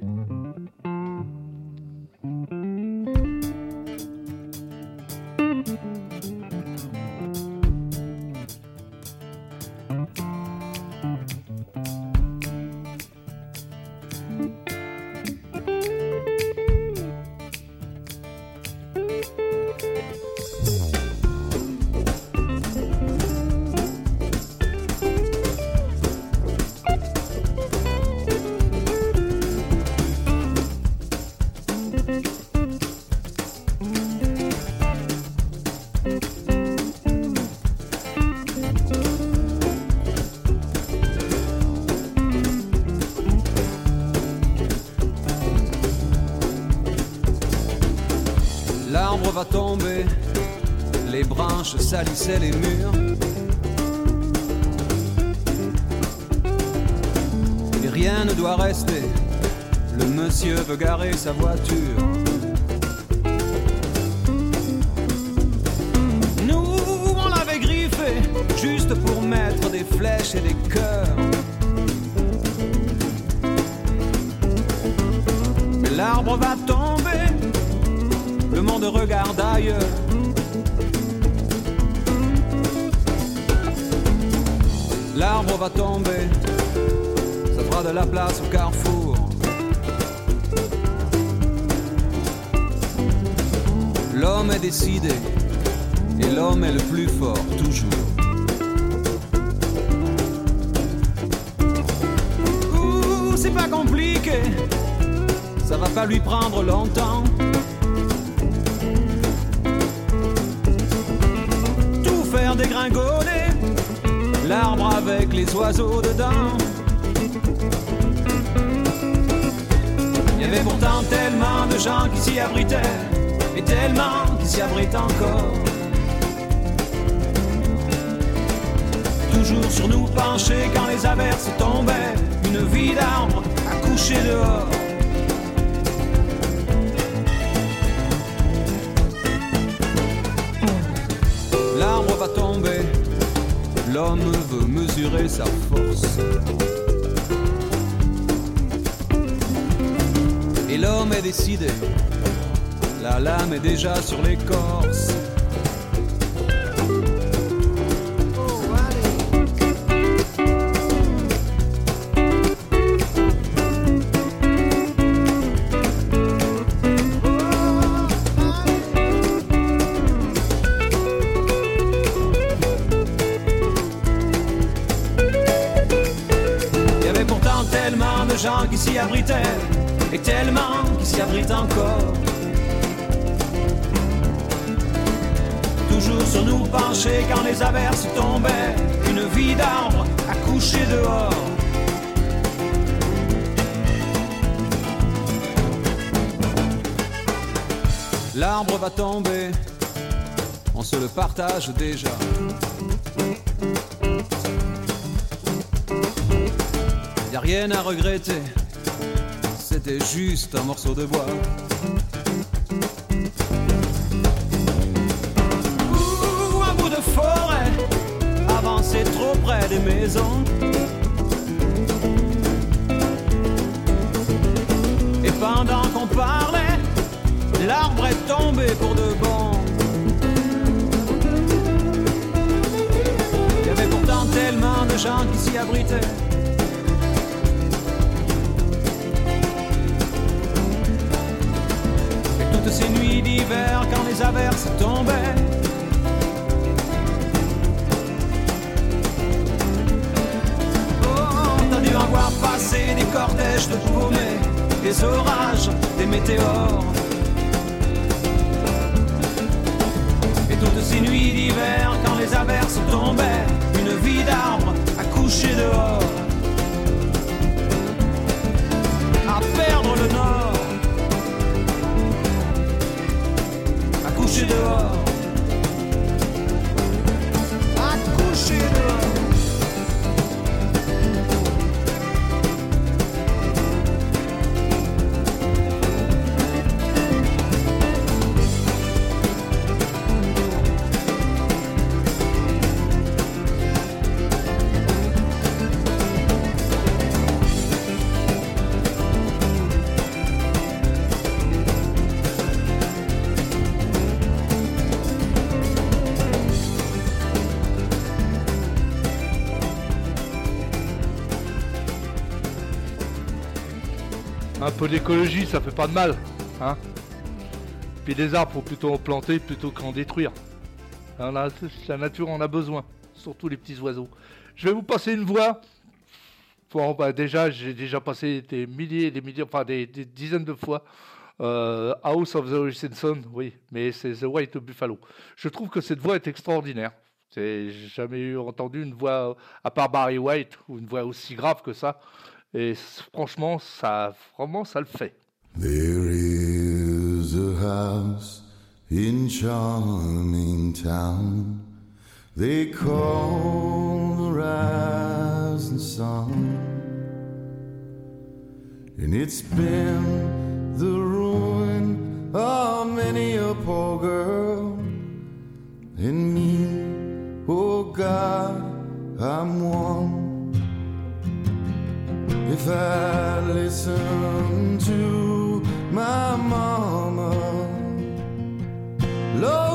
Salissaient 52.34 52.40
les 52.40 52.73
va 105.84 105.90
pas 105.90 106.06
lui 106.06 106.20
prendre 106.20 106.64
longtemps. 106.64 107.24
Tout 112.04 112.24
faire 112.32 112.56
dégringoler, 112.56 113.48
l'arbre 114.48 114.96
avec 114.96 115.34
les 115.34 115.54
oiseaux 115.56 116.02
dedans. 116.02 116.58
Il 120.36 120.42
y 120.42 120.46
avait 120.46 120.64
pourtant 120.64 121.04
tellement 121.10 121.66
de 121.70 121.78
gens 121.78 122.08
qui 122.14 122.20
s'y 122.22 122.40
abritaient, 122.40 122.98
et 123.58 123.62
tellement 123.62 124.38
qui 124.40 124.48
s'y 124.48 124.62
abritent 124.62 124.96
encore. 124.96 125.54
Toujours 129.34 129.72
sur 129.72 129.88
nous 129.88 130.06
pencher 130.08 130.70
quand 130.74 130.88
les 130.88 131.06
averses 131.06 131.50
tombaient, 131.58 132.14
une 132.46 132.66
vie 132.68 132.94
d'arbre 132.94 133.44
à 133.70 133.76
coucher 133.88 134.20
dehors. 134.26 134.83
L'arbre 142.04 142.18
va 142.18 142.28
tomber, 142.28 142.82
l'homme 143.94 144.20
veut 144.50 144.66
mesurer 144.68 145.30
sa 145.30 145.46
force. 145.46 146.18
Et 150.70 150.78
l'homme 150.78 151.14
est 151.14 151.22
décidé, 151.22 151.68
la 153.02 153.20
lame 153.20 153.54
est 153.54 153.60
déjà 153.60 154.02
sur 154.02 154.22
l'écorce. 154.22 155.14
Déjà. 201.78 202.08
Y 207.32 207.36
a 207.36 207.40
rien 207.40 207.72
à 207.72 207.82
regretter, 207.82 208.42
c'était 209.60 210.00
juste 210.14 210.56
un 210.56 210.64
morceau 210.64 210.94
de 210.94 211.06
bois. 211.06 211.26
Ouh, 215.92 216.64
un 216.64 216.74
bout 216.76 216.90
de 216.90 217.02
forêt, 217.16 217.72
avancé 218.58 219.04
trop 219.04 219.36
près 219.44 219.68
des 219.68 219.80
maisons. 219.80 220.44
Et 235.64 235.86
toutes 242.52 242.72
ces 242.72 242.90
nuits 242.90 243.22
d'hiver, 243.22 243.88
quand 243.92 244.04
les 244.10 244.22
averses 244.22 244.68
tombaient, 244.78 245.14
oh, 251.04 251.08
t'as 251.72 251.80
dû 251.80 251.96
en 251.96 252.08
voir 252.08 252.30
passer 252.42 252.94
des 252.98 253.06
cortèges 253.06 253.70
de 253.70 253.76
paumés, 253.76 254.40
des 254.84 255.02
orages, 255.04 255.70
des 255.98 256.06
météores. 256.06 256.84
Et 260.52 260.56
toutes 260.56 260.84
ces 260.84 261.00
nuits 261.00 261.32
d'hiver 261.32 261.94
quand 262.06 262.16
les 262.16 262.34
averses 262.34 262.80
tombaient, 262.92 263.46
une 263.80 263.96
vie 264.06 264.24
d'arbre 264.24 264.63
coucher 265.34 265.56
dehors. 265.56 266.00
À 269.28 269.40
perdre 269.58 269.96
le 269.96 270.14
nord, 270.14 270.54
à 274.06 274.12
coucher 274.12 274.46
dehors. 274.46 275.03
Peu 314.84 314.90
d'écologie, 314.90 315.46
ça 315.46 315.62
fait 315.62 315.74
pas 315.74 315.88
de 315.88 315.94
mal. 315.94 316.14
Hein 316.60 316.76
Puis 318.04 318.14
des 318.14 318.36
arbres, 318.36 318.52
faut 318.52 318.62
plutôt 318.62 318.92
en 318.92 318.98
planter 318.98 319.40
plutôt 319.40 319.72
qu'en 319.72 319.94
détruire. 319.94 320.34
Hein, 321.20 321.32
la, 321.32 321.48
la 321.88 321.98
nature 321.98 322.30
en 322.30 322.42
a 322.42 322.50
besoin, 322.50 322.84
surtout 323.14 323.48
les 323.48 323.56
petits 323.56 323.80
oiseaux. 323.80 324.10
Je 324.58 324.68
vais 324.68 324.74
vous 324.74 324.84
passer 324.84 325.14
une 325.14 325.24
voix. 325.24 325.62
Bon, 326.70 326.92
bah, 326.96 327.14
déjà, 327.14 327.50
j'ai 327.50 327.74
déjà 327.74 328.02
passé 328.02 328.42
des 328.42 328.68
milliers, 328.68 329.10
des 329.10 329.22
milliers, 329.22 329.44
enfin 329.44 329.64
des, 329.64 329.86
dizaines 329.86 330.44
de 330.44 330.54
fois. 330.54 330.84
euh, 331.40 331.94
House 332.04 332.36
of 332.36 332.52
the 332.52 332.70
Simpson, 332.72 333.22
oui, 333.32 333.54
mais 333.72 333.94
c'est 333.94 334.12
The 334.12 334.24
White 334.24 334.58
Buffalo. 334.58 335.00
Je 335.38 335.48
trouve 335.48 335.70
que 335.70 335.80
cette 335.80 336.00
voix 336.00 336.16
est 336.16 336.28
extraordinaire. 336.28 336.92
J'ai 337.34 337.72
jamais 337.72 338.20
eu 338.20 338.38
entendu 338.38 338.84
une 338.84 338.94
voix, 338.94 339.38
à 339.64 339.72
part 339.72 339.90
Barry 339.90 340.18
White, 340.18 340.60
ou 340.68 340.78
une 340.78 340.88
voix 340.88 341.06
aussi 341.06 341.36
grave 341.36 341.62
que 341.62 341.72
ça. 341.72 342.02
Et 342.54 342.76
franchement, 343.12 343.58
ça, 343.60 344.14
vraiment, 344.38 344.64
ça 344.64 344.80
le 344.80 344.86
fait. 344.86 345.14
There 345.60 346.08
is 346.10 347.36
a 347.36 347.56
house 347.60 348.44
in 348.90 349.28
charming 349.28 350.74
town 350.74 351.62
they 352.36 352.66
call 352.72 354.16
the 354.18 354.32
rising 354.32 355.78
sun, 355.78 356.58
and 358.98 359.14
it's 359.14 359.42
been 359.42 360.76
the 360.78 360.86
ruin 360.86 362.32
of 362.34 362.88
many 362.88 363.36
a 363.36 363.54
poor 363.54 364.00
girl 364.00 364.80
and 365.98 366.34
me. 366.34 367.46
Oh 367.48 367.84
God, 367.84 368.56
I'm 369.22 369.62
one. 369.62 370.23
If 372.54 372.68
I 372.68 373.40
listen 373.40 374.78
to 374.78 375.60
my 375.92 376.36
mama, 376.36 377.32
Lord, 379.42 379.73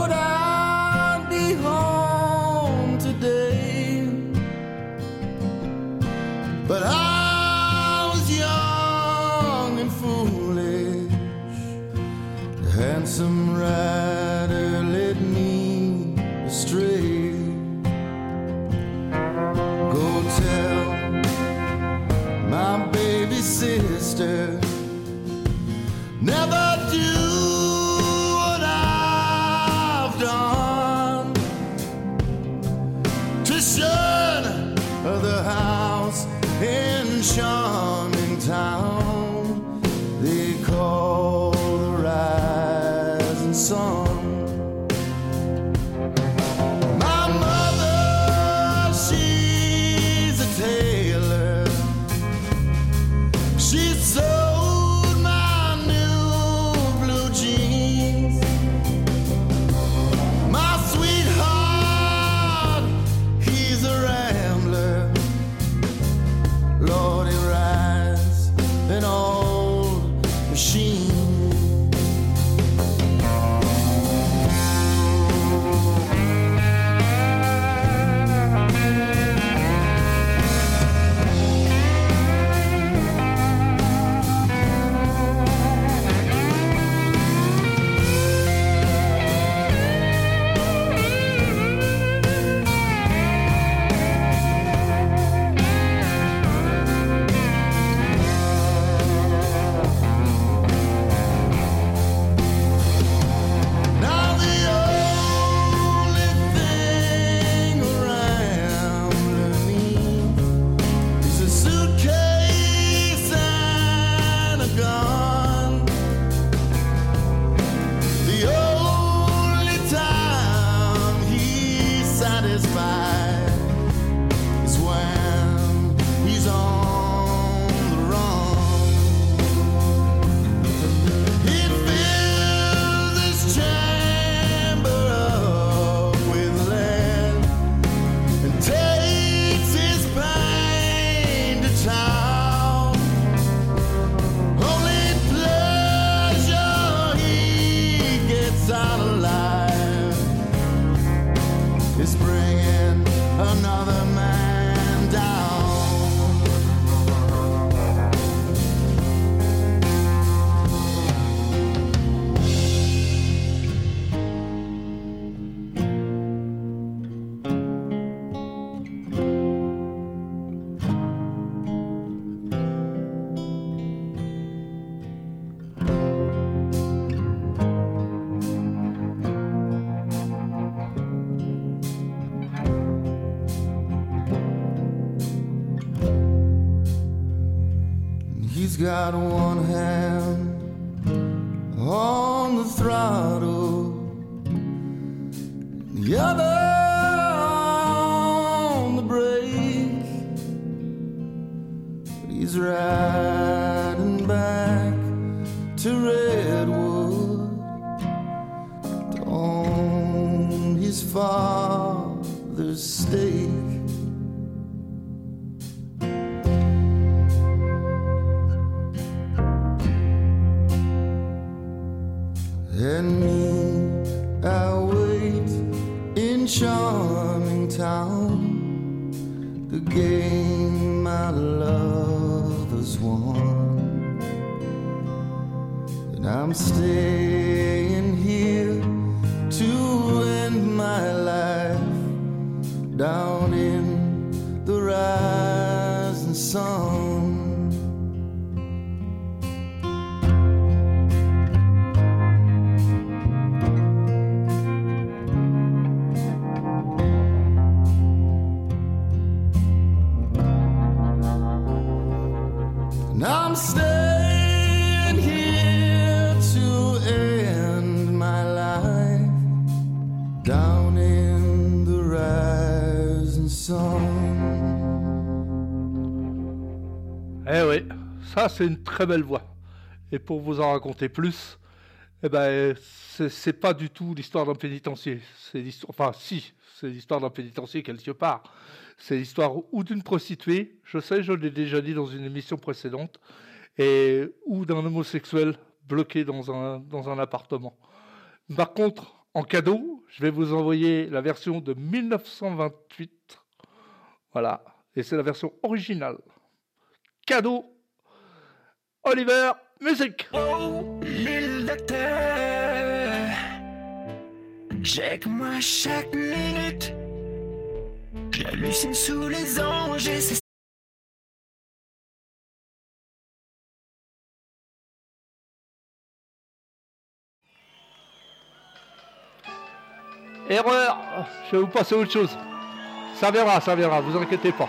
She's 188.68 188.76
got 188.76 189.14
one 189.14 189.64
hand 189.64 190.60
on 191.80 192.56
the 192.56 192.64
throttle, 192.64 193.92
the 195.94 196.18
other 196.18 196.67
ça 278.38 278.48
c'est 278.48 278.66
une 278.66 278.84
très 278.84 279.04
belle 279.04 279.24
voix. 279.24 279.42
Et 280.12 280.20
pour 280.20 280.40
vous 280.40 280.60
en 280.60 280.70
raconter 280.70 281.08
plus, 281.08 281.58
eh 282.22 282.28
ben, 282.28 282.76
c'est 282.76 283.52
pas 283.52 283.74
du 283.74 283.90
tout 283.90 284.14
l'histoire 284.14 284.46
d'un 284.46 284.54
pénitencier. 284.54 285.20
C'est 285.50 285.64
enfin 285.88 286.12
si, 286.14 286.52
c'est 286.76 286.88
l'histoire 286.88 287.20
d'un 287.20 287.30
pénitencier 287.30 287.82
quelque 287.82 288.12
part. 288.12 288.44
C'est 288.96 289.16
l'histoire 289.16 289.52
ou 289.72 289.82
d'une 289.82 290.04
prostituée, 290.04 290.78
je 290.84 291.00
sais, 291.00 291.22
je 291.24 291.32
l'ai 291.32 291.50
déjà 291.50 291.80
dit 291.80 291.94
dans 291.94 292.06
une 292.06 292.24
émission 292.24 292.56
précédente, 292.58 293.18
et 293.76 294.24
ou 294.46 294.64
d'un 294.64 294.84
homosexuel 294.86 295.56
bloqué 295.88 296.24
dans 296.24 296.52
un, 296.52 296.78
dans 296.78 297.08
un 297.08 297.18
appartement. 297.18 297.76
Par 298.56 298.72
contre, 298.72 299.26
en 299.34 299.42
cadeau, 299.42 300.04
je 300.08 300.22
vais 300.22 300.30
vous 300.30 300.54
envoyer 300.54 301.06
la 301.06 301.22
version 301.22 301.60
de 301.60 301.74
1928. 301.74 303.40
Voilà, 304.32 304.64
et 304.94 305.02
c'est 305.02 305.16
la 305.16 305.22
version 305.22 305.52
originale. 305.62 306.18
Cadeau, 307.26 307.77
Oliver, 309.10 309.52
musique. 309.80 310.28
Oh, 310.34 311.00
mille 311.00 311.64
de 311.64 311.74
terre. 311.86 313.34
Check-moi 314.82 315.60
chaque 315.60 316.14
minute. 316.14 316.92
J'hallucine 318.32 318.92
sous 318.92 319.28
les 319.28 319.58
anges 319.58 320.08
et 320.08 320.20
c'est 320.20 320.38
Erreur, 330.50 330.98
je 331.46 331.56
vais 331.56 331.62
vous 331.62 331.68
passer 331.68 331.94
à 331.94 331.98
autre 331.98 332.12
chose. 332.12 332.36
Ça 333.14 333.30
viendra, 333.30 333.58
ça 333.62 333.74
viendra, 333.74 334.00
vous 334.00 334.18
inquiétez 334.18 334.52
pas. 334.52 334.68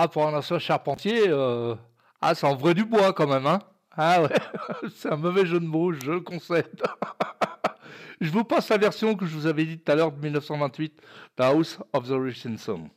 Ah, 0.00 0.06
pour 0.06 0.24
un 0.24 0.32
ancien 0.32 0.60
charpentier, 0.60 1.24
euh, 1.26 1.74
ah, 2.20 2.32
c'est 2.32 2.46
en 2.46 2.54
vrai 2.54 2.72
du 2.72 2.84
bois 2.84 3.12
quand 3.12 3.26
même, 3.26 3.48
hein 3.48 3.58
Ah 3.96 4.22
ouais, 4.22 4.28
c'est 4.94 5.12
un 5.12 5.16
mauvais 5.16 5.44
jeu 5.44 5.58
de 5.58 5.66
mots, 5.66 5.92
je 5.92 6.12
le 6.12 6.20
concède. 6.20 6.80
je 8.20 8.30
vous 8.30 8.44
passe 8.44 8.68
la 8.68 8.78
version 8.78 9.16
que 9.16 9.26
je 9.26 9.34
vous 9.34 9.48
avais 9.48 9.64
dit 9.64 9.76
tout 9.76 9.90
à 9.90 9.96
l'heure 9.96 10.12
de 10.12 10.22
1928, 10.22 11.02
The 11.34 11.40
House 11.40 11.80
of 11.92 12.06
the 12.06 12.12
Rich 12.12 12.46
Sun. 12.58 12.90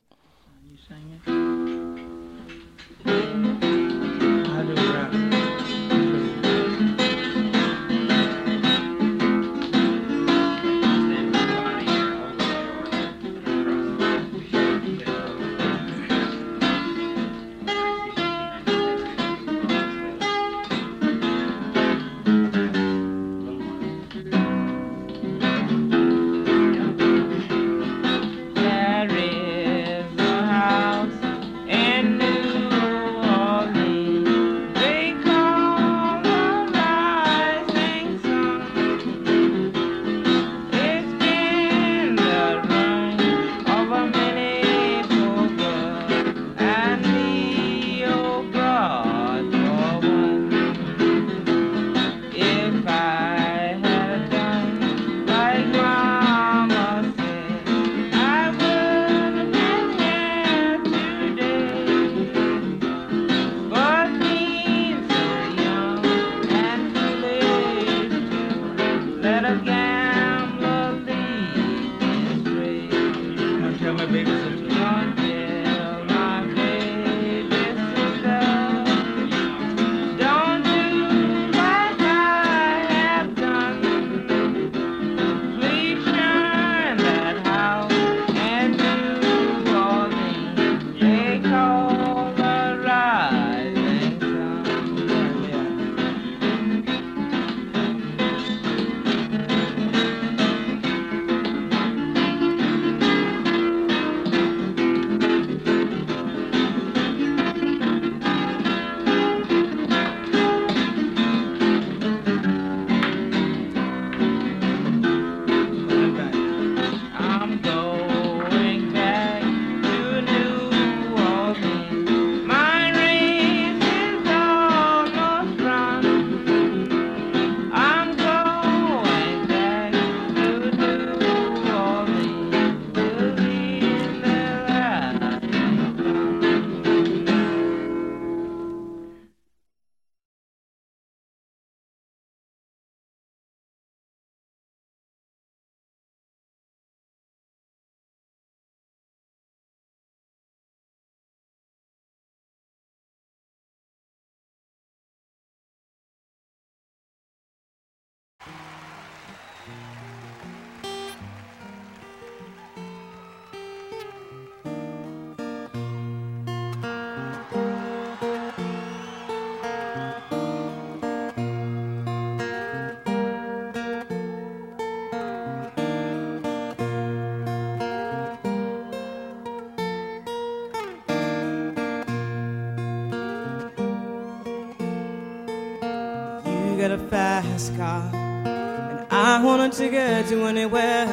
Car, 187.81 188.03
and 188.13 189.07
I 189.09 189.43
want 189.43 189.73
to 189.73 189.89
get 189.89 190.27
to 190.27 190.45
anywhere. 190.45 191.07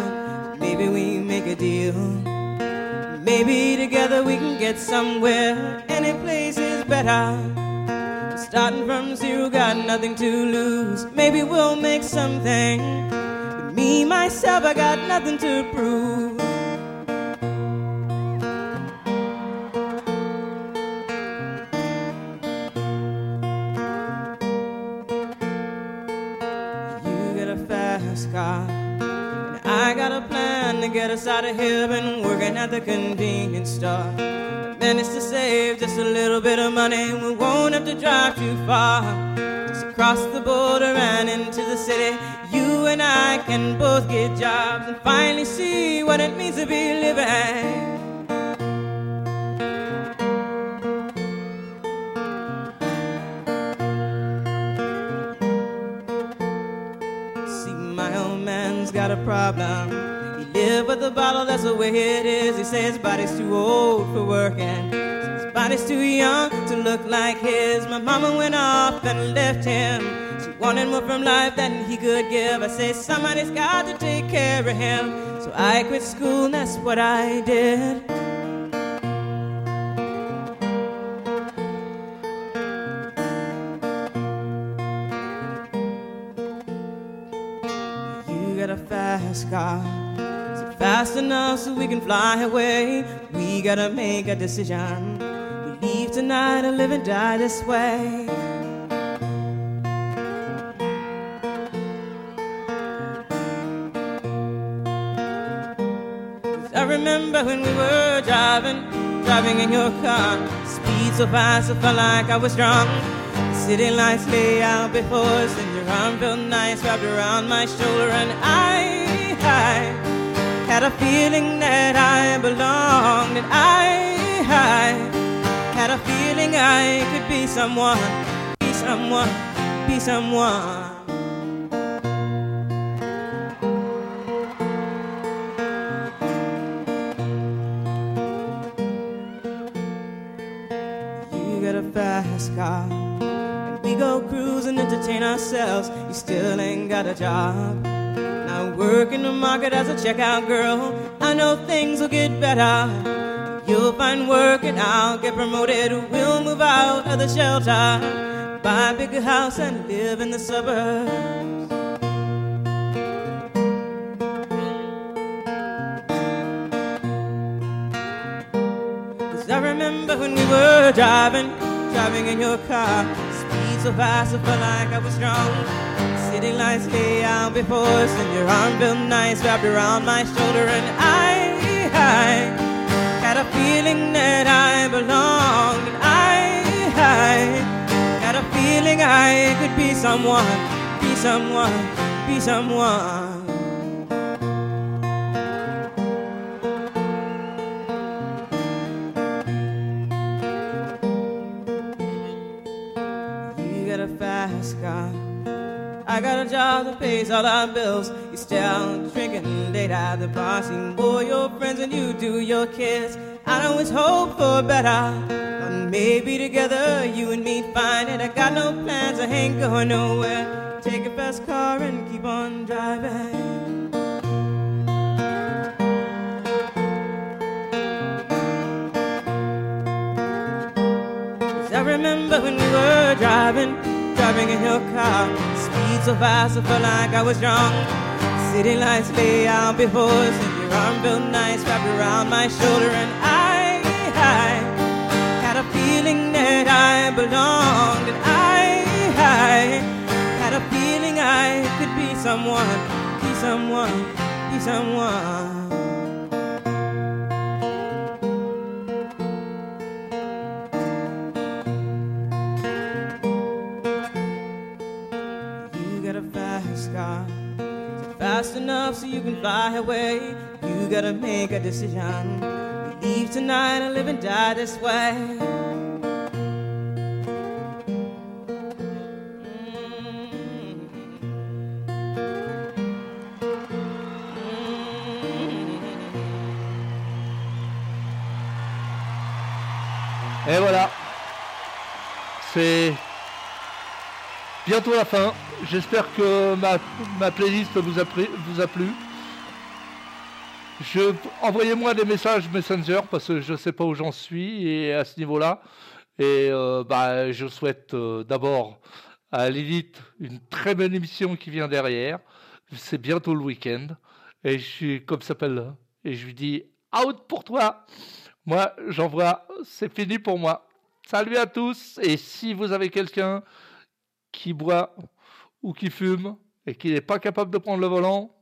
Maybe 0.58 0.86
we 0.88 1.18
make 1.18 1.46
a 1.46 1.56
deal. 1.56 1.98
Maybe 3.30 3.76
together 3.76 4.22
we 4.22 4.36
can 4.36 4.58
get 4.58 4.76
somewhere. 4.78 5.82
Any 5.88 6.12
place 6.24 6.58
is 6.58 6.84
better. 6.84 7.24
Starting 8.36 8.84
from 8.86 9.16
zero, 9.16 9.48
got 9.48 9.76
nothing 9.92 10.14
to 10.16 10.30
lose. 10.56 11.06
Maybe 11.20 11.42
we'll 11.42 11.76
make 11.76 12.02
something. 12.02 12.78
But 13.08 13.74
me, 13.74 14.04
myself, 14.04 14.64
I 14.64 14.74
got 14.74 14.98
nothing 15.08 15.38
to 15.38 15.52
prove. 15.72 16.37
Out 31.38 31.44
of 31.44 31.56
here. 31.56 31.86
Been 31.86 32.22
working 32.22 32.56
at 32.56 32.72
the 32.72 32.80
convenience 32.80 33.70
store. 33.70 34.12
Managed 34.80 35.12
to 35.12 35.20
save 35.20 35.78
just 35.78 35.96
a 35.96 36.04
little 36.04 36.40
bit 36.40 36.58
of 36.58 36.72
money. 36.72 37.12
We 37.14 37.32
won't 37.32 37.74
have 37.74 37.84
to 37.84 37.94
drive 37.94 38.34
too 38.36 38.56
far. 38.66 39.02
Just 39.68 39.86
across 39.86 40.20
the 40.34 40.40
border 40.40 40.92
and 41.10 41.28
into 41.28 41.62
the 41.72 41.76
city. 41.76 42.16
You 42.50 42.86
and 42.86 43.00
I 43.00 43.38
can 43.46 43.78
both 43.78 44.08
get 44.08 44.36
jobs 44.36 44.88
and 44.88 44.96
finally 45.02 45.44
see 45.44 46.02
what 46.02 46.20
it 46.20 46.36
means 46.36 46.56
to 46.56 46.66
be 46.66 46.84
living. 47.06 47.86
See, 57.46 57.74
my 58.00 58.10
old 58.24 58.40
man's 58.40 58.90
got 58.90 59.12
a 59.12 59.16
problem. 59.18 60.17
Live 60.68 60.86
with 60.86 61.00
the 61.00 61.10
bottle, 61.10 61.46
that's 61.46 61.62
the 61.62 61.74
way 61.74 61.88
it 61.88 62.26
is. 62.26 62.58
He 62.58 62.62
says 62.62 62.90
his 62.90 62.98
body's 62.98 63.34
too 63.38 63.56
old 63.56 64.06
for 64.12 64.22
working. 64.22 64.92
His 64.92 65.50
body's 65.54 65.82
too 65.86 65.98
young 65.98 66.50
to 66.68 66.76
look 66.76 67.02
like 67.06 67.38
his. 67.38 67.86
My 67.86 67.98
mama 67.98 68.36
went 68.36 68.54
off 68.54 69.02
and 69.02 69.32
left 69.32 69.64
him. 69.64 70.02
She 70.42 70.50
wanted 70.60 70.88
more 70.88 71.00
from 71.00 71.22
life 71.22 71.56
than 71.56 71.86
he 71.86 71.96
could 71.96 72.28
give. 72.28 72.60
I 72.62 72.68
say 72.68 72.92
somebody's 72.92 73.48
got 73.50 73.86
to 73.86 73.96
take 73.96 74.28
care 74.28 74.60
of 74.60 74.76
him. 74.76 75.06
So 75.40 75.50
I 75.54 75.84
quit 75.84 76.02
school, 76.02 76.44
and 76.44 76.52
that's 76.52 76.76
what 76.76 76.98
I 76.98 77.40
did. 77.40 78.02
You 88.28 88.60
got 88.60 88.68
a 88.68 88.76
fast 88.76 89.48
car. 89.48 89.97
Fast 90.88 91.16
enough 91.16 91.58
so 91.58 91.74
we 91.74 91.86
can 91.86 92.00
fly 92.00 92.40
away? 92.40 93.04
We 93.34 93.60
gotta 93.60 93.90
make 93.90 94.26
a 94.26 94.34
decision. 94.34 95.18
We 95.64 95.86
leave 95.86 96.12
tonight 96.12 96.64
or 96.64 96.72
live 96.72 96.92
and 96.92 97.04
die 97.04 97.36
this 97.36 97.62
way. 97.64 98.26
I 106.74 106.84
remember 106.96 107.44
when 107.44 107.60
we 107.60 107.72
were 107.74 108.22
driving, 108.24 108.80
driving 109.26 109.58
in 109.58 109.70
your 109.70 109.90
car. 110.00 110.38
Speed 110.64 111.12
so 111.16 111.26
fast, 111.26 111.70
I 111.70 111.74
felt 111.82 111.98
like 111.98 112.30
I 112.30 112.38
was 112.38 112.56
drunk. 112.56 112.88
City 113.54 113.90
lights 113.90 114.26
lay 114.28 114.62
out 114.62 114.94
before 114.94 115.32
us, 115.44 115.54
and 115.54 115.70
your 115.76 115.86
arm 116.00 116.18
felt 116.18 116.40
nice 116.40 116.82
wrapped 116.82 117.02
around 117.02 117.46
my 117.46 117.66
shoulder, 117.66 118.08
and 118.08 118.32
I, 118.42 119.36
I 119.42 120.07
had 120.68 120.82
a 120.82 120.90
feeling 120.90 121.58
that 121.60 121.96
I 121.96 122.36
belonged, 122.42 123.38
and 123.38 123.46
I, 123.46 123.88
I 124.44 124.92
had 125.72 125.90
a 125.90 125.98
feeling 125.98 126.54
I 126.54 127.00
could 127.10 127.26
be 127.26 127.46
someone, 127.46 127.96
be 128.60 128.70
someone, 128.74 129.30
be 129.88 129.98
someone. 129.98 130.92
You 141.32 141.62
got 141.62 141.76
a 141.76 141.90
fast 141.94 142.54
car. 142.54 142.86
And 142.92 143.82
we 143.82 143.94
go 143.94 144.20
cruise 144.28 144.66
and 144.66 144.78
entertain 144.78 145.22
ourselves. 145.22 145.90
You 146.08 146.12
still 146.12 146.60
ain't 146.60 146.90
got 146.90 147.06
a 147.06 147.14
job. 147.14 147.87
Now 148.78 148.84
work 148.84 149.12
in 149.12 149.22
the 149.22 149.32
market 149.32 149.72
as 149.72 149.88
a 149.88 149.94
checkout 149.94 150.46
girl. 150.46 150.94
I 151.20 151.34
know 151.34 151.56
things 151.66 152.00
will 152.00 152.08
get 152.08 152.40
better. 152.40 153.62
You'll 153.66 153.92
find 153.92 154.28
work 154.28 154.62
and 154.62 154.78
I'll 154.78 155.18
get 155.18 155.34
promoted. 155.34 155.90
We'll 156.10 156.44
move 156.44 156.60
out 156.60 157.06
of 157.06 157.18
the 157.18 157.28
shelter. 157.28 158.60
Buy 158.62 158.92
a 158.92 158.96
bigger 158.96 159.20
house 159.20 159.58
and 159.58 159.86
live 159.88 160.20
in 160.20 160.30
the 160.30 160.38
suburbs. 160.38 161.72
I 169.50 169.58
remember 169.60 170.16
when 170.16 170.34
we 170.34 170.44
were 170.44 170.92
driving, 170.92 171.48
driving 171.92 172.26
in 172.26 172.38
your 172.38 172.58
car. 172.68 173.04
Speed 173.32 173.80
so 173.80 173.92
fast, 173.94 174.34
I 174.34 174.38
felt 174.38 174.60
like 174.60 174.92
I 174.92 174.98
was 174.98 175.18
drunk. 175.18 175.88
City 176.38 176.52
lights 176.52 176.86
lay 176.92 177.24
out 177.24 177.52
before 177.52 177.84
us, 177.84 178.12
and 178.12 178.32
your 178.32 178.46
arm 178.46 178.78
felt 178.78 179.08
nice 179.08 179.42
wrapped 179.42 179.64
around 179.64 180.04
my 180.04 180.22
shoulder, 180.22 180.66
and 180.76 180.86
I, 180.96 181.58
I 181.92 182.28
had 183.26 183.36
a 183.38 183.44
feeling 183.56 184.12
that 184.12 184.46
I 184.46 184.86
belonged, 184.86 185.88
and 185.88 185.96
I, 186.00 186.62
I 186.94 187.38
had 188.22 188.36
a 188.36 188.44
feeling 188.54 189.02
I 189.02 189.56
could 189.58 189.74
be 189.76 189.94
someone, 189.94 190.46
be 191.00 191.16
someone, 191.16 191.74
be 192.28 192.38
someone. 192.38 193.27
Job 206.78 206.86
that 206.86 207.00
pays 207.00 207.30
all 207.30 207.44
our 207.44 207.66
bills. 207.66 208.10
You 208.30 208.36
still 208.36 209.10
drinking 209.10 209.72
late 209.72 209.90
at 209.90 210.16
the 210.16 210.28
bar, 210.28 210.62
seeing 210.62 210.94
boy 210.94 211.26
your 211.26 211.48
friends 211.58 211.80
and 211.80 211.92
you 211.92 212.12
do 212.12 212.40
your 212.40 212.66
kids. 212.66 213.18
I 213.46 213.66
always 213.66 213.90
hope 213.90 214.30
for 214.38 214.62
better, 214.62 215.02
but 215.60 215.90
maybe 215.90 216.38
together 216.38 217.04
you 217.06 217.30
and 217.32 217.42
me 217.42 217.62
find 217.74 218.08
it. 218.08 218.20
I 218.20 218.28
got 218.28 218.52
no 218.52 218.72
plans, 218.84 219.18
I 219.18 219.26
ain't 219.26 219.58
going 219.58 219.88
nowhere. 219.88 220.80
Take 220.82 221.06
a 221.06 221.10
fast 221.16 221.44
car 221.46 221.78
and 221.78 222.10
keep 222.10 222.24
on 222.24 222.66
driving. 222.66 223.48
I 231.78 231.80
remember 231.80 232.40
when 232.40 232.56
we 232.56 232.68
were 232.76 233.14
driving, 233.18 233.72
driving 234.16 234.48
in 234.50 234.62
your 234.62 234.80
car. 234.92 235.47
So 236.08 236.14
fast, 236.14 236.56
I 236.56 236.62
felt 236.62 236.82
like 236.82 237.12
I 237.12 237.20
was 237.20 237.38
drunk. 237.38 237.74
City 238.54 238.76
lights 238.76 239.12
lay 239.12 239.46
out 239.46 239.76
before 239.76 240.08
us, 240.08 240.32
and 240.32 240.62
your 240.62 240.72
arm 240.72 241.02
felt 241.02 241.30
nice 241.30 241.62
wrapped 241.64 241.84
around 241.84 242.30
my 242.30 242.48
shoulder. 242.48 242.88
And 242.88 243.10
I, 243.22 243.82
I 244.16 244.48
had 245.44 245.58
a 245.58 245.64
feeling 245.64 246.32
that 246.32 246.66
I 246.66 247.14
belonged. 247.14 248.08
And 248.08 248.16
I, 248.24 248.88
I 249.20 249.60
had 250.40 250.54
a 250.54 250.62
feeling 250.72 251.18
I 251.20 251.68
could 251.76 251.92
be 252.00 252.14
someone, 252.16 252.80
be 253.20 253.34
someone, 253.34 253.92
be 254.50 254.60
someone. 254.60 255.57
Fast 268.42 268.54
enough 268.54 268.94
so 268.94 269.04
you 269.04 269.20
can 269.20 269.34
fly 269.40 269.74
away? 269.74 270.36
You 270.62 270.88
gotta 270.88 271.12
make 271.12 271.50
a 271.50 271.58
decision. 271.58 272.40
Leave 273.00 273.32
tonight 273.32 273.80
or 273.84 273.90
live 273.90 274.06
and 274.06 274.20
die 274.22 274.54
this 274.54 274.78
way. 274.80 275.10
Et 290.46 290.58
voilà. 290.60 290.88
C'est 292.52 292.94
bientôt 294.64 294.94
la 294.94 295.04
fin. 295.04 295.34
J'espère 295.66 296.06
que 296.14 296.54
ma, 296.54 297.30
playlist 297.30 297.76
vous 297.76 297.98
a, 297.98 298.04
plu- 298.04 298.92
envoyez-moi 301.42 301.94
des 301.94 302.04
messages 302.04 302.48
Messenger 302.48 303.00
parce 303.10 303.26
que 303.26 303.40
je 303.40 303.52
ne 303.52 303.56
sais 303.56 303.72
pas 303.72 303.84
où 303.84 303.94
j'en 303.94 304.12
suis 304.12 304.68
et 304.68 304.94
à 304.94 305.04
ce 305.04 305.18
niveau-là. 305.18 305.60
Et 306.18 306.48
euh, 306.50 306.84
bah, 306.84 307.32
je 307.32 307.46
souhaite 307.48 307.92
euh, 307.94 308.24
d'abord 308.24 308.78
à 309.32 309.50
Lilith 309.50 310.00
une 310.20 310.40
très 310.48 310.74
bonne 310.74 310.94
émission 310.94 311.36
qui 311.36 311.50
vient 311.50 311.68
derrière. 311.68 312.20
C'est 312.72 312.98
bientôt 312.98 313.34
le 313.34 313.40
week-end. 313.40 313.88
Et 314.44 314.58
je 314.58 314.64
suis 314.64 315.04
comme 315.04 315.22
s'appelle. 315.22 315.72
Et 316.04 316.14
je 316.14 316.26
lui 316.26 316.34
dis 316.34 316.62
out 316.96 317.26
pour 317.28 317.44
toi. 317.44 317.84
Moi, 318.46 318.72
j'envoie, 318.86 319.46
c'est 319.64 319.92
fini 319.92 320.18
pour 320.18 320.38
moi. 320.38 320.66
Salut 321.06 321.36
à 321.36 321.46
tous. 321.46 321.98
Et 322.02 322.16
si 322.16 322.54
vous 322.54 322.72
avez 322.72 322.90
quelqu'un 322.90 323.42
qui 324.32 324.52
boit 324.52 324.94
ou 325.62 325.72
qui 325.72 325.90
fume 325.90 326.36
et 326.66 326.74
qui 326.74 326.92
n'est 326.92 327.00
pas 327.00 327.18
capable 327.18 327.50
de 327.50 327.58
prendre 327.58 327.80
le 327.80 327.86
volant, 327.86 328.34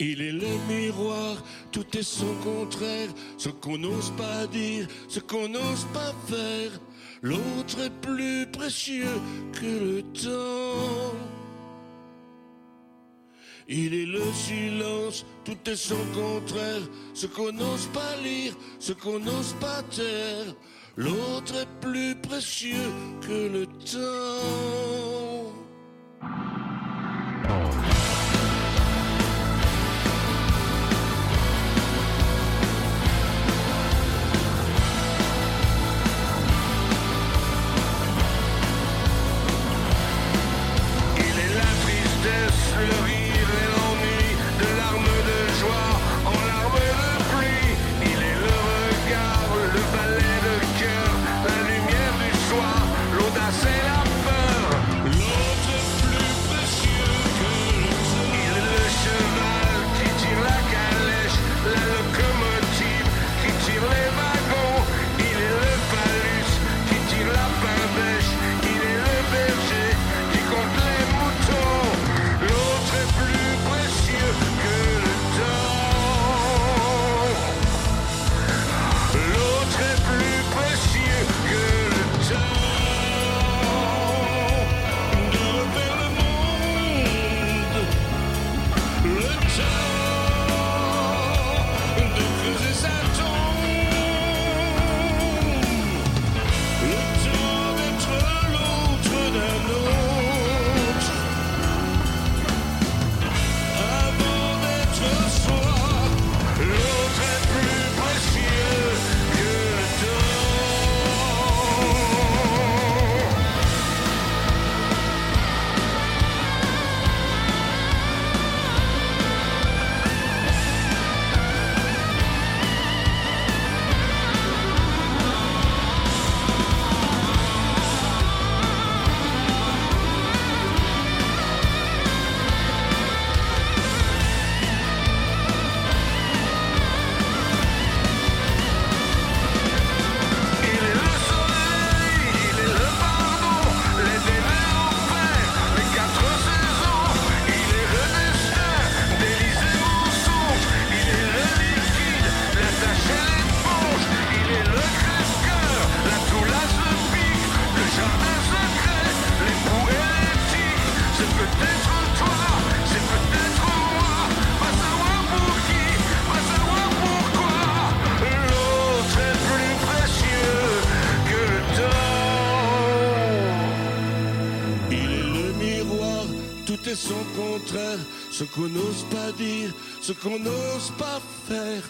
Il 0.00 0.22
est 0.22 0.32
le 0.32 0.54
miroir, 0.68 1.42
tout 1.72 1.96
est 1.96 2.04
son 2.04 2.32
contraire, 2.44 3.08
ce 3.36 3.48
qu'on 3.48 3.78
n'ose 3.78 4.12
pas 4.12 4.46
dire, 4.46 4.86
ce 5.08 5.18
qu'on 5.18 5.48
n'ose 5.48 5.86
pas 5.92 6.12
faire. 6.28 6.70
L'autre 7.20 7.80
est 7.80 8.00
plus 8.00 8.46
précieux 8.46 9.20
que 9.52 9.66
le 9.66 10.02
temps. 10.12 11.16
Il 13.66 13.92
est 13.92 14.06
le 14.06 14.22
silence, 14.32 15.26
tout 15.44 15.58
est 15.66 15.76
son 15.76 16.04
contraire, 16.14 16.88
ce 17.12 17.26
qu'on 17.26 17.52
n'ose 17.52 17.86
pas 17.88 18.16
lire, 18.22 18.54
ce 18.78 18.92
qu'on 18.92 19.18
n'ose 19.18 19.54
pas 19.60 19.82
taire. 19.82 20.54
L'autre 20.96 21.54
est 21.56 21.80
plus 21.80 22.14
précieux 22.16 22.90
que 23.20 23.48
le 23.48 23.66
temps. 23.66 25.27
Qu'on 178.54 178.68
n'ose 178.68 179.04
pas 179.10 179.32
dire, 179.32 179.72
ce 180.00 180.12
qu'on 180.12 180.38
n'ose 180.38 180.92
pas 180.98 181.20
faire. 181.48 181.82